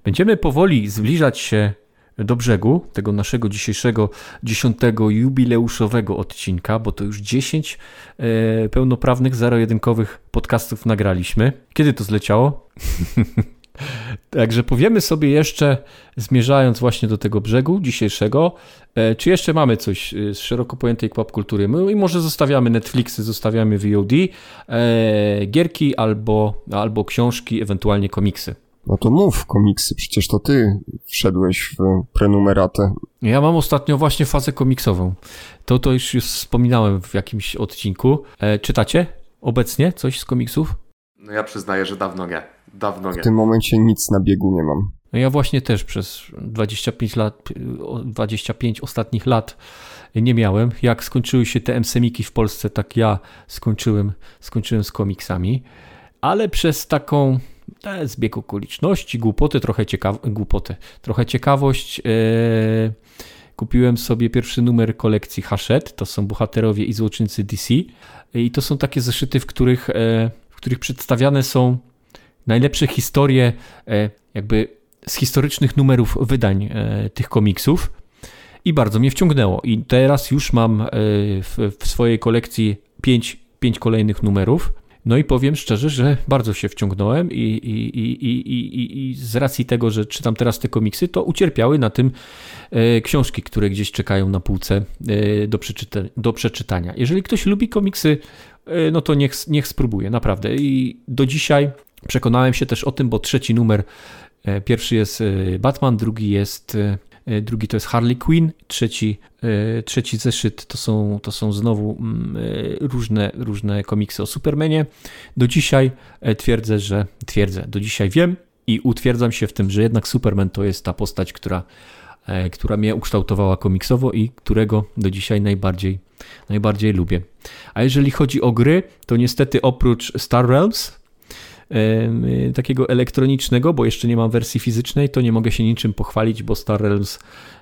[0.04, 1.72] Będziemy powoli zbliżać się
[2.18, 4.10] do brzegu tego naszego dzisiejszego
[4.42, 7.78] dziesiątego jubileuszowego odcinka, bo to już 10
[8.18, 11.52] e, pełnoprawnych, zero-jedynkowych podcastów nagraliśmy.
[11.72, 12.68] Kiedy to zleciało?
[14.30, 15.76] Także powiemy sobie jeszcze,
[16.16, 18.52] zmierzając właśnie do tego brzegu dzisiejszego,
[18.94, 21.68] e, czy jeszcze mamy coś e, z szeroko pojętej pop kultury.
[21.68, 24.12] My, I może zostawiamy Netflixy, zostawiamy VOD,
[24.68, 28.54] e, gierki albo, albo książki, ewentualnie komiksy.
[28.86, 32.94] No to mów komiksy, przecież to ty wszedłeś w prenumeratę.
[33.22, 35.14] Ja mam ostatnio właśnie fazę komiksową.
[35.64, 38.22] To, to już, już wspominałem w jakimś odcinku.
[38.40, 39.06] E, czytacie
[39.40, 40.74] obecnie coś z komiksów?
[41.18, 42.57] No ja przyznaję, że dawno nie.
[42.74, 43.20] Dawno nie.
[43.20, 44.90] W tym momencie nic na biegu nie mam.
[45.12, 47.48] No ja właśnie też przez 25 lat,
[48.04, 49.56] 25 ostatnich lat
[50.14, 50.70] nie miałem.
[50.82, 55.62] Jak skończyły się te MSMiki w Polsce, tak ja skończyłem, skończyłem z komiksami.
[56.20, 57.38] Ale przez taką
[57.84, 62.02] e, zbieg okoliczności, głupoty, trochę, ciekaw głupotę, trochę ciekawość, e,
[63.56, 65.90] kupiłem sobie pierwszy numer kolekcji Hachette.
[65.90, 67.74] To są bohaterowie i złoczyńcy DC.
[68.34, 71.78] I to są takie zeszyty, w których, e, w których przedstawiane są
[72.48, 73.52] najlepsze historie
[73.88, 74.68] e, jakby
[75.06, 77.92] z historycznych numerów wydań e, tych komiksów
[78.64, 79.60] i bardzo mnie wciągnęło.
[79.64, 84.72] I teraz już mam e, w, w swojej kolekcji pięć, pięć kolejnych numerów.
[85.04, 89.64] No i powiem szczerze, że bardzo się wciągnąłem i, i, i, i, i, z racji
[89.64, 92.10] tego, że czytam teraz te komiksy, to ucierpiały na tym
[93.02, 94.84] książki, które gdzieś czekają na półce
[95.48, 96.94] do, przeczyta do przeczytania.
[96.96, 98.18] Jeżeli ktoś lubi komiksy,
[98.92, 100.54] no to niech, niech spróbuje, naprawdę.
[100.54, 101.70] I do dzisiaj
[102.06, 103.84] Przekonałem się też o tym, bo trzeci numer,
[104.44, 106.98] e, pierwszy jest e, Batman, drugi jest e,
[107.42, 109.18] drugi to jest Harley Quinn, trzeci,
[109.84, 112.36] trzeci zeszyt to są, to są znowu mm,
[112.80, 114.86] różne, różne komiksy o Supermanie.
[115.36, 115.90] Do dzisiaj
[116.38, 120.64] twierdzę, że twierdzę, do dzisiaj wiem i utwierdzam się w tym, że jednak Superman to
[120.64, 121.62] jest ta postać, która,
[122.52, 125.98] która mnie ukształtowała komiksowo i którego do dzisiaj najbardziej,
[126.48, 127.20] najbardziej lubię.
[127.74, 130.98] A jeżeli chodzi o gry, to niestety oprócz Star Realms,
[132.54, 136.54] takiego elektronicznego, bo jeszcze nie mam wersji fizycznej, to nie mogę się niczym pochwalić, bo
[136.54, 137.18] Star Realms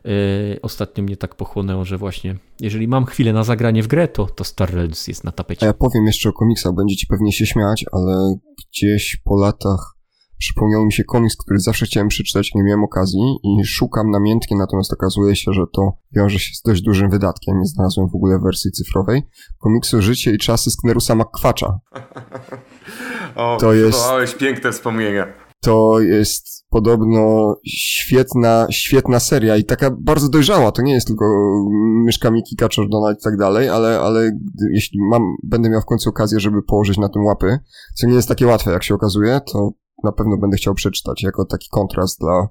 [0.06, 4.26] y, ostatnio mnie tak pochłonęło, że właśnie jeżeli mam chwilę na zagranie w grę, to,
[4.26, 5.62] to Star Realms jest na tapecie.
[5.62, 8.36] A ja powiem jeszcze o komiksach, będziecie pewnie się śmiać, ale
[8.72, 9.96] gdzieś po latach
[10.38, 14.92] przypomniał mi się komiks, który zawsze chciałem przeczytać, nie miałem okazji i szukam namiętnie, natomiast
[14.92, 17.58] okazuje się, że to wiąże się z dość dużym wydatkiem.
[17.58, 19.22] Nie znalazłem w ogóle wersji cyfrowej.
[19.58, 21.78] Komiksu Życie i czasy Sknerusa McQuacza.
[23.36, 23.98] o, to jest...
[24.38, 25.26] piękne wspomnienia.
[25.60, 30.72] To jest podobno świetna, świetna seria i taka bardzo dojrzała.
[30.72, 31.24] To nie jest tylko
[32.04, 34.30] myszka Miki, Kaczor, Donald i tak dalej, ale, ale
[34.72, 37.58] jeśli mam, będę miał w końcu okazję, żeby położyć na tym łapy,
[37.94, 39.70] co nie jest takie łatwe, jak się okazuje, to
[40.04, 42.48] na pewno będę chciał przeczytać jako taki kontrast dla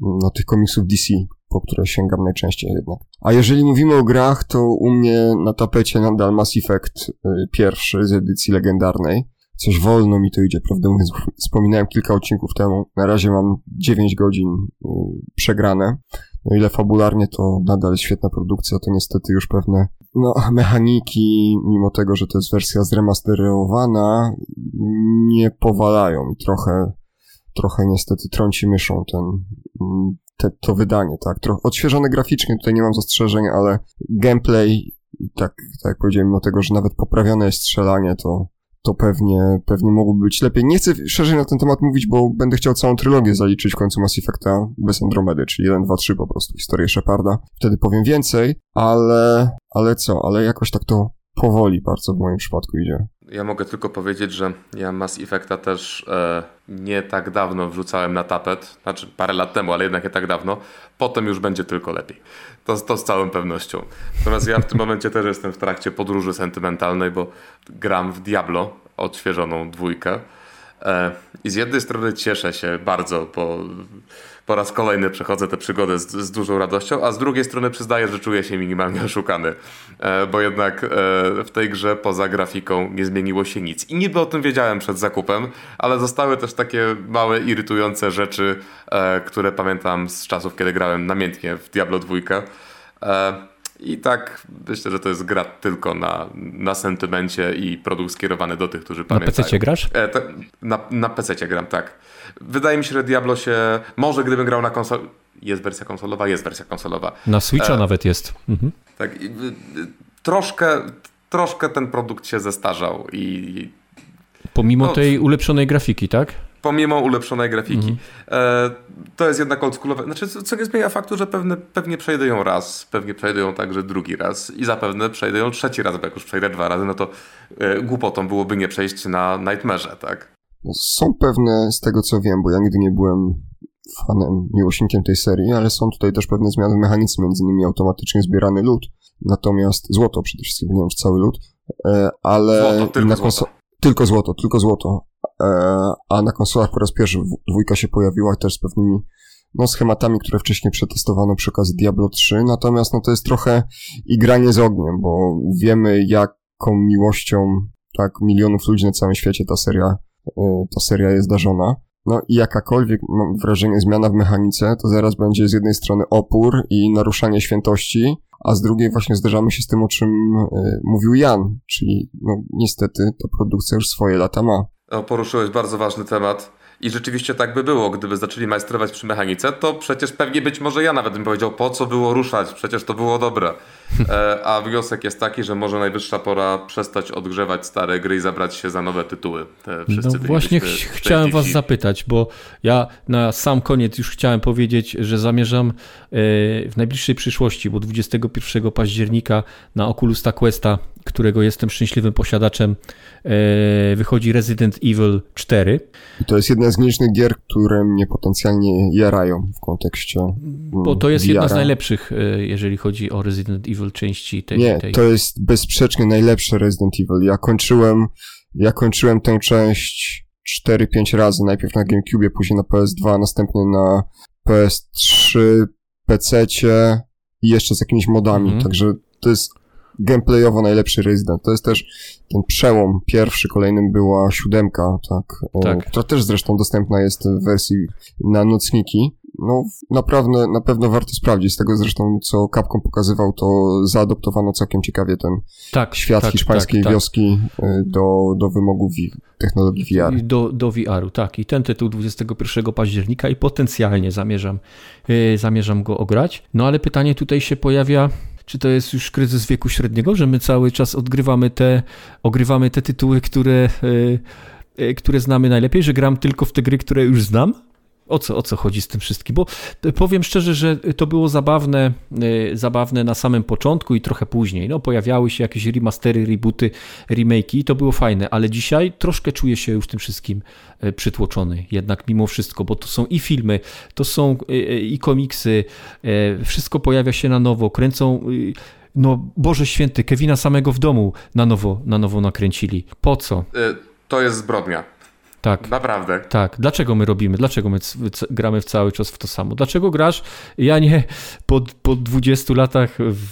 [0.00, 1.14] no, tych komiksów DC,
[1.48, 2.98] po które sięgam najczęściej jednak.
[3.20, 7.12] A jeżeli mówimy o grach, to u mnie na tapecie nadal Mass Effect y,
[7.52, 9.24] pierwszy z edycji legendarnej.
[9.56, 11.12] Coś wolno mi to idzie, prawdę mówiąc.
[11.40, 12.84] Wspominałem kilka odcinków temu.
[12.96, 14.48] Na razie mam 9 godzin
[14.84, 14.88] y,
[15.34, 15.96] przegrane.
[16.44, 22.16] No ile fabularnie to nadal świetna produkcja, to niestety już pewne no, mechaniki, mimo tego,
[22.16, 24.34] że to jest wersja zremasterowana,
[25.26, 26.92] nie powalają i trochę,
[27.54, 29.22] trochę niestety trąci myszą ten,
[30.36, 31.40] te, to wydanie, tak.
[31.40, 33.78] Trochę odświeżone graficznie, tutaj nie mam zastrzeżeń, ale
[34.10, 34.94] gameplay,
[35.34, 38.46] tak, tak jak powiedziałem, mimo tego, że nawet poprawione jest strzelanie, to
[38.84, 40.64] to pewnie, pewnie mogłoby być lepiej.
[40.64, 44.00] Nie chcę szerzej na ten temat mówić, bo będę chciał całą trylogię zaliczyć w końcu
[44.00, 47.38] Mass Effecta bez Andromedy, czyli 1, 2, 3 po prostu, historię Sheparda.
[47.60, 52.78] Wtedy powiem więcej, ale, ale co, ale jakoś tak to powoli bardzo w moim przypadku
[52.78, 53.06] idzie.
[53.28, 58.24] Ja mogę tylko powiedzieć, że ja Mass Effecta też e, nie tak dawno wrzucałem na
[58.24, 60.56] tapet, znaczy parę lat temu, ale jednak nie tak dawno.
[60.98, 62.20] Potem już będzie tylko lepiej.
[62.64, 63.84] To, to z całą pewnością.
[64.18, 67.30] Natomiast ja w tym momencie też jestem w trakcie podróży sentymentalnej, bo
[67.70, 70.20] gram w Diablo, odświeżoną dwójkę.
[70.82, 71.12] E,
[71.44, 73.58] I z jednej strony cieszę się bardzo, bo
[74.46, 78.08] po raz kolejny przechodzę tę przygodę z, z, dużą radością, a z drugiej strony przyznaję,
[78.08, 79.54] że czuję się minimalnie oszukany,
[79.98, 80.88] e, bo jednak e,
[81.44, 83.90] w tej grze poza grafiką nie zmieniło się nic.
[83.90, 85.48] I niby o tym wiedziałem przed zakupem,
[85.78, 88.60] ale zostały też takie małe, irytujące rzeczy,
[88.90, 92.14] e, które pamiętam z czasów, kiedy grałem namiętnie w Diablo 2.
[93.80, 98.68] I tak myślę, że to jest gra tylko na, na sentymencie i produkt skierowany do
[98.68, 99.32] tych, którzy pamiętają.
[99.38, 99.88] Na PC grasz?
[99.94, 100.10] E,
[100.62, 101.94] na na PC gram, tak.
[102.40, 103.56] Wydaje mi się, że Diablo się.
[103.96, 105.00] Może gdybym grał na konsol.
[105.42, 107.12] Jest wersja konsolowa, jest wersja konsolowa.
[107.26, 108.34] Na Switcha e, nawet jest.
[108.48, 108.72] Mhm.
[108.98, 109.22] Tak.
[109.22, 109.30] I,
[110.22, 110.80] troszkę,
[111.30, 113.68] troszkę ten produkt się zestarzał i.
[114.52, 116.34] Pomimo no, tej ulepszonej grafiki, tak?
[116.64, 117.88] pomimo ulepszonej grafiki.
[117.88, 117.96] Mhm.
[118.28, 118.70] E,
[119.16, 120.04] to jest jednak oldschoolowe.
[120.04, 123.82] Znaczy, co nie zmienia faktu, że pewne, pewnie przejdę ją raz, pewnie przejdę ją także
[123.82, 126.94] drugi raz i zapewne przejdę ją trzeci raz, bo jak już przejdę dwa razy, no
[126.94, 127.10] to
[127.58, 130.33] e, głupotą byłoby nie przejść na Nightmare, tak?
[130.74, 133.34] Są pewne, z tego co wiem, bo ja nigdy nie byłem
[134.06, 138.22] fanem, miłośnikiem tej serii, ale są tutaj też pewne zmiany w mechanice, między innymi automatycznie
[138.22, 138.86] zbierany lód,
[139.20, 141.38] natomiast złoto przede wszystkim, nie wiem czy cały lód,
[141.86, 143.46] e, ale złoto, tylko na złoto.
[143.80, 145.06] Tylko złoto, tylko złoto.
[145.40, 145.46] E,
[146.08, 147.18] a na konsolach po raz pierwszy
[147.48, 148.98] dwójka się pojawiła też z pewnymi
[149.54, 153.62] no, schematami, które wcześniej przetestowano przy okazji Diablo 3, natomiast no, to jest trochę
[154.06, 157.38] igranie z ogniem, bo wiemy jaką miłością
[157.98, 159.96] tak milionów ludzi na całym świecie ta seria,
[160.74, 161.74] ta seria jest darzona.
[162.06, 166.54] No i jakakolwiek, mam wrażenie, zmiana w mechanice, to zaraz będzie z jednej strony opór
[166.70, 171.14] i naruszanie świętości, a z drugiej właśnie zderzamy się z tym, o czym y, mówił
[171.14, 174.64] Jan, czyli no niestety ta produkcja już swoje lata ma.
[174.90, 176.52] O, poruszyłeś bardzo ważny temat.
[176.84, 180.82] I rzeczywiście tak by było, gdyby zaczęli majstrować przy mechanice, to przecież pewnie być może
[180.82, 183.54] ja nawet bym powiedział, po co było ruszać, przecież to było dobre.
[184.08, 188.54] E, a wniosek jest taki, że może najwyższa pora przestać odgrzewać stare gry i zabrać
[188.54, 189.46] się za nowe tytuły.
[189.62, 192.28] Te no właśnie ch chciałem was zapytać, bo
[192.62, 195.72] ja na sam koniec już chciałem powiedzieć, że zamierzam e,
[196.68, 199.42] w najbliższej przyszłości, bo 21 października
[199.74, 202.76] na Oculusa Questa, którego jestem szczęśliwym posiadaczem,
[203.96, 205.80] wychodzi Resident Evil 4.
[206.20, 210.20] I to jest jedna z nielicznych gier, które mnie potencjalnie jarają w kontekście.
[210.84, 214.58] Bo to jest jedna z najlepszych, jeżeli chodzi o Resident Evil części tej.
[214.58, 214.92] Nie, tej...
[214.92, 217.26] to jest bezsprzecznie najlepsze Resident Evil.
[217.26, 218.06] Ja kończyłem,
[218.54, 220.24] ja kończyłem tę część
[220.68, 221.44] 4-5 razy.
[221.46, 224.02] Najpierw na GameCube, później na PS2, następnie na
[224.48, 225.38] PS3,
[226.06, 226.46] PC
[227.42, 228.44] i jeszcze z jakimiś modami.
[228.44, 228.62] Mhm.
[228.62, 229.54] Także to jest
[229.98, 231.42] gameplayowo najlepszy Resident.
[231.42, 231.84] To jest też
[232.32, 233.00] ten przełom.
[233.06, 235.86] Pierwszy, kolejnym była siódemka, tak, tak.
[235.86, 237.76] która też zresztą dostępna jest w wersji
[238.24, 239.16] na nocniki.
[239.38, 241.54] no naprawdę, na pewno warto sprawdzić.
[241.54, 245.32] Z tego zresztą, co Capcom pokazywał, to zaadoptowano całkiem ciekawie ten
[245.72, 246.92] tak, świat tak, hiszpańskiej tak, tak.
[246.92, 248.92] wioski y, do, do wymogów
[249.38, 250.22] technologii VR.
[250.22, 251.38] Do, do VR-u, tak.
[251.38, 254.58] I ten tytuł 21 października i potencjalnie zamierzam,
[255.08, 256.42] yy, zamierzam go ograć.
[256.54, 258.10] No ale pytanie tutaj się pojawia,
[258.46, 261.82] czy to jest już kryzys wieku średniego, że my cały czas odgrywamy te,
[262.22, 263.68] ogrywamy te tytuły, które,
[264.78, 267.54] yy, które znamy najlepiej, że gram tylko w te gry, które już znam?
[268.08, 269.34] O co, o co chodzi z tym wszystkim?
[269.34, 269.46] Bo
[269.94, 271.92] powiem szczerze, że to było zabawne,
[272.52, 274.68] e, zabawne na samym początku i trochę później.
[274.68, 276.70] No, pojawiały się jakieś remastery, rebooty,
[277.10, 280.42] remake'i to było fajne, ale dzisiaj troszkę czuję się już tym wszystkim
[280.80, 281.66] e, przytłoczony.
[281.72, 283.60] Jednak mimo wszystko, bo to są i filmy,
[283.94, 285.64] to są e, i komiksy,
[286.44, 288.20] wszystko pojawia się na nowo, kręcą
[288.94, 292.84] no Boże Święty, Kevina samego w domu na nowo, na nowo nakręcili.
[293.00, 293.44] Po co?
[294.08, 294.84] To jest zbrodnia.
[295.44, 295.70] Tak.
[295.70, 296.20] Naprawdę.
[296.20, 296.56] Tak.
[296.58, 297.36] Dlaczego my robimy?
[297.36, 297.78] Dlaczego my
[298.30, 299.54] gramy w cały czas w to samo?
[299.54, 300.22] Dlaczego grasz?
[300.58, 301.04] Ja nie
[301.46, 302.90] po, po 20 latach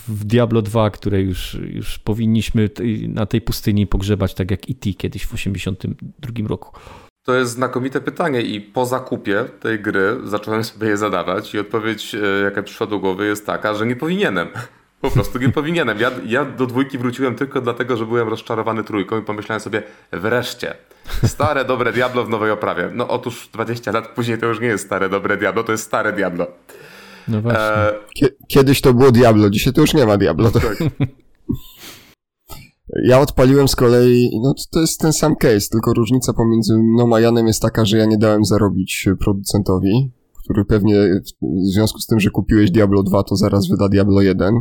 [0.08, 2.70] w Diablo 2, które już, już powinniśmy
[3.08, 4.92] na tej pustyni pogrzebać, tak jak E.T.
[4.92, 6.78] kiedyś w 82 roku.
[7.22, 12.14] To jest znakomite pytanie i po zakupie tej gry zacząłem sobie je zadawać i odpowiedź,
[12.14, 14.48] e, jaka przyszła do głowy jest taka, że nie powinienem.
[15.00, 16.00] Po prostu nie powinienem.
[16.00, 19.82] Ja, ja do dwójki wróciłem tylko dlatego, że byłem rozczarowany trójką i pomyślałem sobie,
[20.12, 20.74] wreszcie,
[21.24, 22.90] stare, dobre Diablo w nowej oprawie.
[22.94, 26.12] No otóż 20 lat później to już nie jest stare, dobre Diablo, to jest stare
[26.12, 26.46] Diablo.
[27.28, 27.60] No właśnie.
[27.60, 27.94] E...
[28.48, 30.50] Kiedyś to było Diablo, dzisiaj to już nie ma Diablo.
[30.50, 30.60] To...
[30.60, 30.76] Tak.
[33.04, 37.20] Ja odpaliłem z kolei, no to jest ten sam case, tylko różnica pomiędzy mną a
[37.20, 40.10] Janem jest taka, że ja nie dałem zarobić producentowi,
[40.44, 40.96] który pewnie
[41.42, 44.54] w związku z tym, że kupiłeś Diablo 2, to zaraz wyda Diablo 1.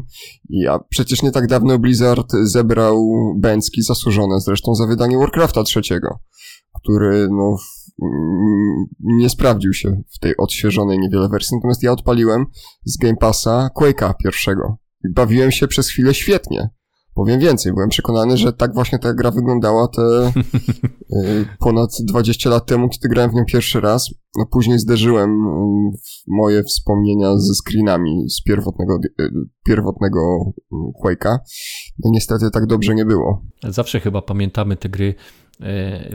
[0.50, 3.08] I a przecież nie tak dawno Blizzard zebrał
[3.40, 6.20] bęcki zasłużone zresztą za wydanie Warcrafta trzeciego,
[6.82, 7.56] który no
[9.04, 11.58] nie sprawdził się w tej odświeżonej niewiele wersji.
[11.58, 12.46] Natomiast ja odpaliłem
[12.86, 16.70] z Game Passa Quake'a pierwszego i bawiłem się przez chwilę świetnie.
[17.14, 20.02] Powiem więcej, byłem przekonany, że tak właśnie ta gra wyglądała te
[21.24, 24.10] y, ponad 20 lat temu, kiedy grałem w nią pierwszy raz.
[24.38, 25.98] No później zderzyłem y,
[26.28, 29.30] moje wspomnienia ze screenami z pierwotnego, y,
[29.66, 30.20] pierwotnego
[31.04, 31.38] Quake'a.
[32.04, 33.42] No niestety tak dobrze nie było.
[33.64, 35.16] Zawsze chyba pamiętamy te gry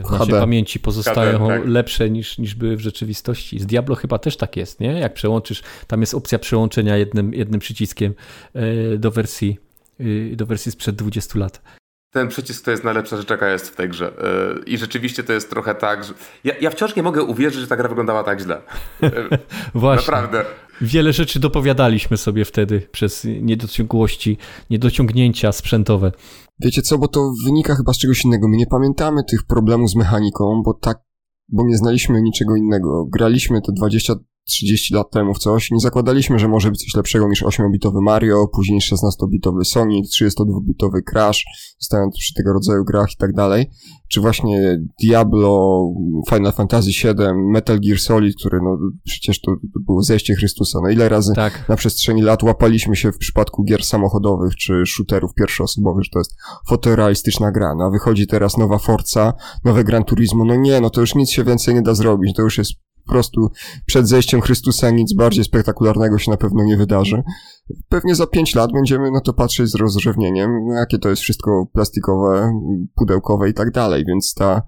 [0.05, 0.39] w naszej HD.
[0.39, 1.67] pamięci pozostają HD, tak.
[1.67, 3.59] lepsze niż, niż były w rzeczywistości.
[3.59, 4.87] Z Diablo chyba też tak jest, nie?
[4.87, 8.13] Jak przełączysz, tam jest opcja przełączenia jednym, jednym przyciskiem
[8.97, 9.66] do wersji
[10.35, 11.61] do wersji sprzed 20 lat.
[12.11, 14.11] Ten przycisk to jest najlepsza rzecz, jaka jest w tej grze.
[14.61, 16.13] Y, I rzeczywiście to jest trochę tak, że.
[16.43, 18.61] Ja, ja wciąż nie mogę uwierzyć, że ta gra wyglądała tak źle.
[19.03, 19.09] Y,
[19.75, 20.11] Właśnie.
[20.11, 20.45] Naprawdę.
[20.81, 24.37] Wiele rzeczy dopowiadaliśmy sobie wtedy przez niedociągłości,
[24.69, 26.11] niedociągnięcia sprzętowe.
[26.59, 28.47] Wiecie co, bo to wynika chyba z czegoś innego.
[28.47, 30.97] My nie pamiętamy tych problemów z mechaniką, bo tak,
[31.49, 33.05] bo nie znaliśmy niczego innego.
[33.05, 34.13] Graliśmy te 20
[34.47, 35.71] 30 lat temu w coś.
[35.71, 41.45] Nie zakładaliśmy, że może być coś lepszego niż 8-bitowy Mario, później 16-bitowy Sonic, 32-bitowy Crash,
[41.79, 43.69] zostając przy tego rodzaju grach i tak dalej.
[44.07, 45.83] Czy właśnie Diablo,
[46.29, 47.13] Final Fantasy VII,
[47.51, 50.79] Metal Gear Solid, który no przecież to, to było zejście Chrystusa.
[50.83, 51.69] No ile razy tak.
[51.69, 56.35] na przestrzeni lat łapaliśmy się w przypadku gier samochodowych czy shooterów pierwszoosobowych, że to jest
[56.67, 57.75] fotorealistyczna gra.
[57.77, 59.33] No a wychodzi teraz nowa Forza,
[59.63, 60.45] nowe Gran Turismo.
[60.45, 62.35] No nie, no to już nic się więcej nie da zrobić.
[62.35, 62.71] To już jest
[63.07, 63.51] po prostu
[63.85, 67.23] przed zejściem Chrystusa nic bardziej spektakularnego się na pewno nie wydarzy.
[67.89, 72.51] Pewnie za pięć lat będziemy na to patrzeć z rozrzewnieniem, jakie to jest wszystko plastikowe,
[72.95, 74.61] pudełkowe i tak dalej, więc ta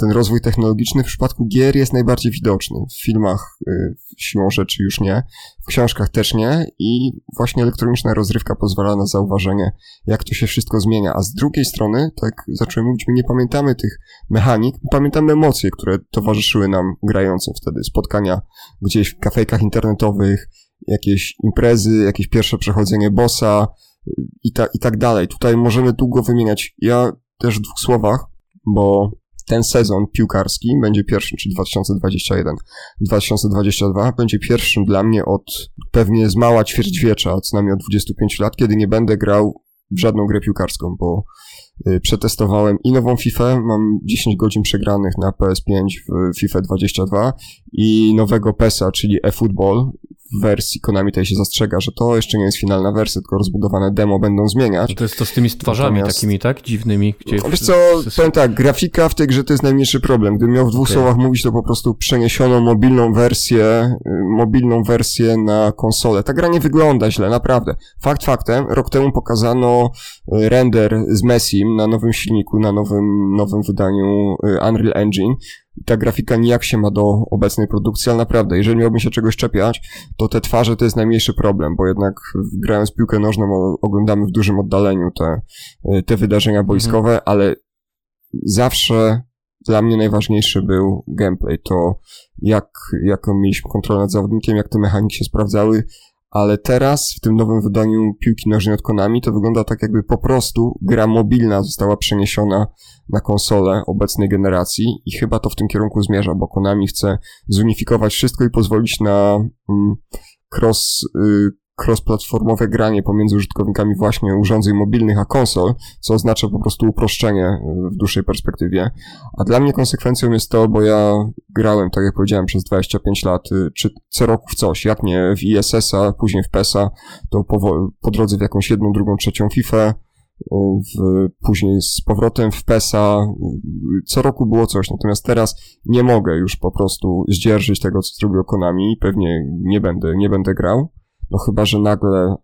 [0.00, 2.78] ten rozwój technologiczny w przypadku gier jest najbardziej widoczny.
[2.90, 5.22] W filmach y, siłą rzeczy już nie,
[5.62, 9.72] w książkach też nie i właśnie elektroniczna rozrywka pozwala na zauważenie,
[10.06, 11.12] jak to się wszystko zmienia.
[11.14, 13.98] A z drugiej strony, tak zacząłem mówić, my nie pamiętamy tych
[14.30, 17.84] mechanik, pamiętamy emocje, które towarzyszyły nam grającym wtedy.
[17.84, 18.40] Spotkania
[18.82, 20.48] gdzieś w kafejkach internetowych,
[20.86, 23.68] jakieś imprezy, jakieś pierwsze przechodzenie bossa
[24.08, 24.12] y,
[24.42, 25.28] i, ta, i tak dalej.
[25.28, 26.74] Tutaj możemy długo wymieniać.
[26.78, 28.24] Ja też w dwóch słowach,
[28.66, 29.10] bo
[29.50, 31.54] ten sezon piłkarski będzie pierwszym, czyli
[33.10, 38.56] 2021-2022, będzie pierwszym dla mnie od pewnie z mała ćwierćwiecza, co najmniej od 25 lat,
[38.56, 41.24] kiedy nie będę grał w żadną grę piłkarską, bo
[41.86, 47.32] y, przetestowałem i nową FIFA, mam 10 godzin przegranych na PS5 w FIFA 22
[47.72, 49.90] i nowego PESA, czyli eFootball,
[50.42, 54.18] wersji Konami tutaj się zastrzega, że to jeszcze nie jest finalna wersja, tylko rozbudowane demo
[54.18, 54.94] będą zmieniać.
[54.94, 56.18] To jest to z tymi stwarzami Natomiast...
[56.18, 56.62] takimi, tak?
[56.62, 57.14] Dziwnymi.
[57.26, 57.72] Gdzie no, wiesz co,
[58.16, 60.36] powiem tak, grafika w tej grze to jest najmniejszy problem.
[60.36, 60.94] Gdybym miał w dwóch okay.
[60.94, 66.22] słowach mówić, to po prostu przeniesiono mobilną wersję, y, mobilną wersję na konsolę.
[66.22, 67.74] Ta gra nie wygląda źle, naprawdę.
[68.02, 69.90] Fakt faktem, rok temu pokazano
[70.32, 75.34] y, render z Messim na nowym silniku, na nowym, nowym wydaniu y, Unreal Engine
[75.84, 79.80] ta grafika nijak się ma do obecnej produkcji, ale naprawdę, jeżeli miałbym się czegoś czepiać,
[80.16, 82.14] to te twarze to jest najmniejszy problem, bo jednak
[82.62, 85.40] grając piłkę nożną oglądamy w dużym oddaleniu te,
[86.02, 87.22] te wydarzenia boiskowe, mhm.
[87.24, 87.54] ale
[88.44, 89.22] zawsze
[89.66, 91.98] dla mnie najważniejszy był gameplay, to
[92.38, 92.70] jak,
[93.04, 95.84] jaką mieliśmy kontrolę nad zawodnikiem, jak te mechaniki się sprawdzały,
[96.30, 100.18] ale teraz w tym nowym wydaniu piłki nożnej od Konami to wygląda tak jakby po
[100.18, 102.66] prostu gra mobilna została przeniesiona
[103.08, 108.12] na konsolę obecnej generacji i chyba to w tym kierunku zmierza, bo Konami chce zunifikować
[108.12, 109.34] wszystko i pozwolić na
[109.68, 109.94] mm,
[110.56, 116.88] cross, y, cross-platformowe granie pomiędzy użytkownikami właśnie urządzeń mobilnych a konsol, co oznacza po prostu
[116.88, 118.90] uproszczenie y, w dłuższej perspektywie.
[119.38, 121.14] A dla mnie konsekwencją jest to, bo ja
[121.54, 125.34] grałem, tak jak powiedziałem, przez 25 lat, y, czy co roku w coś, jak nie
[125.36, 126.90] w ISS-a, później w PES-a,
[127.30, 129.94] to po, po drodze w jakąś jedną, drugą, trzecią FIFA, y,
[130.52, 133.26] w, później z powrotem w PESA.
[134.06, 138.44] Co roku było coś, natomiast teraz nie mogę już po prostu zdzierżyć tego, co zrobił
[138.44, 138.96] Konami.
[139.00, 140.88] Pewnie nie będę, nie będę grał.
[141.30, 142.36] No chyba, że nagle,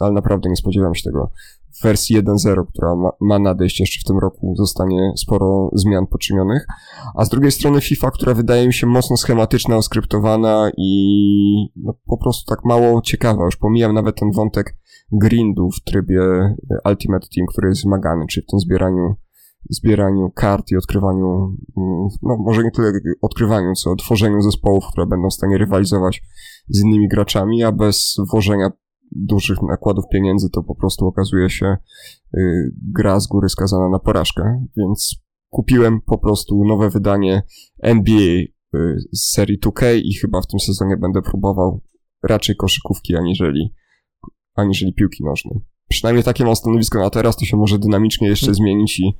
[0.00, 1.30] ale naprawdę nie spodziewam się tego,
[1.80, 6.66] w wersji 1.0, która ma, ma nadejść jeszcze w tym roku, zostanie sporo zmian poczynionych.
[7.14, 12.18] A z drugiej strony FIFA, która wydaje mi się mocno schematyczna, oskryptowana i no, po
[12.18, 13.44] prostu tak mało ciekawa.
[13.44, 14.76] Już pomijam nawet ten wątek
[15.12, 16.54] grindu w trybie e,
[16.90, 19.14] Ultimate Team, który jest wymagany, czyli w tym zbieraniu
[19.70, 22.92] zbieraniu kart i odkrywaniu, mm, no może nie tyle
[23.22, 26.22] odkrywaniu, co tworzeniu zespołów, które będą w stanie rywalizować
[26.70, 28.70] z innymi graczami, a bez włożenia
[29.12, 31.76] dużych nakładów pieniędzy to po prostu okazuje się
[32.36, 35.16] y, gra z góry skazana na porażkę, więc
[35.48, 37.42] kupiłem po prostu nowe wydanie
[37.82, 38.48] NBA y,
[39.12, 41.82] z serii 2K i chyba w tym sezonie będę próbował
[42.22, 43.74] raczej koszykówki aniżeli,
[44.54, 45.60] aniżeli piłki nożnej
[45.90, 49.14] przynajmniej takie mam stanowisko na teraz, to się może dynamicznie jeszcze zmienić i,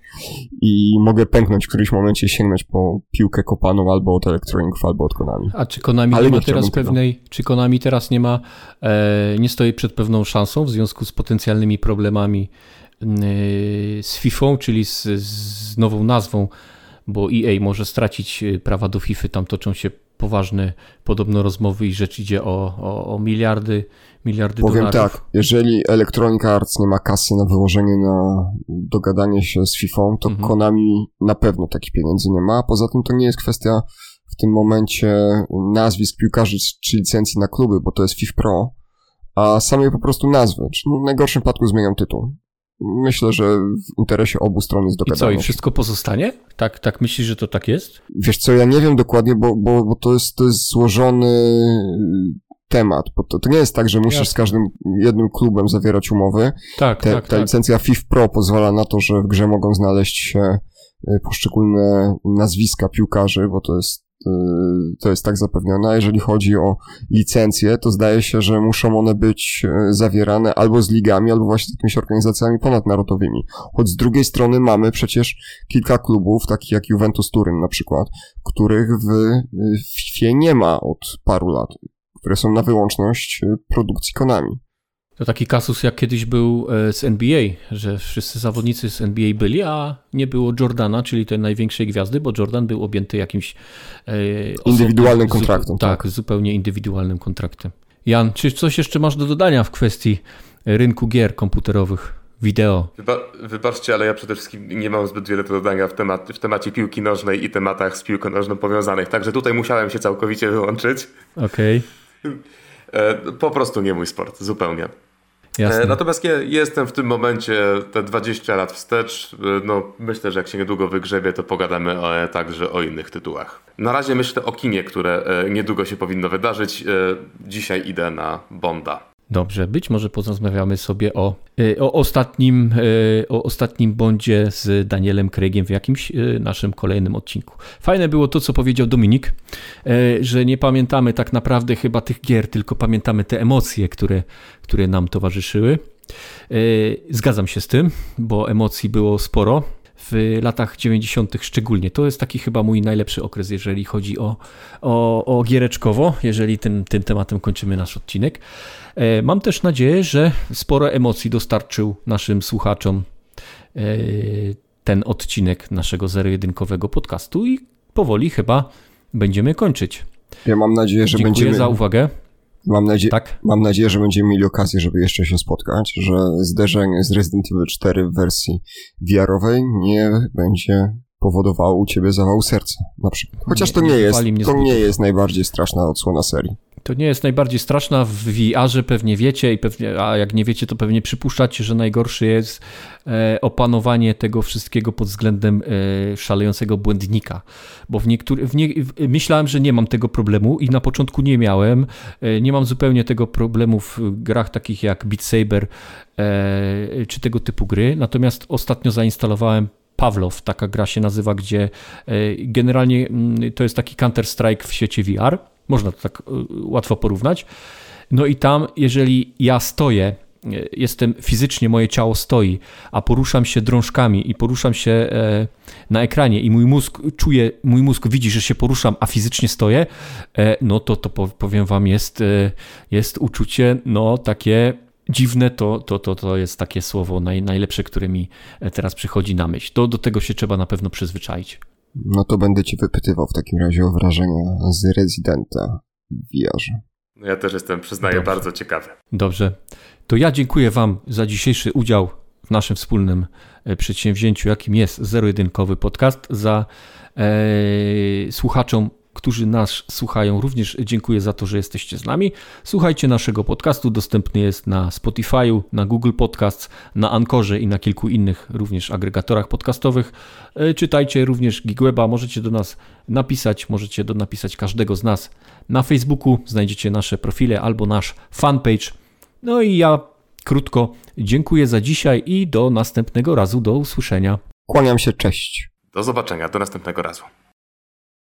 [0.62, 5.14] i mogę pęknąć w którymś momencie sięgnąć po piłkę kopaną albo od Electroniców, albo od
[5.14, 5.50] Konami.
[5.54, 7.26] A czy Konami Ale nie ma teraz pewnej, tego.
[7.30, 8.40] czy Konami teraz nie ma,
[8.82, 12.50] e, nie stoi przed pewną szansą w związku z potencjalnymi problemami
[13.02, 13.06] e,
[14.02, 16.48] z FIFA, czyli z, z nową nazwą,
[17.06, 19.90] bo EA może stracić e, prawa do FIFA, tam toczą się
[20.20, 20.72] poważne
[21.04, 23.84] podobno rozmowy i rzecz idzie o, o, o miliardy,
[24.24, 25.12] miliardy Powiem dolarów.
[25.12, 30.28] tak, jeżeli Electronic Arts nie ma kasy na wyłożenie na dogadanie się z FIFA, to
[30.28, 30.48] mhm.
[30.48, 32.62] Konami na pewno takich pieniędzy nie ma.
[32.62, 33.80] Poza tym to nie jest kwestia
[34.32, 35.16] w tym momencie
[35.72, 38.70] nazwisk piłkarzy czy licencji na kluby, bo to jest FIFA Pro,
[39.34, 40.62] a samej po prostu nazwy.
[40.72, 42.34] Czyli w najgorszym przypadku zmieniam tytuł
[42.80, 45.32] myślę, że w interesie obu stron jest dogadanie.
[45.32, 46.32] I co, i wszystko pozostanie?
[46.56, 48.02] Tak, tak myślisz, że to tak jest?
[48.16, 51.60] Wiesz co, ja nie wiem dokładnie, bo, bo, bo to, jest, to jest złożony
[52.68, 54.30] temat, bo to, to nie jest tak, że musisz Jasne.
[54.30, 54.66] z każdym
[55.00, 56.52] jednym klubem zawierać umowy.
[56.78, 57.24] Tak, Te, tak.
[57.24, 57.40] Ta tak.
[57.40, 60.58] licencja FIF Pro pozwala na to, że w grze mogą znaleźć się
[61.08, 64.09] y, poszczególne nazwiska piłkarzy, bo to jest
[65.00, 65.94] to jest tak zapewnione.
[65.94, 66.76] Jeżeli chodzi o
[67.10, 71.66] licencje, to zdaje się, że muszą one być y, zawierane albo z ligami, albo właśnie
[71.66, 73.42] z jakimiś organizacjami ponadnarodowymi.
[73.76, 75.36] Choć z drugiej strony mamy przecież
[75.72, 78.08] kilka klubów, takich jak Juventus Turyn na przykład,
[78.44, 79.08] których w,
[79.96, 81.68] FIFA nie ma od paru lat,
[82.20, 84.60] które są na wyłączność y, produkcji Konami.
[85.20, 89.62] To taki kasus jak kiedyś był e, z NBA, że wszyscy zawodnicy z NBA byli,
[89.62, 93.54] a nie było Jordana, czyli tej największej gwiazdy, bo Jordan był objęty jakimś
[94.06, 94.14] e,
[94.64, 95.78] indywidualnym kontraktem.
[95.78, 97.70] tak, tak, zupełnie indywidualnym kontraktem.
[98.06, 100.18] Jan, czy coś jeszcze masz do dodania w kwestii
[100.66, 102.14] rynku gier komputerowych?
[102.42, 102.88] Wideo.
[102.96, 106.38] Wyba wybaczcie, ale ja przede wszystkim nie mam zbyt wiele do dodania w, temat, w
[106.38, 111.08] temacie piłki nożnej i tematach z piłką nożną powiązanych, także tutaj musiałem się całkowicie wyłączyć.
[111.36, 111.82] Okej.
[112.20, 112.38] Okay.
[112.92, 114.88] E, po prostu nie mój sport, zupełnie.
[115.58, 115.86] Jasne.
[115.86, 117.62] Natomiast ja jestem w tym momencie
[117.92, 119.36] te 20 lat wstecz.
[119.64, 123.62] No, myślę, że jak się niedługo wygrzebię, to pogadamy o, także o innych tytułach.
[123.78, 126.82] Na razie myślę o kinie, które e, niedługo się powinno wydarzyć.
[126.82, 126.86] E,
[127.40, 129.09] dzisiaj idę na Bonda.
[129.30, 132.74] Dobrze, być może porozmawiamy sobie o, e, o, ostatnim,
[133.22, 137.54] e, o ostatnim bondzie z Danielem Craigiem w jakimś e, naszym kolejnym odcinku.
[137.80, 139.32] Fajne było to, co powiedział Dominik,
[140.20, 144.22] że nie pamiętamy tak naprawdę chyba tych gier, tylko pamiętamy te emocje, które,
[144.62, 145.78] które nam towarzyszyły.
[147.10, 149.62] Zgadzam się z tym, bo emocji było sporo
[150.12, 151.34] w latach 90.
[151.40, 151.90] szczególnie.
[151.90, 154.36] To jest taki chyba mój najlepszy okres, jeżeli chodzi o,
[154.80, 158.40] o, o giereczkowo, jeżeli tym, tym tematem kończymy nasz odcinek.
[158.94, 163.02] E, mam też nadzieję, że sporo emocji dostarczył naszym słuchaczom
[163.76, 163.82] e,
[164.84, 167.60] ten odcinek naszego zero-jedynkowego podcastu i
[167.94, 168.70] powoli chyba
[169.14, 170.04] będziemy kończyć.
[170.46, 171.54] Ja mam nadzieję, że Dziękuję będziemy...
[171.54, 172.08] za uwagę.
[172.66, 173.08] Mam, nadzie...
[173.08, 173.38] tak?
[173.42, 177.66] mam nadzieję, że będziemy mieli okazję, żeby jeszcze się spotkać, że zderzenie z Resident Evil
[177.66, 178.60] 4 w wersji
[179.00, 183.42] VR-owej nie będzie powodowało u ciebie zawał serca, na przykład.
[183.44, 186.56] Chociaż to nie, nie jest, to nie jest najbardziej straszna odsłona serii.
[186.82, 190.66] To nie jest najbardziej straszna w VR-ze, pewnie wiecie, i pewnie, a jak nie wiecie,
[190.66, 192.62] to pewnie przypuszczacie, że najgorszy jest
[193.06, 195.62] e, opanowanie tego wszystkiego pod względem
[196.12, 197.42] e, szalejącego błędnika.
[197.88, 198.68] Bo w niektórych, w nie,
[199.08, 201.86] myślałem, że nie mam tego problemu i na początku nie miałem.
[202.20, 205.66] E, nie mam zupełnie tego problemu w grach takich jak Beat Saber
[207.08, 207.96] czy tego typu gry.
[207.96, 211.68] Natomiast ostatnio zainstalowałem Pawlow, taka gra się nazywa, gdzie
[212.38, 215.38] generalnie mm, to jest taki Counter-Strike w sieci VR.
[215.70, 217.46] Można to tak e, łatwo porównać.
[218.10, 220.16] No i tam, jeżeli ja stoję, e,
[220.72, 222.58] jestem fizycznie, moje ciało stoi,
[222.92, 225.10] a poruszam się drążkami i poruszam się
[225.90, 229.86] na ekranie i mój mózg czuje, mój mózg widzi, że się poruszam, a fizycznie stoję,
[230.60, 232.22] no to to powiem wam jest,
[232.90, 234.74] jest uczucie no takie
[235.08, 238.28] dziwne to, to, to, to jest takie słowo naj, najlepsze, które mi
[238.72, 239.72] teraz przychodzi na myśl.
[239.72, 241.58] To, do tego się trzeba na pewno przyzwyczaić.
[241.94, 245.80] No to będę cię wypytywał w takim razie o wrażenia z Residenta
[246.10, 246.80] w VR.
[247.16, 248.26] No ja też jestem, przyznaję, Dobrze.
[248.26, 248.88] bardzo ciekawy.
[249.12, 249.56] Dobrze.
[250.06, 252.08] To ja dziękuję Wam za dzisiejszy udział
[252.46, 253.26] w naszym wspólnym
[253.64, 256.26] e, przedsięwzięciu, jakim jest zero-jedynkowy podcast.
[256.30, 256.66] Za
[257.16, 258.90] e, słuchaczom
[259.20, 262.32] którzy nas słuchają, również dziękuję za to, że jesteście z nami.
[262.64, 268.08] Słuchajcie naszego podcastu, dostępny jest na Spotify'u, na Google Podcasts, na Ankorze i na kilku
[268.08, 270.12] innych również agregatorach podcastowych.
[270.54, 272.76] E, czytajcie również Gigweba, możecie do nas
[273.08, 275.30] napisać, możecie do napisać każdego z nas
[275.68, 278.86] na Facebooku, znajdziecie nasze profile albo nasz fanpage.
[279.42, 280.00] No i ja
[280.44, 284.38] krótko dziękuję za dzisiaj i do następnego razu, do usłyszenia.
[284.66, 285.70] Kłaniam się, cześć.
[285.94, 287.22] Do zobaczenia, do następnego razu.